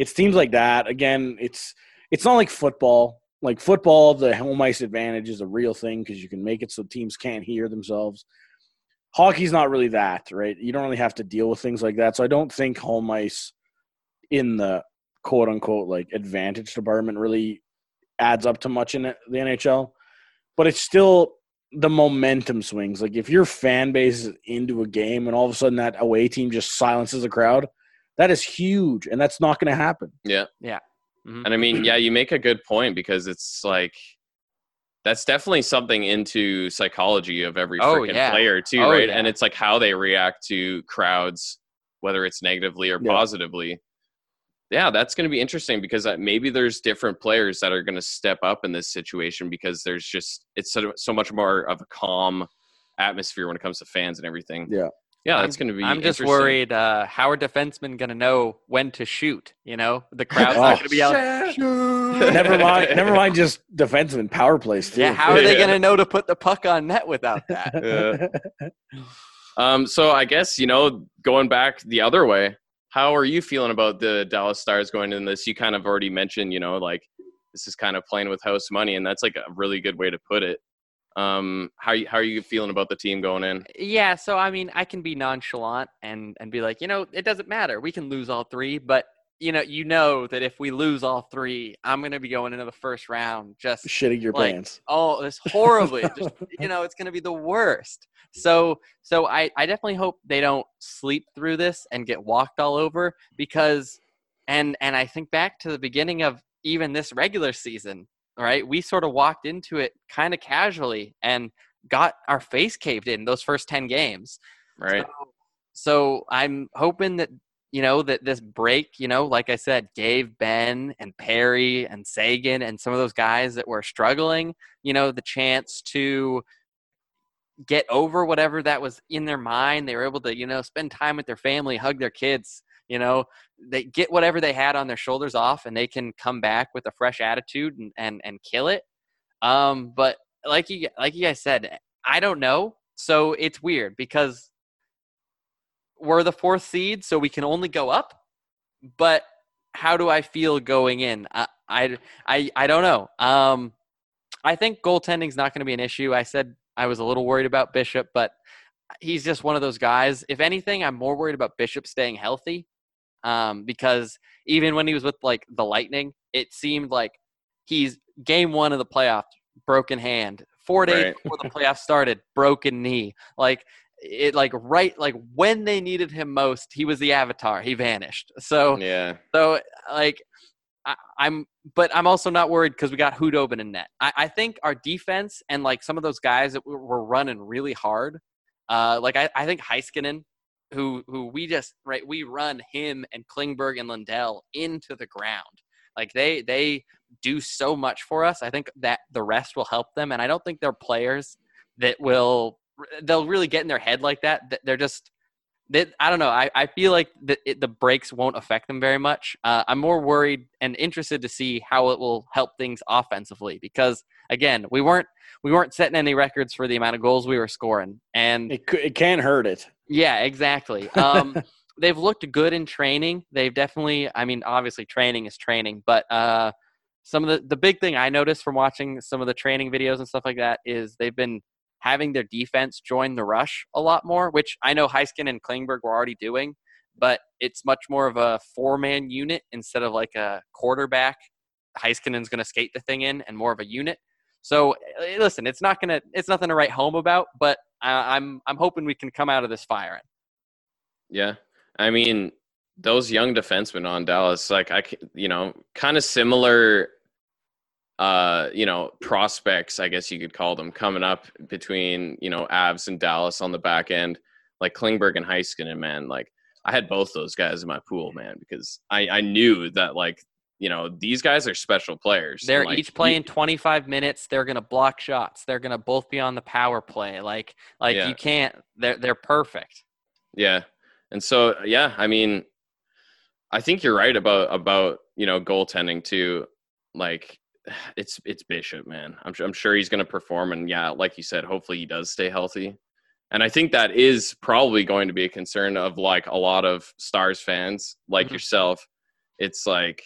it's 0.00 0.12
teams 0.14 0.34
like 0.34 0.52
that. 0.52 0.88
Again, 0.88 1.36
it's 1.40 1.74
it's 2.10 2.24
not 2.24 2.34
like 2.34 2.48
football. 2.50 3.19
Like 3.42 3.60
football, 3.60 4.14
the 4.14 4.36
home 4.36 4.60
ice 4.60 4.82
advantage 4.82 5.28
is 5.28 5.40
a 5.40 5.46
real 5.46 5.72
thing 5.72 6.02
because 6.02 6.22
you 6.22 6.28
can 6.28 6.44
make 6.44 6.62
it 6.62 6.70
so 6.70 6.82
teams 6.82 7.16
can't 7.16 7.44
hear 7.44 7.68
themselves. 7.68 8.26
Hockey's 9.12 9.52
not 9.52 9.70
really 9.70 9.88
that, 9.88 10.28
right? 10.30 10.56
You 10.58 10.72
don't 10.72 10.84
really 10.84 10.96
have 10.98 11.14
to 11.16 11.24
deal 11.24 11.48
with 11.48 11.58
things 11.58 11.82
like 11.82 11.96
that. 11.96 12.16
So 12.16 12.22
I 12.22 12.28
don't 12.28 12.52
think 12.52 12.78
home 12.78 13.10
ice 13.10 13.52
in 14.30 14.56
the 14.56 14.82
quote 15.24 15.48
unquote 15.48 15.88
like 15.88 16.08
advantage 16.12 16.72
department 16.74 17.18
really 17.18 17.62
adds 18.18 18.46
up 18.46 18.58
to 18.58 18.68
much 18.68 18.94
in 18.94 19.02
the 19.02 19.16
the 19.30 19.38
NHL. 19.38 19.92
But 20.56 20.66
it's 20.66 20.80
still 20.80 21.32
the 21.72 21.88
momentum 21.88 22.62
swings. 22.62 23.00
Like 23.00 23.16
if 23.16 23.30
your 23.30 23.44
fan 23.44 23.92
base 23.92 24.26
is 24.26 24.34
into 24.44 24.82
a 24.82 24.86
game 24.86 25.26
and 25.26 25.34
all 25.34 25.46
of 25.46 25.52
a 25.52 25.54
sudden 25.54 25.76
that 25.76 25.96
away 25.98 26.28
team 26.28 26.50
just 26.50 26.76
silences 26.76 27.22
the 27.22 27.28
crowd, 27.28 27.66
that 28.18 28.30
is 28.30 28.42
huge, 28.42 29.06
and 29.06 29.20
that's 29.20 29.40
not 29.40 29.58
going 29.58 29.70
to 29.70 29.76
happen. 29.76 30.12
Yeah. 30.24 30.46
Yeah. 30.60 30.80
Mhm. 31.26 31.44
And 31.44 31.54
I 31.54 31.56
mean, 31.56 31.84
yeah, 31.84 31.96
you 31.96 32.10
make 32.10 32.32
a 32.32 32.38
good 32.38 32.62
point 32.64 32.94
because 32.94 33.26
it's 33.26 33.62
like 33.64 33.94
that's 35.04 35.24
definitely 35.24 35.62
something 35.62 36.04
into 36.04 36.68
psychology 36.70 37.42
of 37.42 37.56
every 37.56 37.80
Oh, 37.80 37.96
freaking 38.00 38.14
yeah. 38.14 38.30
player 38.30 38.60
too, 38.60 38.82
Oh, 38.82 38.90
right? 38.90 39.08
yeah. 39.08 39.16
And 39.16 39.26
it's 39.26 39.40
like 39.40 39.54
how 39.54 39.78
they 39.78 39.94
react 39.94 40.46
to 40.48 40.82
crowds, 40.82 41.58
whether 42.00 42.24
it's 42.26 42.42
negatively 42.42 42.90
or 42.90 43.00
Yeah. 43.02 43.10
positively. 43.12 43.80
Yeah, 44.70 44.90
that's 44.90 45.14
going 45.14 45.24
to 45.24 45.30
be 45.30 45.40
interesting 45.40 45.80
because 45.80 46.06
uh, 46.06 46.16
maybe 46.18 46.48
there's 46.50 46.80
different 46.80 47.18
players 47.18 47.60
that 47.60 47.72
are 47.72 47.82
going 47.82 47.96
to 47.96 48.02
step 48.02 48.38
up 48.42 48.64
in 48.64 48.72
this 48.72 48.92
situation 48.92 49.48
because 49.50 49.82
there's 49.82 50.04
just 50.06 50.46
it's 50.54 50.72
so, 50.72 50.92
so 50.96 51.12
much 51.12 51.32
more 51.32 51.62
of 51.62 51.80
a 51.80 51.86
calm 51.86 52.46
atmosphere 52.98 53.46
when 53.46 53.56
it 53.56 53.62
comes 53.62 53.78
to 53.78 53.86
fans 53.86 54.18
and 54.18 54.26
everything. 54.26 54.68
Yeah. 54.70 54.88
Yeah, 55.24 55.42
that's 55.42 55.56
going 55.58 55.68
to 55.68 55.74
be. 55.74 55.84
i'm 55.84 56.00
just 56.00 56.20
worried 56.22 56.72
uh 56.72 57.04
how 57.04 57.28
are 57.30 57.36
defensemen 57.36 57.98
going 57.98 58.08
to 58.08 58.14
know 58.14 58.56
when 58.66 58.90
to 58.92 59.04
shoot 59.04 59.52
you 59.64 59.76
know 59.76 60.04
the 60.12 60.24
crowd's 60.32 60.56
Oh, 60.56 60.62
not 60.62 60.78
going 60.78 60.84
to 60.84 60.88
be 60.88 61.02
out 61.02 61.12
never 62.32 62.56
mind. 62.58 62.88
Never 62.96 63.12
mind. 63.14 63.34
Just 63.34 63.60
defenseman 63.76 64.30
power 64.30 64.58
plays 64.58 64.90
too. 64.90 65.00
yeah 65.02 65.12
how 65.12 65.32
are 65.32 65.42
they 65.42 65.52
Yeah. 65.52 65.58
going 65.66 65.70
to 65.70 65.78
know 65.78 65.94
to 65.96 66.06
put 66.06 66.26
the 66.26 66.36
puck 66.36 66.64
on 66.66 66.86
net 66.86 67.06
without 67.06 67.42
that 67.48 67.72
Yeah. 68.62 68.68
Um, 69.56 69.86
so 69.86 70.12
I 70.12 70.24
guess 70.24 70.58
you 70.58 70.66
know, 70.66 71.06
going 71.22 71.48
back 71.48 71.80
the 71.82 72.00
other 72.00 72.24
way, 72.24 72.56
how 72.90 73.14
are 73.14 73.24
you 73.26 73.42
feeling 73.42 73.72
about 73.72 74.00
the 74.00 74.24
Dallas 74.30 74.58
Stars 74.60 74.90
going 74.90 75.12
in 75.12 75.24
this? 75.26 75.46
You 75.46 75.54
kind 75.54 75.74
of 75.74 75.84
already 75.84 76.08
mentioned, 76.08 76.52
you 76.52 76.60
know, 76.60 76.78
like 76.78 77.02
this 77.52 77.66
is 77.66 77.74
kind 77.74 77.94
of 77.96 78.02
playing 78.08 78.28
with 78.30 78.40
house 78.42 78.68
money, 78.70 78.94
and 78.94 79.04
that's 79.06 79.22
like 79.22 79.36
a 79.36 79.52
really 79.54 79.80
good 79.80 79.98
way 79.98 80.08
to 80.08 80.18
put 80.30 80.42
it. 80.42 80.60
Um, 81.20 81.70
how 81.76 81.92
you, 81.92 82.06
how 82.08 82.18
are 82.18 82.22
you 82.22 82.42
feeling 82.42 82.70
about 82.70 82.88
the 82.88 82.96
team 82.96 83.20
going 83.20 83.44
in? 83.44 83.64
Yeah, 83.78 84.14
so 84.14 84.38
I 84.38 84.50
mean, 84.50 84.70
I 84.74 84.84
can 84.84 85.02
be 85.02 85.14
nonchalant 85.14 85.90
and 86.02 86.36
and 86.40 86.50
be 86.50 86.60
like, 86.60 86.80
you 86.80 86.88
know, 86.88 87.06
it 87.12 87.24
doesn't 87.24 87.48
matter. 87.48 87.80
We 87.80 87.92
can 87.92 88.08
lose 88.08 88.30
all 88.30 88.44
three, 88.44 88.78
but 88.78 89.06
you 89.38 89.52
know, 89.52 89.62
you 89.62 89.84
know 89.84 90.26
that 90.26 90.42
if 90.42 90.60
we 90.60 90.70
lose 90.70 91.02
all 91.02 91.22
three, 91.22 91.74
I'm 91.82 92.02
gonna 92.02 92.20
be 92.20 92.28
going 92.28 92.52
into 92.52 92.64
the 92.64 92.72
first 92.72 93.08
round 93.08 93.56
just 93.58 93.86
Shitting 93.86 94.20
your 94.22 94.32
Like, 94.32 94.54
pants. 94.54 94.80
oh, 94.88 95.22
it's 95.22 95.40
horribly. 95.50 96.02
just 96.16 96.30
you 96.58 96.68
know, 96.68 96.82
it's 96.82 96.94
gonna 96.94 97.12
be 97.12 97.20
the 97.20 97.32
worst. 97.32 98.06
So 98.32 98.80
so 99.02 99.26
I 99.26 99.50
I 99.56 99.66
definitely 99.66 99.94
hope 99.94 100.18
they 100.24 100.40
don't 100.40 100.66
sleep 100.78 101.24
through 101.34 101.56
this 101.56 101.86
and 101.90 102.06
get 102.06 102.22
walked 102.22 102.60
all 102.60 102.76
over 102.76 103.14
because 103.36 103.98
and 104.46 104.76
and 104.80 104.94
I 104.94 105.06
think 105.06 105.30
back 105.30 105.58
to 105.60 105.70
the 105.70 105.78
beginning 105.78 106.22
of 106.22 106.42
even 106.62 106.92
this 106.92 107.12
regular 107.14 107.52
season, 107.52 108.06
right? 108.40 108.66
We 108.66 108.80
sort 108.80 109.04
of 109.04 109.12
walked 109.12 109.46
into 109.46 109.78
it 109.78 109.92
kind 110.08 110.34
of 110.34 110.40
casually 110.40 111.14
and 111.22 111.50
got 111.88 112.14
our 112.28 112.40
face 112.40 112.76
caved 112.76 113.08
in 113.08 113.24
those 113.24 113.42
first 113.42 113.68
10 113.68 113.86
games. 113.86 114.38
Right. 114.78 115.04
So, 115.06 115.32
so 115.72 116.24
I'm 116.30 116.68
hoping 116.74 117.16
that 117.16 117.30
you 117.72 117.82
know 117.82 118.02
that 118.02 118.24
this 118.24 118.40
break, 118.40 118.98
you 118.98 119.06
know, 119.06 119.26
like 119.26 119.48
I 119.48 119.56
said, 119.56 119.88
gave 119.94 120.36
Benn 120.38 120.94
and 120.98 121.16
Perry 121.16 121.86
and 121.86 122.04
Seguin 122.04 122.62
and 122.62 122.80
some 122.80 122.92
of 122.92 122.98
those 122.98 123.12
guys 123.12 123.54
that 123.54 123.68
were 123.68 123.82
struggling, 123.82 124.54
you 124.82 124.92
know, 124.92 125.12
the 125.12 125.22
chance 125.22 125.80
to 125.82 126.42
get 127.66 127.84
over 127.88 128.24
whatever 128.24 128.62
that 128.62 128.82
was 128.82 129.00
in 129.08 129.24
their 129.24 129.38
mind. 129.38 129.86
They 129.86 129.94
were 129.94 130.04
able 130.04 130.20
to, 130.22 130.36
you 130.36 130.46
know, 130.46 130.62
spend 130.62 130.90
time 130.90 131.16
with 131.16 131.26
their 131.26 131.36
family, 131.36 131.76
hug 131.76 132.00
their 132.00 132.10
kids, 132.10 132.62
you 132.90 132.98
know, 132.98 133.24
they 133.70 133.84
get 133.84 134.10
whatever 134.10 134.40
they 134.40 134.52
had 134.52 134.74
on 134.74 134.88
their 134.88 134.96
shoulders 134.96 135.36
off 135.36 135.64
and 135.64 135.76
they 135.76 135.86
can 135.86 136.12
come 136.18 136.40
back 136.40 136.68
with 136.74 136.84
a 136.86 136.92
fresh 136.98 137.20
attitude 137.20 137.78
and 137.78 137.92
and, 137.96 138.20
and 138.24 138.42
kill 138.42 138.68
it. 138.68 138.82
Um, 139.40 139.92
but 139.96 140.16
like 140.44 140.68
you 140.68 140.88
like 140.98 141.14
you 141.14 141.22
guys 141.22 141.40
said, 141.40 141.78
I 142.04 142.20
don't 142.20 142.40
know. 142.40 142.76
So 142.96 143.32
it's 143.34 143.62
weird 143.62 143.94
because 143.96 144.50
we're 145.98 146.24
the 146.24 146.32
fourth 146.32 146.62
seed, 146.62 147.04
so 147.04 147.18
we 147.18 147.28
can 147.28 147.44
only 147.44 147.68
go 147.68 147.90
up. 147.90 148.12
But 148.98 149.22
how 149.74 149.96
do 149.96 150.08
I 150.08 150.20
feel 150.20 150.58
going 150.58 151.00
in? 151.00 151.28
I 151.32 151.46
I 151.68 151.98
I, 152.26 152.50
I 152.56 152.66
don't 152.66 152.82
know. 152.82 153.08
Um, 153.24 153.72
I 154.42 154.56
think 154.56 154.80
goaltending's 154.82 155.36
not 155.36 155.54
going 155.54 155.60
to 155.60 155.64
be 155.64 155.74
an 155.74 155.80
issue. 155.80 156.12
I 156.12 156.24
said 156.24 156.56
I 156.76 156.86
was 156.86 156.98
a 156.98 157.04
little 157.04 157.24
worried 157.24 157.46
about 157.46 157.72
Bishop, 157.72 158.08
but 158.12 158.32
he's 159.00 159.24
just 159.24 159.44
one 159.44 159.54
of 159.54 159.62
those 159.62 159.78
guys. 159.78 160.24
If 160.28 160.40
anything, 160.40 160.82
I'm 160.82 160.94
more 160.96 161.14
worried 161.14 161.34
about 161.34 161.56
Bishop 161.56 161.86
staying 161.86 162.16
healthy, 162.16 162.66
um, 163.24 163.64
because 163.64 164.18
even 164.46 164.74
when 164.74 164.86
he 164.86 164.94
was 164.94 165.04
with 165.04 165.16
like 165.22 165.44
the 165.54 165.64
Lightning, 165.64 166.12
it 166.32 166.52
seemed 166.52 166.90
like 166.90 167.12
he's 167.66 167.98
game 168.24 168.52
one 168.52 168.72
of 168.72 168.78
the 168.78 168.86
playoff 168.86 169.24
broken 169.66 169.98
hand. 169.98 170.44
Four 170.66 170.86
days 170.86 171.04
Right. 171.04 171.14
before 171.22 171.38
the 171.42 171.50
playoffs 171.50 171.78
started, 171.78 172.20
broken 172.34 172.82
knee. 172.82 173.14
Like 173.36 173.64
it, 173.98 174.34
like 174.34 174.52
right, 174.54 174.98
like 174.98 175.14
when 175.34 175.64
they 175.64 175.80
needed 175.80 176.10
him 176.10 176.32
most, 176.32 176.68
he 176.72 176.84
was 176.84 176.98
the 176.98 177.12
avatar. 177.12 177.62
He 177.62 177.74
vanished. 177.74 178.32
So 178.38 178.78
Yeah. 178.78 179.16
so 179.34 179.60
like 179.90 180.22
I, 180.86 180.94
I'm 181.18 181.46
but 181.74 181.94
I'm 181.94 182.06
also 182.06 182.30
not 182.30 182.50
worried 182.50 182.72
because 182.72 182.90
we 182.90 182.96
got 182.96 183.14
Khudobin 183.14 183.60
in 183.60 183.72
net. 183.72 183.88
I, 184.00 184.12
I 184.16 184.28
think 184.28 184.58
our 184.62 184.74
defense 184.74 185.42
and 185.48 185.62
like 185.62 185.82
some 185.82 185.96
of 185.96 186.02
those 186.02 186.18
guys 186.18 186.54
that 186.54 186.66
were, 186.66 186.78
were 186.78 187.04
running 187.04 187.40
really 187.40 187.72
hard. 187.72 188.18
Uh, 188.68 188.98
like 189.02 189.16
I, 189.16 189.28
I 189.34 189.46
think 189.46 189.60
Heiskanen 189.60 190.24
who 190.72 191.02
who 191.06 191.26
we 191.26 191.46
just 191.46 191.74
right 191.84 192.06
we 192.06 192.22
run 192.22 192.60
him 192.72 193.04
and 193.12 193.26
Klingberg 193.26 193.78
and 193.78 193.88
Lindell 193.88 194.44
into 194.54 194.96
the 194.96 195.06
ground. 195.06 195.62
Like 195.96 196.12
they 196.12 196.42
they 196.42 196.84
do 197.22 197.40
so 197.40 197.76
much 197.76 198.02
for 198.02 198.24
us. 198.24 198.42
I 198.42 198.50
think 198.50 198.70
that 198.76 199.00
the 199.10 199.22
rest 199.22 199.56
will 199.56 199.64
help 199.64 199.88
them, 199.96 200.12
and 200.12 200.22
I 200.22 200.26
don't 200.26 200.42
think 200.44 200.60
they're 200.60 200.72
players 200.72 201.36
that 201.78 202.00
will 202.00 202.58
they'll 203.02 203.26
really 203.26 203.48
get 203.48 203.62
in 203.62 203.68
their 203.68 203.78
head 203.78 204.00
like 204.00 204.22
that. 204.22 204.60
They're 204.64 204.76
just 204.76 205.10
that 205.70 205.92
I 206.00 206.10
don't 206.10 206.18
know. 206.18 206.28
I, 206.28 206.50
I 206.54 206.66
feel 206.66 206.92
like 206.92 207.08
the 207.22 207.36
it, 207.46 207.60
the 207.60 207.68
breaks 207.68 208.12
won't 208.12 208.36
affect 208.36 208.66
them 208.66 208.80
very 208.80 208.98
much. 208.98 209.36
Uh, 209.44 209.64
I'm 209.68 209.78
more 209.78 210.00
worried 210.00 210.46
and 210.60 210.76
interested 210.76 211.22
to 211.22 211.28
see 211.28 211.62
how 211.68 211.90
it 211.90 211.98
will 211.98 212.26
help 212.32 212.50
things 212.58 212.82
offensively 212.88 213.58
because 213.62 214.04
again, 214.30 214.66
we 214.70 214.80
weren't 214.80 215.06
we 215.42 215.52
weren't 215.52 215.72
setting 215.72 215.96
any 215.96 216.14
records 216.14 216.54
for 216.54 216.66
the 216.66 216.76
amount 216.76 216.96
of 216.96 217.02
goals 217.02 217.26
we 217.26 217.38
were 217.38 217.48
scoring, 217.48 218.00
and 218.14 218.52
it 218.52 218.62
it 218.72 218.94
can't 218.94 219.20
hurt 219.20 219.46
it. 219.46 219.66
Yeah, 219.90 220.20
exactly. 220.20 220.88
Um, 220.90 221.36
they've 221.80 221.98
looked 221.98 222.30
good 222.30 222.52
in 222.52 222.64
training. 222.64 223.24
They've 223.32 223.52
definitely. 223.52 224.08
I 224.14 224.24
mean, 224.24 224.42
obviously, 224.46 224.86
training 224.86 225.26
is 225.26 225.36
training, 225.36 225.82
but 225.84 226.10
uh, 226.10 226.52
some 227.02 227.24
of 227.24 227.28
the 227.28 227.46
the 227.46 227.56
big 227.56 227.80
thing 227.80 227.96
I 227.96 228.08
noticed 228.08 228.42
from 228.42 228.54
watching 228.54 229.00
some 229.00 229.20
of 229.20 229.26
the 229.26 229.34
training 229.34 229.72
videos 229.72 229.98
and 229.98 230.08
stuff 230.08 230.22
like 230.24 230.36
that 230.36 230.60
is 230.64 230.96
they've 230.98 231.14
been 231.14 231.40
having 231.80 232.12
their 232.12 232.24
defense 232.30 232.80
join 232.80 233.16
the 233.16 233.24
rush 233.24 233.66
a 233.74 233.80
lot 233.80 234.04
more, 234.04 234.30
which 234.30 234.56
I 234.62 234.74
know 234.74 234.86
Heiskanen 234.86 235.28
and 235.28 235.42
Klingberg 235.42 235.78
were 235.82 235.94
already 235.94 236.16
doing, 236.20 236.54
but 236.96 237.20
it's 237.40 237.64
much 237.64 237.80
more 237.88 238.06
of 238.06 238.16
a 238.16 238.38
four 238.54 238.78
man 238.78 239.10
unit 239.10 239.42
instead 239.50 239.82
of 239.82 239.92
like 239.92 240.14
a 240.14 240.40
quarterback. 240.54 241.16
Heiskanen's 241.78 242.28
going 242.28 242.38
to 242.38 242.44
skate 242.44 242.70
the 242.74 242.80
thing 242.80 243.02
in 243.02 243.22
and 243.22 243.36
more 243.36 243.52
of 243.52 243.60
a 243.60 243.66
unit. 243.66 243.98
So 244.42 244.72
eh, 245.00 245.16
listen, 245.18 245.46
it's 245.46 245.62
not 245.62 245.80
gonna, 245.80 246.00
it's 246.12 246.28
nothing 246.28 246.48
to 246.48 246.54
write 246.54 246.70
home 246.70 246.94
about, 246.94 247.26
but 247.38 247.58
I, 247.82 248.16
I'm, 248.16 248.40
I'm 248.46 248.56
hoping 248.56 248.84
we 248.84 248.94
can 248.94 249.10
come 249.10 249.28
out 249.28 249.44
of 249.44 249.50
this 249.50 249.64
firing. 249.64 250.02
Yeah, 251.08 251.34
I 251.78 251.90
mean, 251.90 252.32
those 252.78 253.10
young 253.10 253.34
defensemen 253.34 253.88
on 253.88 254.04
Dallas, 254.04 254.50
like 254.50 254.70
I, 254.70 254.82
you 255.14 255.28
know, 255.28 255.52
kind 255.74 255.96
of 255.96 256.04
similar 256.04 256.90
uh, 258.00 258.48
you 258.54 258.64
know, 258.64 258.90
prospects, 259.02 259.78
I 259.78 259.88
guess 259.88 260.10
you 260.10 260.18
could 260.18 260.32
call 260.32 260.56
them, 260.56 260.72
coming 260.72 261.02
up 261.02 261.26
between, 261.48 262.16
you 262.22 262.30
know, 262.30 262.46
Avs 262.50 262.88
and 262.88 262.98
Dallas 262.98 263.42
on 263.42 263.52
the 263.52 263.58
back 263.58 263.90
end, 263.90 264.18
like 264.58 264.72
Klingberg 264.72 265.16
and 265.16 265.26
Heiskanen, 265.26 265.76
man. 265.78 266.08
Like 266.08 266.32
I 266.64 266.72
had 266.72 266.88
both 266.88 267.12
those 267.12 267.34
guys 267.34 267.60
in 267.60 267.68
my 267.68 267.78
pool, 267.86 268.12
man, 268.12 268.36
because 268.40 268.80
I, 268.88 269.06
I 269.08 269.20
knew 269.20 269.70
that 269.72 269.96
like, 269.96 270.24
you 270.60 270.68
know, 270.68 270.88
these 271.00 271.22
guys 271.22 271.48
are 271.48 271.54
special 271.54 271.96
players. 271.96 272.44
They're 272.46 272.64
like, 272.64 272.78
each 272.78 272.94
playing 272.94 273.24
25 273.24 273.88
minutes. 273.88 274.26
They're 274.28 274.44
going 274.44 274.56
to 274.56 274.60
block 274.60 275.00
shots. 275.00 275.44
They're 275.44 275.58
going 275.58 275.72
to 275.72 275.78
both 275.78 276.08
be 276.10 276.20
on 276.20 276.34
the 276.36 276.42
power 276.42 276.80
play. 276.82 277.20
Like, 277.20 277.54
like 277.80 277.96
Yeah. 277.96 278.08
you 278.08 278.14
can't, 278.14 278.54
they're, 278.76 278.96
they're 278.98 279.14
perfect. 279.16 279.82
Yeah. 280.36 280.60
And 281.10 281.20
so 281.20 281.56
yeah, 281.64 281.92
I 281.96 282.06
mean 282.06 282.44
I 283.50 283.60
think 283.60 283.82
you're 283.82 283.96
right 283.96 284.14
about 284.16 284.54
about, 284.54 284.98
you 285.16 285.26
know, 285.26 285.40
goaltending 285.40 286.04
too. 286.04 286.46
Like 286.94 287.36
it's 287.96 288.20
it's 288.24 288.42
Bishop, 288.44 288.86
man. 288.86 289.16
I'm 289.24 289.32
sure 289.34 289.46
I'm 289.46 289.52
sure 289.52 289.74
he's 289.74 289.88
going 289.88 289.98
to 289.98 290.04
perform 290.04 290.52
and 290.52 290.68
yeah, 290.68 290.90
like 290.90 291.16
you 291.16 291.24
said, 291.24 291.42
hopefully 291.44 291.78
he 291.78 291.86
does 291.86 292.10
stay 292.12 292.30
healthy. 292.30 292.76
And 293.32 293.42
I 293.42 293.48
think 293.48 293.72
that 293.72 293.92
is 293.92 294.34
probably 294.42 294.84
going 294.84 295.08
to 295.08 295.14
be 295.14 295.24
a 295.24 295.28
concern 295.28 295.76
of 295.76 295.96
like 295.98 296.26
a 296.26 296.36
lot 296.36 296.64
of 296.64 296.92
Stars 296.98 297.40
fans 297.40 297.96
like 298.08 298.28
Mhm. 298.28 298.32
yourself. 298.32 298.86
It's 299.38 299.66
like 299.66 300.02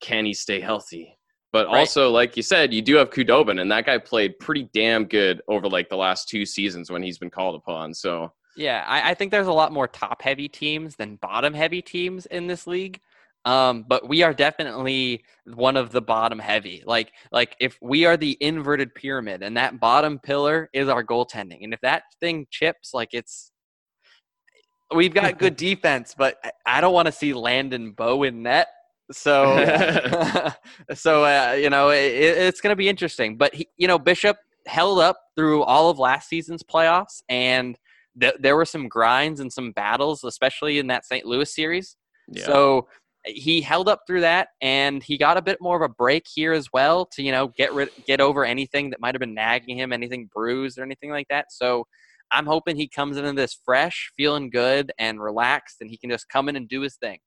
can 0.00 0.24
he 0.24 0.34
stay 0.34 0.60
healthy? 0.60 1.18
But 1.52 1.66
Right. 1.66 1.78
also, 1.78 2.10
like 2.10 2.36
you 2.36 2.42
said, 2.42 2.74
you 2.74 2.82
do 2.82 2.96
have 2.96 3.10
Khudobin, 3.10 3.60
and 3.60 3.70
that 3.70 3.86
guy 3.86 3.98
played 3.98 4.38
pretty 4.38 4.68
damn 4.74 5.04
good 5.06 5.40
over 5.48 5.68
like 5.68 5.88
the 5.88 5.96
last 5.96 6.28
two 6.28 6.44
seasons 6.44 6.90
when 6.90 7.02
he's 7.02 7.18
been 7.18 7.30
called 7.30 7.54
upon. 7.54 7.94
So 7.94 8.32
Yeah, 8.56 8.84
I, 8.86 9.10
I 9.10 9.14
think 9.14 9.30
there's 9.30 9.46
a 9.46 9.52
lot 9.52 9.72
more 9.72 9.88
top 9.88 10.20
heavy 10.22 10.48
teams 10.48 10.96
than 10.96 11.16
bottom 11.16 11.54
heavy 11.54 11.80
teams 11.82 12.26
in 12.26 12.46
this 12.46 12.66
league. 12.66 13.00
Um, 13.44 13.84
but 13.86 14.08
we 14.08 14.22
are 14.22 14.34
definitely 14.34 15.22
one 15.54 15.76
of 15.76 15.92
the 15.92 16.02
bottom 16.02 16.38
heavy. 16.38 16.82
Like 16.84 17.12
like 17.30 17.54
if 17.60 17.78
we 17.80 18.04
are 18.04 18.16
the 18.16 18.36
inverted 18.40 18.92
pyramid 18.94 19.42
and 19.42 19.56
that 19.56 19.78
bottom 19.78 20.18
pillar 20.18 20.68
is 20.72 20.88
our 20.88 21.04
goaltending. 21.04 21.62
And 21.62 21.72
if 21.72 21.80
that 21.82 22.02
thing 22.20 22.46
chips, 22.50 22.92
like 22.92 23.10
it's 23.12 23.52
we've 24.94 25.14
got 25.14 25.38
good 25.38 25.56
defense, 25.68 26.14
but 26.16 26.38
I- 26.44 26.52
I 26.66 26.80
don't 26.80 26.92
want 26.94 27.06
to 27.06 27.12
see 27.12 27.32
Landon 27.34 27.92
Bow 27.92 28.24
in 28.24 28.42
net. 28.42 28.68
So 29.12 29.56
so 30.94 31.24
uh, 31.24 31.52
you 31.52 31.70
know 31.70 31.90
it, 31.90 32.12
it's 32.12 32.60
going 32.60 32.72
to 32.72 32.76
be 32.76 32.88
interesting. 32.88 33.36
But 33.36 33.54
he, 33.54 33.68
you 33.76 33.88
know 33.88 33.98
Bishop 33.98 34.36
held 34.66 34.98
up 34.98 35.18
through 35.36 35.62
all 35.62 35.90
of 35.90 35.98
last 35.98 36.28
season's 36.28 36.62
playoffs 36.62 37.22
and 37.28 37.78
th- 38.20 38.34
there 38.40 38.56
were 38.56 38.64
some 38.64 38.88
grinds 38.88 39.40
and 39.40 39.52
some 39.52 39.72
battles, 39.72 40.24
especially 40.24 40.78
in 40.78 40.88
that 40.88 41.04
St. 41.04 41.24
Louis 41.24 41.52
series. 41.52 41.96
yeah. 42.30 42.44
So 42.44 42.88
he 43.26 43.60
held 43.60 43.88
up 43.88 44.00
through 44.06 44.20
that, 44.20 44.48
and 44.60 45.02
he 45.02 45.18
got 45.18 45.36
a 45.36 45.42
bit 45.42 45.58
more 45.60 45.76
of 45.76 45.82
a 45.82 45.92
break 45.92 46.26
here 46.32 46.52
as 46.52 46.72
well 46.72 47.06
to 47.06 47.22
you 47.22 47.32
know 47.32 47.48
get 47.48 47.72
rid, 47.74 47.90
get 48.06 48.20
over 48.20 48.44
anything 48.44 48.90
that 48.90 49.00
might 49.00 49.14
have 49.14 49.20
been 49.20 49.34
nagging 49.34 49.78
him, 49.78 49.92
anything 49.92 50.28
bruised 50.32 50.78
or 50.78 50.84
anything 50.84 51.10
like 51.10 51.26
that. 51.28 51.46
So 51.50 51.86
I'm 52.32 52.46
hoping 52.46 52.76
he 52.76 52.88
comes 52.88 53.16
into 53.16 53.32
this 53.32 53.58
fresh, 53.64 54.12
feeling 54.16 54.50
good 54.50 54.92
and 54.98 55.20
relaxed, 55.20 55.76
and 55.80 55.90
he 55.90 55.96
can 55.96 56.10
just 56.10 56.28
come 56.28 56.48
in 56.48 56.56
and 56.56 56.68
do 56.68 56.80
his 56.80 56.96
thing. 56.96 57.18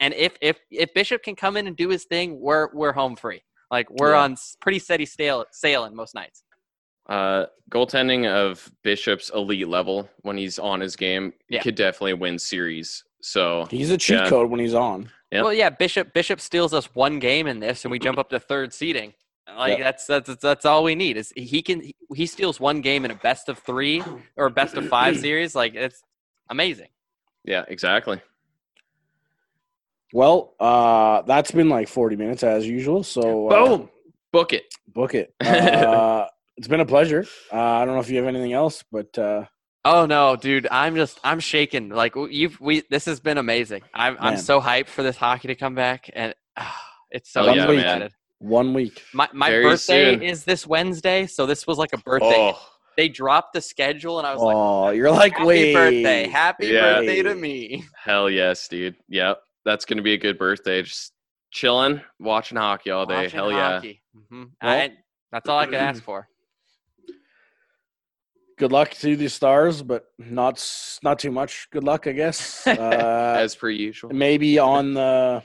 And 0.00 0.12
if 0.14 0.36
if 0.40 0.58
if 0.70 0.92
Bishop 0.94 1.22
can 1.22 1.36
come 1.36 1.56
in 1.56 1.66
and 1.66 1.76
do 1.76 1.88
his 1.88 2.04
thing, 2.04 2.40
we're 2.40 2.68
we're 2.74 2.92
home 2.92 3.16
free. 3.16 3.42
Like 3.70 3.88
we're 3.90 4.12
Yeah. 4.12 4.22
on 4.22 4.36
pretty 4.60 4.78
steady 4.78 5.06
sail, 5.06 5.44
sailing 5.52 5.94
most 5.94 6.14
nights. 6.14 6.42
Uh, 7.08 7.46
goaltending 7.70 8.26
of 8.26 8.70
Bishop's 8.82 9.30
elite 9.34 9.68
level 9.68 10.08
when 10.22 10.36
he's 10.38 10.58
on 10.58 10.80
his 10.80 10.96
game 10.96 11.32
Yeah. 11.50 11.60
could 11.62 11.74
definitely 11.74 12.14
win 12.14 12.38
series. 12.38 13.04
So 13.20 13.66
He's 13.70 13.90
a 13.90 13.98
cheat 13.98 14.18
Yeah. 14.20 14.28
code 14.28 14.50
when 14.50 14.60
he's 14.60 14.74
on. 14.74 15.10
Yep. 15.30 15.44
Well, 15.44 15.52
yeah, 15.52 15.70
Bishop 15.70 16.12
Bishop 16.14 16.40
steals 16.40 16.72
us 16.72 16.86
one 16.94 17.18
game 17.18 17.46
in 17.46 17.60
this, 17.60 17.84
and 17.84 17.92
we 17.92 17.98
jump 17.98 18.18
up 18.18 18.30
to 18.30 18.40
third 18.40 18.72
seeding. 18.72 19.12
Like 19.46 19.78
Yeah. 19.78 19.84
that's 19.84 20.06
that's 20.06 20.34
that's 20.36 20.64
all 20.64 20.82
we 20.84 20.94
need 20.94 21.16
is 21.18 21.32
he 21.36 21.60
can 21.62 21.82
he 22.14 22.26
steals 22.26 22.58
one 22.60 22.80
game 22.80 23.04
in 23.04 23.10
a 23.10 23.14
best 23.14 23.48
of 23.48 23.58
three 23.58 24.02
or 24.36 24.48
best 24.48 24.74
of 24.76 24.88
five 24.88 25.16
series. 25.26 25.54
Like 25.54 25.74
it's 25.74 26.02
amazing. 26.50 26.88
yeah, 27.44 27.64
exactly. 27.68 28.20
Well, 30.14 30.54
uh, 30.60 31.22
that's 31.22 31.50
been 31.50 31.68
like 31.68 31.88
40 31.88 32.14
minutes 32.14 32.44
as 32.44 32.64
usual. 32.68 33.02
So 33.02 33.48
uh, 33.48 33.66
Boom, 33.66 33.90
book 34.32 34.52
it. 34.52 34.62
book 34.86 35.12
it. 35.14 35.34
Uh, 35.44 36.26
it's 36.56 36.68
been 36.68 36.78
a 36.78 36.86
pleasure. 36.86 37.26
Uh, 37.52 37.58
I 37.60 37.84
don't 37.84 37.94
know 37.94 38.00
if 38.00 38.08
you 38.08 38.18
have 38.18 38.26
anything 38.28 38.52
else, 38.52 38.84
but 38.92 39.18
uh, 39.18 39.46
Oh 39.84 40.06
no, 40.06 40.36
dude! 40.36 40.68
I'm 40.70 40.94
just 40.94 41.18
I'm 41.24 41.40
shaking. 41.40 41.88
Like 41.88 42.14
you've 42.30 42.60
we 42.60 42.84
this 42.90 43.06
has 43.06 43.18
been 43.18 43.38
amazing. 43.38 43.82
I'm 43.92 44.16
I'm 44.20 44.36
so 44.36 44.60
hyped 44.60 44.86
for 44.86 45.02
this 45.02 45.16
hockey 45.16 45.48
to 45.48 45.56
come 45.56 45.74
back, 45.74 46.08
and 46.14 46.32
it's 47.10 47.32
so 47.32 47.44
yeah, 47.52 47.66
I'm 47.66 47.76
man. 47.76 48.08
one 48.38 48.72
week. 48.72 49.02
My 49.12 49.28
my 49.32 49.50
Very 49.50 49.64
birthday 49.64 50.12
soon. 50.12 50.22
is 50.22 50.44
this 50.44 50.64
Wednesday, 50.64 51.26
so 51.26 51.44
this 51.44 51.66
was 51.66 51.76
like 51.76 51.92
a 51.92 51.98
birthday. 51.98 52.52
Oh, 52.54 52.68
They 52.96 53.08
dropped 53.08 53.52
the 53.52 53.60
schedule, 53.60 54.18
and 54.18 54.26
I 54.28 54.32
was 54.32 54.42
like, 54.42 54.54
Oh, 54.56 54.90
you're 54.90 55.10
like, 55.10 55.32
"Happy 55.32 55.46
wait. 55.46 55.74
birthday! 55.74 56.28
Happy 56.28 56.68
Yeah. 56.68 56.80
birthday 57.00 57.22
to 57.24 57.34
me!" 57.34 57.84
hell 57.96 58.30
yes, 58.30 58.68
dude. 58.68 58.94
Yep, 59.08 59.38
that's 59.64 59.84
gonna 59.84 60.02
be 60.02 60.14
a 60.14 60.18
good 60.18 60.38
birthday. 60.38 60.82
Just 60.82 61.12
chilling, 61.52 62.00
watching 62.18 62.56
hockey 62.58 62.90
all 62.90 63.06
day. 63.06 63.22
Watching 63.24 63.30
hell 63.38 63.50
yeah. 63.52 63.74
hockey. 63.74 64.02
Mhm. 64.16 64.50
Well- 64.62 64.72
I, 64.80 64.92
that's 65.32 65.48
all 65.48 65.58
I 65.58 65.66
could 65.66 65.74
ask 65.74 66.02
for. 66.10 66.28
Good 68.56 68.70
luck 68.70 68.90
to 69.00 69.16
the 69.16 69.28
stars, 69.28 69.82
but 69.82 70.04
not 70.18 70.64
not 71.02 71.18
too 71.18 71.32
much. 71.32 71.68
Good 71.72 71.82
luck, 71.82 72.06
I 72.06 72.12
guess. 72.12 72.64
Uh, 72.68 73.34
As 73.38 73.56
per 73.56 73.68
usual. 73.68 74.10
maybe 74.12 74.58
on 74.60 74.94
the 74.94 75.42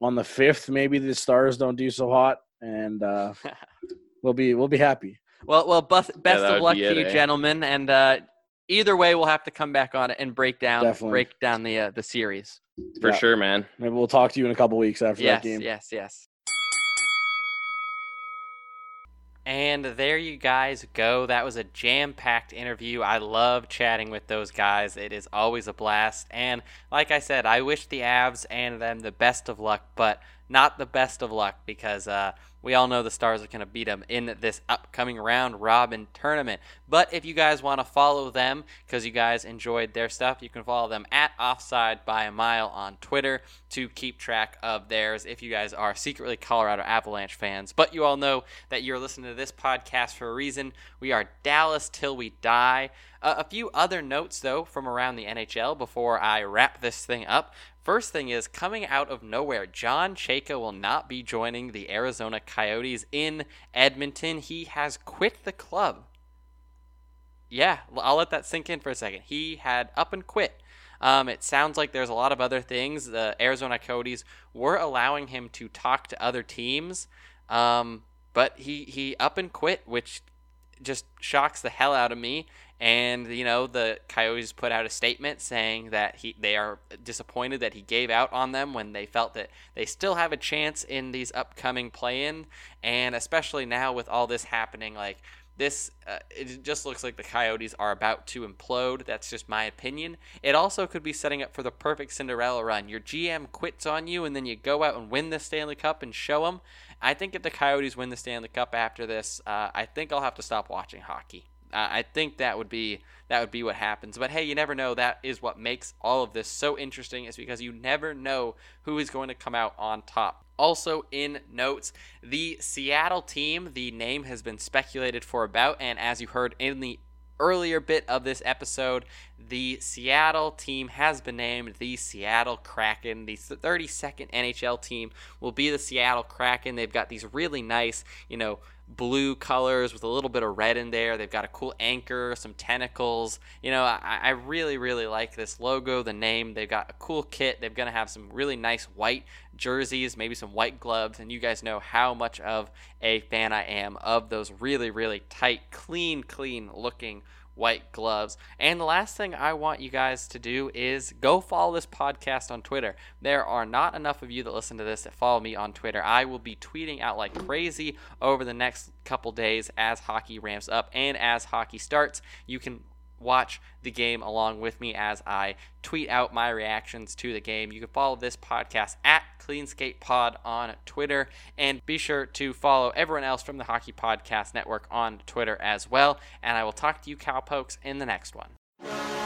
on 0.00 0.14
the 0.14 0.22
fifth, 0.24 0.68
maybe 0.68 0.98
the 0.98 1.14
stars 1.14 1.58
don't 1.58 1.74
do 1.76 1.90
so 1.90 2.08
hot, 2.08 2.38
and 2.60 3.02
uh, 3.02 3.34
we'll 4.22 4.32
be 4.32 4.54
we'll 4.54 4.68
be 4.68 4.78
happy. 4.78 5.18
Well, 5.44 5.66
well, 5.66 5.82
best, 5.82 6.10
best 6.22 6.42
that 6.42 6.56
of 6.56 6.62
luck 6.62 6.74
be 6.74 6.82
to 6.82 6.94
you, 7.00 7.06
eh? 7.06 7.12
gentlemen. 7.12 7.64
And 7.64 7.90
uh, 7.90 8.18
either 8.70 8.96
way, 8.96 9.14
we'll 9.14 9.26
have 9.26 9.44
to 9.44 9.50
come 9.50 9.72
back 9.72 9.94
on 9.94 10.10
it 10.10 10.16
and 10.18 10.34
break 10.34 10.60
down 10.60 10.84
Definitely. 10.84 11.10
break 11.10 11.38
down 11.40 11.62
the 11.62 11.78
uh, 11.78 11.90
the 11.90 12.02
series. 12.02 12.60
For 13.00 13.10
Yeah. 13.10 13.16
sure, 13.16 13.36
man. 13.36 13.66
Maybe 13.78 13.92
we'll 13.92 14.06
talk 14.08 14.32
to 14.32 14.40
you 14.40 14.46
in 14.46 14.52
a 14.52 14.54
couple 14.54 14.78
weeks 14.78 15.02
after 15.02 15.22
Yes, 15.22 15.42
that 15.42 15.48
game. 15.48 15.60
yes, 15.60 15.88
yes. 15.92 16.28
And 19.46 19.84
there 19.84 20.18
you 20.18 20.36
guys 20.36 20.86
go. 20.94 21.26
That 21.26 21.44
was 21.44 21.56
a 21.56 21.64
jam 21.64 22.12
packed 22.12 22.52
interview. 22.52 23.00
I 23.00 23.18
love 23.18 23.68
chatting 23.68 24.10
with 24.10 24.26
those 24.28 24.50
guys. 24.50 24.96
It 24.96 25.12
is 25.12 25.28
always 25.32 25.66
a 25.66 25.72
blast. 25.72 26.28
And 26.30 26.62
like 26.92 27.10
I 27.10 27.18
said, 27.18 27.46
I 27.46 27.62
wish 27.62 27.86
the 27.86 28.00
Avs 28.00 28.46
and 28.50 28.80
them 28.80 29.00
the 29.00 29.10
best 29.10 29.48
of 29.48 29.58
luck, 29.58 29.82
but 29.96 30.20
not 30.48 30.78
the 30.78 30.86
best 30.86 31.22
of 31.22 31.32
luck 31.32 31.60
because 31.66 32.06
uh, 32.06 32.32
we 32.62 32.74
all 32.74 32.88
know 32.88 33.02
the 33.02 33.10
Stars 33.10 33.42
are 33.42 33.46
going 33.46 33.60
to 33.60 33.66
beat 33.66 33.84
them 33.84 34.04
in 34.08 34.36
this 34.40 34.60
upcoming 34.68 35.18
round 35.18 35.60
robin 35.60 36.06
tournament. 36.12 36.60
But 36.88 37.12
if 37.12 37.24
you 37.24 37.34
guys 37.34 37.62
want 37.62 37.80
to 37.80 37.84
follow 37.84 38.30
them 38.30 38.64
because 38.86 39.06
you 39.06 39.12
guys 39.12 39.44
enjoyed 39.44 39.94
their 39.94 40.08
stuff, 40.08 40.38
you 40.40 40.48
can 40.48 40.64
follow 40.64 40.88
them 40.88 41.06
at 41.10 41.32
Offside 41.38 42.04
by 42.04 42.24
a 42.24 42.32
Mile 42.32 42.68
on 42.68 42.96
Twitter 43.00 43.42
to 43.70 43.88
keep 43.88 44.18
track 44.18 44.58
of 44.62 44.88
theirs 44.88 45.24
if 45.24 45.42
you 45.42 45.50
guys 45.50 45.72
are 45.72 45.94
secretly 45.94 46.36
Colorado 46.36 46.82
Avalanche 46.82 47.34
fans. 47.34 47.72
But 47.72 47.94
you 47.94 48.04
all 48.04 48.16
know 48.16 48.44
that 48.68 48.82
you're 48.82 48.98
listening 48.98 49.30
to 49.30 49.36
this 49.36 49.52
podcast 49.52 50.14
for 50.14 50.28
a 50.28 50.34
reason. 50.34 50.72
We 50.98 51.12
are 51.12 51.30
Dallas 51.42 51.88
till 51.88 52.16
we 52.16 52.30
die. 52.42 52.90
Uh, 53.22 53.34
a 53.36 53.44
few 53.44 53.70
other 53.74 54.00
notes, 54.00 54.40
though, 54.40 54.64
from 54.64 54.88
around 54.88 55.16
the 55.16 55.26
NHL 55.26 55.76
before 55.76 56.18
I 56.18 56.42
wrap 56.42 56.80
this 56.80 57.04
thing 57.04 57.26
up. 57.26 57.54
First 57.82 58.12
thing 58.12 58.28
is 58.28 58.46
coming 58.46 58.84
out 58.86 59.08
of 59.08 59.22
nowhere, 59.22 59.66
John 59.66 60.14
Chayka 60.14 60.58
will 60.58 60.72
not 60.72 61.08
be 61.08 61.22
joining 61.22 61.72
the 61.72 61.90
Arizona 61.90 62.38
Coyotes 62.38 63.06
in 63.10 63.44
Edmonton. 63.72 64.38
He 64.38 64.64
has 64.64 64.98
quit 64.98 65.44
the 65.44 65.52
club. 65.52 66.04
Yeah, 67.48 67.78
I'll 67.96 68.16
let 68.16 68.30
that 68.30 68.46
sink 68.46 68.68
in 68.68 68.80
for 68.80 68.90
a 68.90 68.94
second. 68.94 69.22
He 69.24 69.56
had 69.56 69.90
up 69.96 70.12
and 70.12 70.26
quit. 70.26 70.60
Um, 71.00 71.28
it 71.28 71.42
sounds 71.42 71.78
like 71.78 71.92
there's 71.92 72.10
a 72.10 72.14
lot 72.14 72.32
of 72.32 72.40
other 72.40 72.60
things. 72.60 73.06
The 73.06 73.34
Arizona 73.40 73.78
Coyotes 73.78 74.24
were 74.52 74.76
allowing 74.76 75.28
him 75.28 75.48
to 75.54 75.68
talk 75.68 76.06
to 76.08 76.22
other 76.22 76.42
teams, 76.42 77.08
um, 77.48 78.02
but 78.34 78.58
he 78.58 78.84
he 78.84 79.16
up 79.18 79.38
and 79.38 79.50
quit, 79.50 79.80
which 79.86 80.22
just 80.82 81.06
shocks 81.18 81.62
the 81.62 81.70
hell 81.70 81.94
out 81.94 82.12
of 82.12 82.18
me. 82.18 82.46
And 82.80 83.26
you 83.26 83.44
know 83.44 83.66
the 83.66 83.98
Coyotes 84.08 84.52
put 84.52 84.72
out 84.72 84.86
a 84.86 84.90
statement 84.90 85.42
saying 85.42 85.90
that 85.90 86.16
he 86.16 86.34
they 86.40 86.56
are 86.56 86.78
disappointed 87.04 87.60
that 87.60 87.74
he 87.74 87.82
gave 87.82 88.08
out 88.08 88.32
on 88.32 88.52
them 88.52 88.72
when 88.72 88.92
they 88.92 89.04
felt 89.04 89.34
that 89.34 89.50
they 89.74 89.84
still 89.84 90.14
have 90.14 90.32
a 90.32 90.38
chance 90.38 90.82
in 90.82 91.12
these 91.12 91.30
upcoming 91.34 91.90
play-in, 91.90 92.46
and 92.82 93.14
especially 93.14 93.66
now 93.66 93.92
with 93.92 94.08
all 94.08 94.26
this 94.26 94.44
happening, 94.44 94.94
like 94.94 95.18
this 95.58 95.90
uh, 96.06 96.20
it 96.30 96.62
just 96.64 96.86
looks 96.86 97.04
like 97.04 97.18
the 97.18 97.22
Coyotes 97.22 97.74
are 97.78 97.90
about 97.90 98.26
to 98.28 98.48
implode. 98.48 99.04
That's 99.04 99.28
just 99.28 99.46
my 99.46 99.64
opinion. 99.64 100.16
It 100.42 100.54
also 100.54 100.86
could 100.86 101.02
be 101.02 101.12
setting 101.12 101.42
up 101.42 101.52
for 101.52 101.62
the 101.62 101.70
perfect 101.70 102.14
Cinderella 102.14 102.64
run. 102.64 102.88
Your 102.88 103.00
GM 103.00 103.52
quits 103.52 103.84
on 103.84 104.06
you, 104.06 104.24
and 104.24 104.34
then 104.34 104.46
you 104.46 104.56
go 104.56 104.82
out 104.82 104.96
and 104.96 105.10
win 105.10 105.28
the 105.28 105.38
Stanley 105.38 105.74
Cup 105.74 106.02
and 106.02 106.14
show 106.14 106.46
them. 106.46 106.62
I 107.02 107.12
think 107.12 107.34
if 107.34 107.42
the 107.42 107.50
Coyotes 107.50 107.94
win 107.94 108.08
the 108.08 108.16
Stanley 108.16 108.48
Cup 108.48 108.74
after 108.74 109.06
this, 109.06 109.42
uh, 109.46 109.68
I 109.74 109.84
think 109.84 110.12
I'll 110.12 110.22
have 110.22 110.34
to 110.36 110.42
stop 110.42 110.70
watching 110.70 111.02
hockey. 111.02 111.49
Uh, 111.72 111.88
I 111.90 112.02
think 112.02 112.38
that 112.38 112.58
would 112.58 112.68
be 112.68 113.00
that 113.28 113.40
would 113.40 113.50
be 113.50 113.62
what 113.62 113.76
happens. 113.76 114.18
But 114.18 114.30
hey, 114.30 114.42
you 114.42 114.54
never 114.54 114.74
know. 114.74 114.94
That 114.94 115.18
is 115.22 115.40
what 115.40 115.58
makes 115.58 115.94
all 116.00 116.22
of 116.22 116.32
this 116.32 116.48
so 116.48 116.78
interesting. 116.78 117.24
Is 117.24 117.36
because 117.36 117.60
you 117.60 117.72
never 117.72 118.14
know 118.14 118.56
who 118.82 118.98
is 118.98 119.10
going 119.10 119.28
to 119.28 119.34
come 119.34 119.54
out 119.54 119.74
on 119.78 120.02
top. 120.02 120.44
Also, 120.58 121.06
in 121.10 121.40
notes, 121.50 121.92
the 122.22 122.58
Seattle 122.60 123.22
team, 123.22 123.70
the 123.72 123.90
name 123.92 124.24
has 124.24 124.42
been 124.42 124.58
speculated 124.58 125.24
for 125.24 125.42
about, 125.42 125.78
and 125.80 125.98
as 125.98 126.20
you 126.20 126.26
heard 126.26 126.54
in 126.58 126.80
the 126.80 126.98
earlier 127.40 127.80
bit 127.80 128.04
of 128.08 128.22
this 128.22 128.42
episode, 128.44 129.04
the 129.38 129.78
Seattle 129.80 130.52
team 130.52 130.88
has 130.88 131.20
been 131.20 131.36
named 131.36 131.74
the 131.78 131.96
Seattle 131.96 132.58
Kraken. 132.58 133.26
The 133.26 133.36
32nd 133.36 134.30
NHL 134.30 134.80
team 134.80 135.10
will 135.40 135.50
be 135.50 135.70
the 135.70 135.78
Seattle 135.78 136.22
Kraken. 136.22 136.76
They've 136.76 136.92
got 136.92 137.08
these 137.08 137.24
really 137.32 137.62
nice, 137.62 138.04
you 138.28 138.36
know, 138.36 138.58
blue 138.96 139.34
colors 139.34 139.92
with 139.92 140.02
a 140.02 140.08
little 140.08 140.30
bit 140.30 140.42
of 140.42 140.58
red 140.58 140.76
in 140.76 140.90
there. 140.90 141.16
They've 141.16 141.30
got 141.30 141.44
a 141.44 141.48
cool 141.48 141.74
anchor, 141.78 142.34
some 142.36 142.54
tentacles. 142.54 143.38
You 143.62 143.70
know, 143.70 143.82
I, 143.82 144.18
I 144.22 144.30
really, 144.30 144.78
really 144.78 145.06
like 145.06 145.34
this 145.34 145.60
logo, 145.60 146.02
the 146.02 146.12
name. 146.12 146.54
They've 146.54 146.68
got 146.68 146.90
a 146.90 146.94
cool 146.94 147.22
kit. 147.22 147.60
They're 147.60 147.70
going 147.70 147.86
to 147.86 147.92
have 147.92 148.10
some 148.10 148.28
really 148.32 148.56
nice 148.56 148.84
white 148.84 149.24
jerseys, 149.56 150.16
maybe 150.16 150.34
some 150.34 150.52
white 150.52 150.80
gloves. 150.80 151.20
And 151.20 151.30
you 151.30 151.38
guys 151.38 151.62
know 151.62 151.78
how 151.78 152.14
much 152.14 152.40
of 152.40 152.70
a 153.00 153.20
fan 153.20 153.52
I 153.52 153.62
am 153.64 153.96
of 153.98 154.28
those 154.28 154.52
really, 154.60 154.90
really 154.90 155.22
tight, 155.28 155.70
clean, 155.70 156.22
clean 156.22 156.70
looking 156.74 157.22
white 157.60 157.92
gloves. 157.92 158.38
And 158.58 158.80
the 158.80 158.84
last 158.84 159.16
thing 159.16 159.34
I 159.34 159.52
want 159.52 159.80
you 159.80 159.90
guys 159.90 160.26
to 160.28 160.38
do 160.38 160.70
is 160.74 161.12
go 161.20 161.40
follow 161.40 161.74
this 161.74 161.86
podcast 161.86 162.50
on 162.50 162.62
Twitter. 162.62 162.96
There 163.20 163.44
are 163.44 163.66
not 163.66 163.94
enough 163.94 164.22
of 164.22 164.30
you 164.30 164.42
that 164.42 164.54
listen 164.54 164.78
to 164.78 164.84
this 164.84 165.02
that 165.02 165.14
follow 165.14 165.40
me 165.40 165.54
on 165.54 165.74
Twitter. 165.74 166.02
I 166.02 166.24
will 166.24 166.38
be 166.38 166.56
tweeting 166.56 167.00
out 167.00 167.18
like 167.18 167.46
crazy 167.46 167.98
over 168.20 168.44
the 168.44 168.54
next 168.54 168.90
couple 169.04 169.30
days 169.30 169.70
as 169.76 170.00
hockey 170.00 170.38
ramps 170.38 170.68
up 170.68 170.90
and 170.94 171.18
as 171.18 171.44
hockey 171.44 171.78
starts. 171.78 172.22
You 172.46 172.58
can 172.58 172.80
watch 173.20 173.60
the 173.82 173.90
game 173.90 174.22
along 174.22 174.60
with 174.60 174.80
me 174.80 174.94
as 174.94 175.22
I 175.26 175.56
tweet 175.82 176.08
out 176.08 176.34
my 176.34 176.50
reactions 176.50 177.14
to 177.16 177.32
the 177.32 177.40
game. 177.40 177.72
You 177.72 177.80
can 177.80 177.88
follow 177.90 178.16
this 178.16 178.36
podcast 178.36 178.96
at 179.04 179.22
Cleanskate 179.38 180.00
Pod 180.00 180.36
on 180.44 180.74
Twitter 180.86 181.28
and 181.56 181.84
be 181.86 181.98
sure 181.98 182.26
to 182.26 182.52
follow 182.52 182.90
everyone 182.90 183.24
else 183.24 183.42
from 183.42 183.58
the 183.58 183.64
Hockey 183.64 183.92
Podcast 183.92 184.54
Network 184.54 184.86
on 184.90 185.20
Twitter 185.26 185.56
as 185.60 185.90
well. 185.90 186.18
And 186.42 186.56
I 186.56 186.64
will 186.64 186.72
talk 186.72 187.02
to 187.02 187.10
you 187.10 187.16
cowpokes 187.16 187.78
in 187.82 187.98
the 187.98 188.06
next 188.06 188.34
one. 188.34 189.19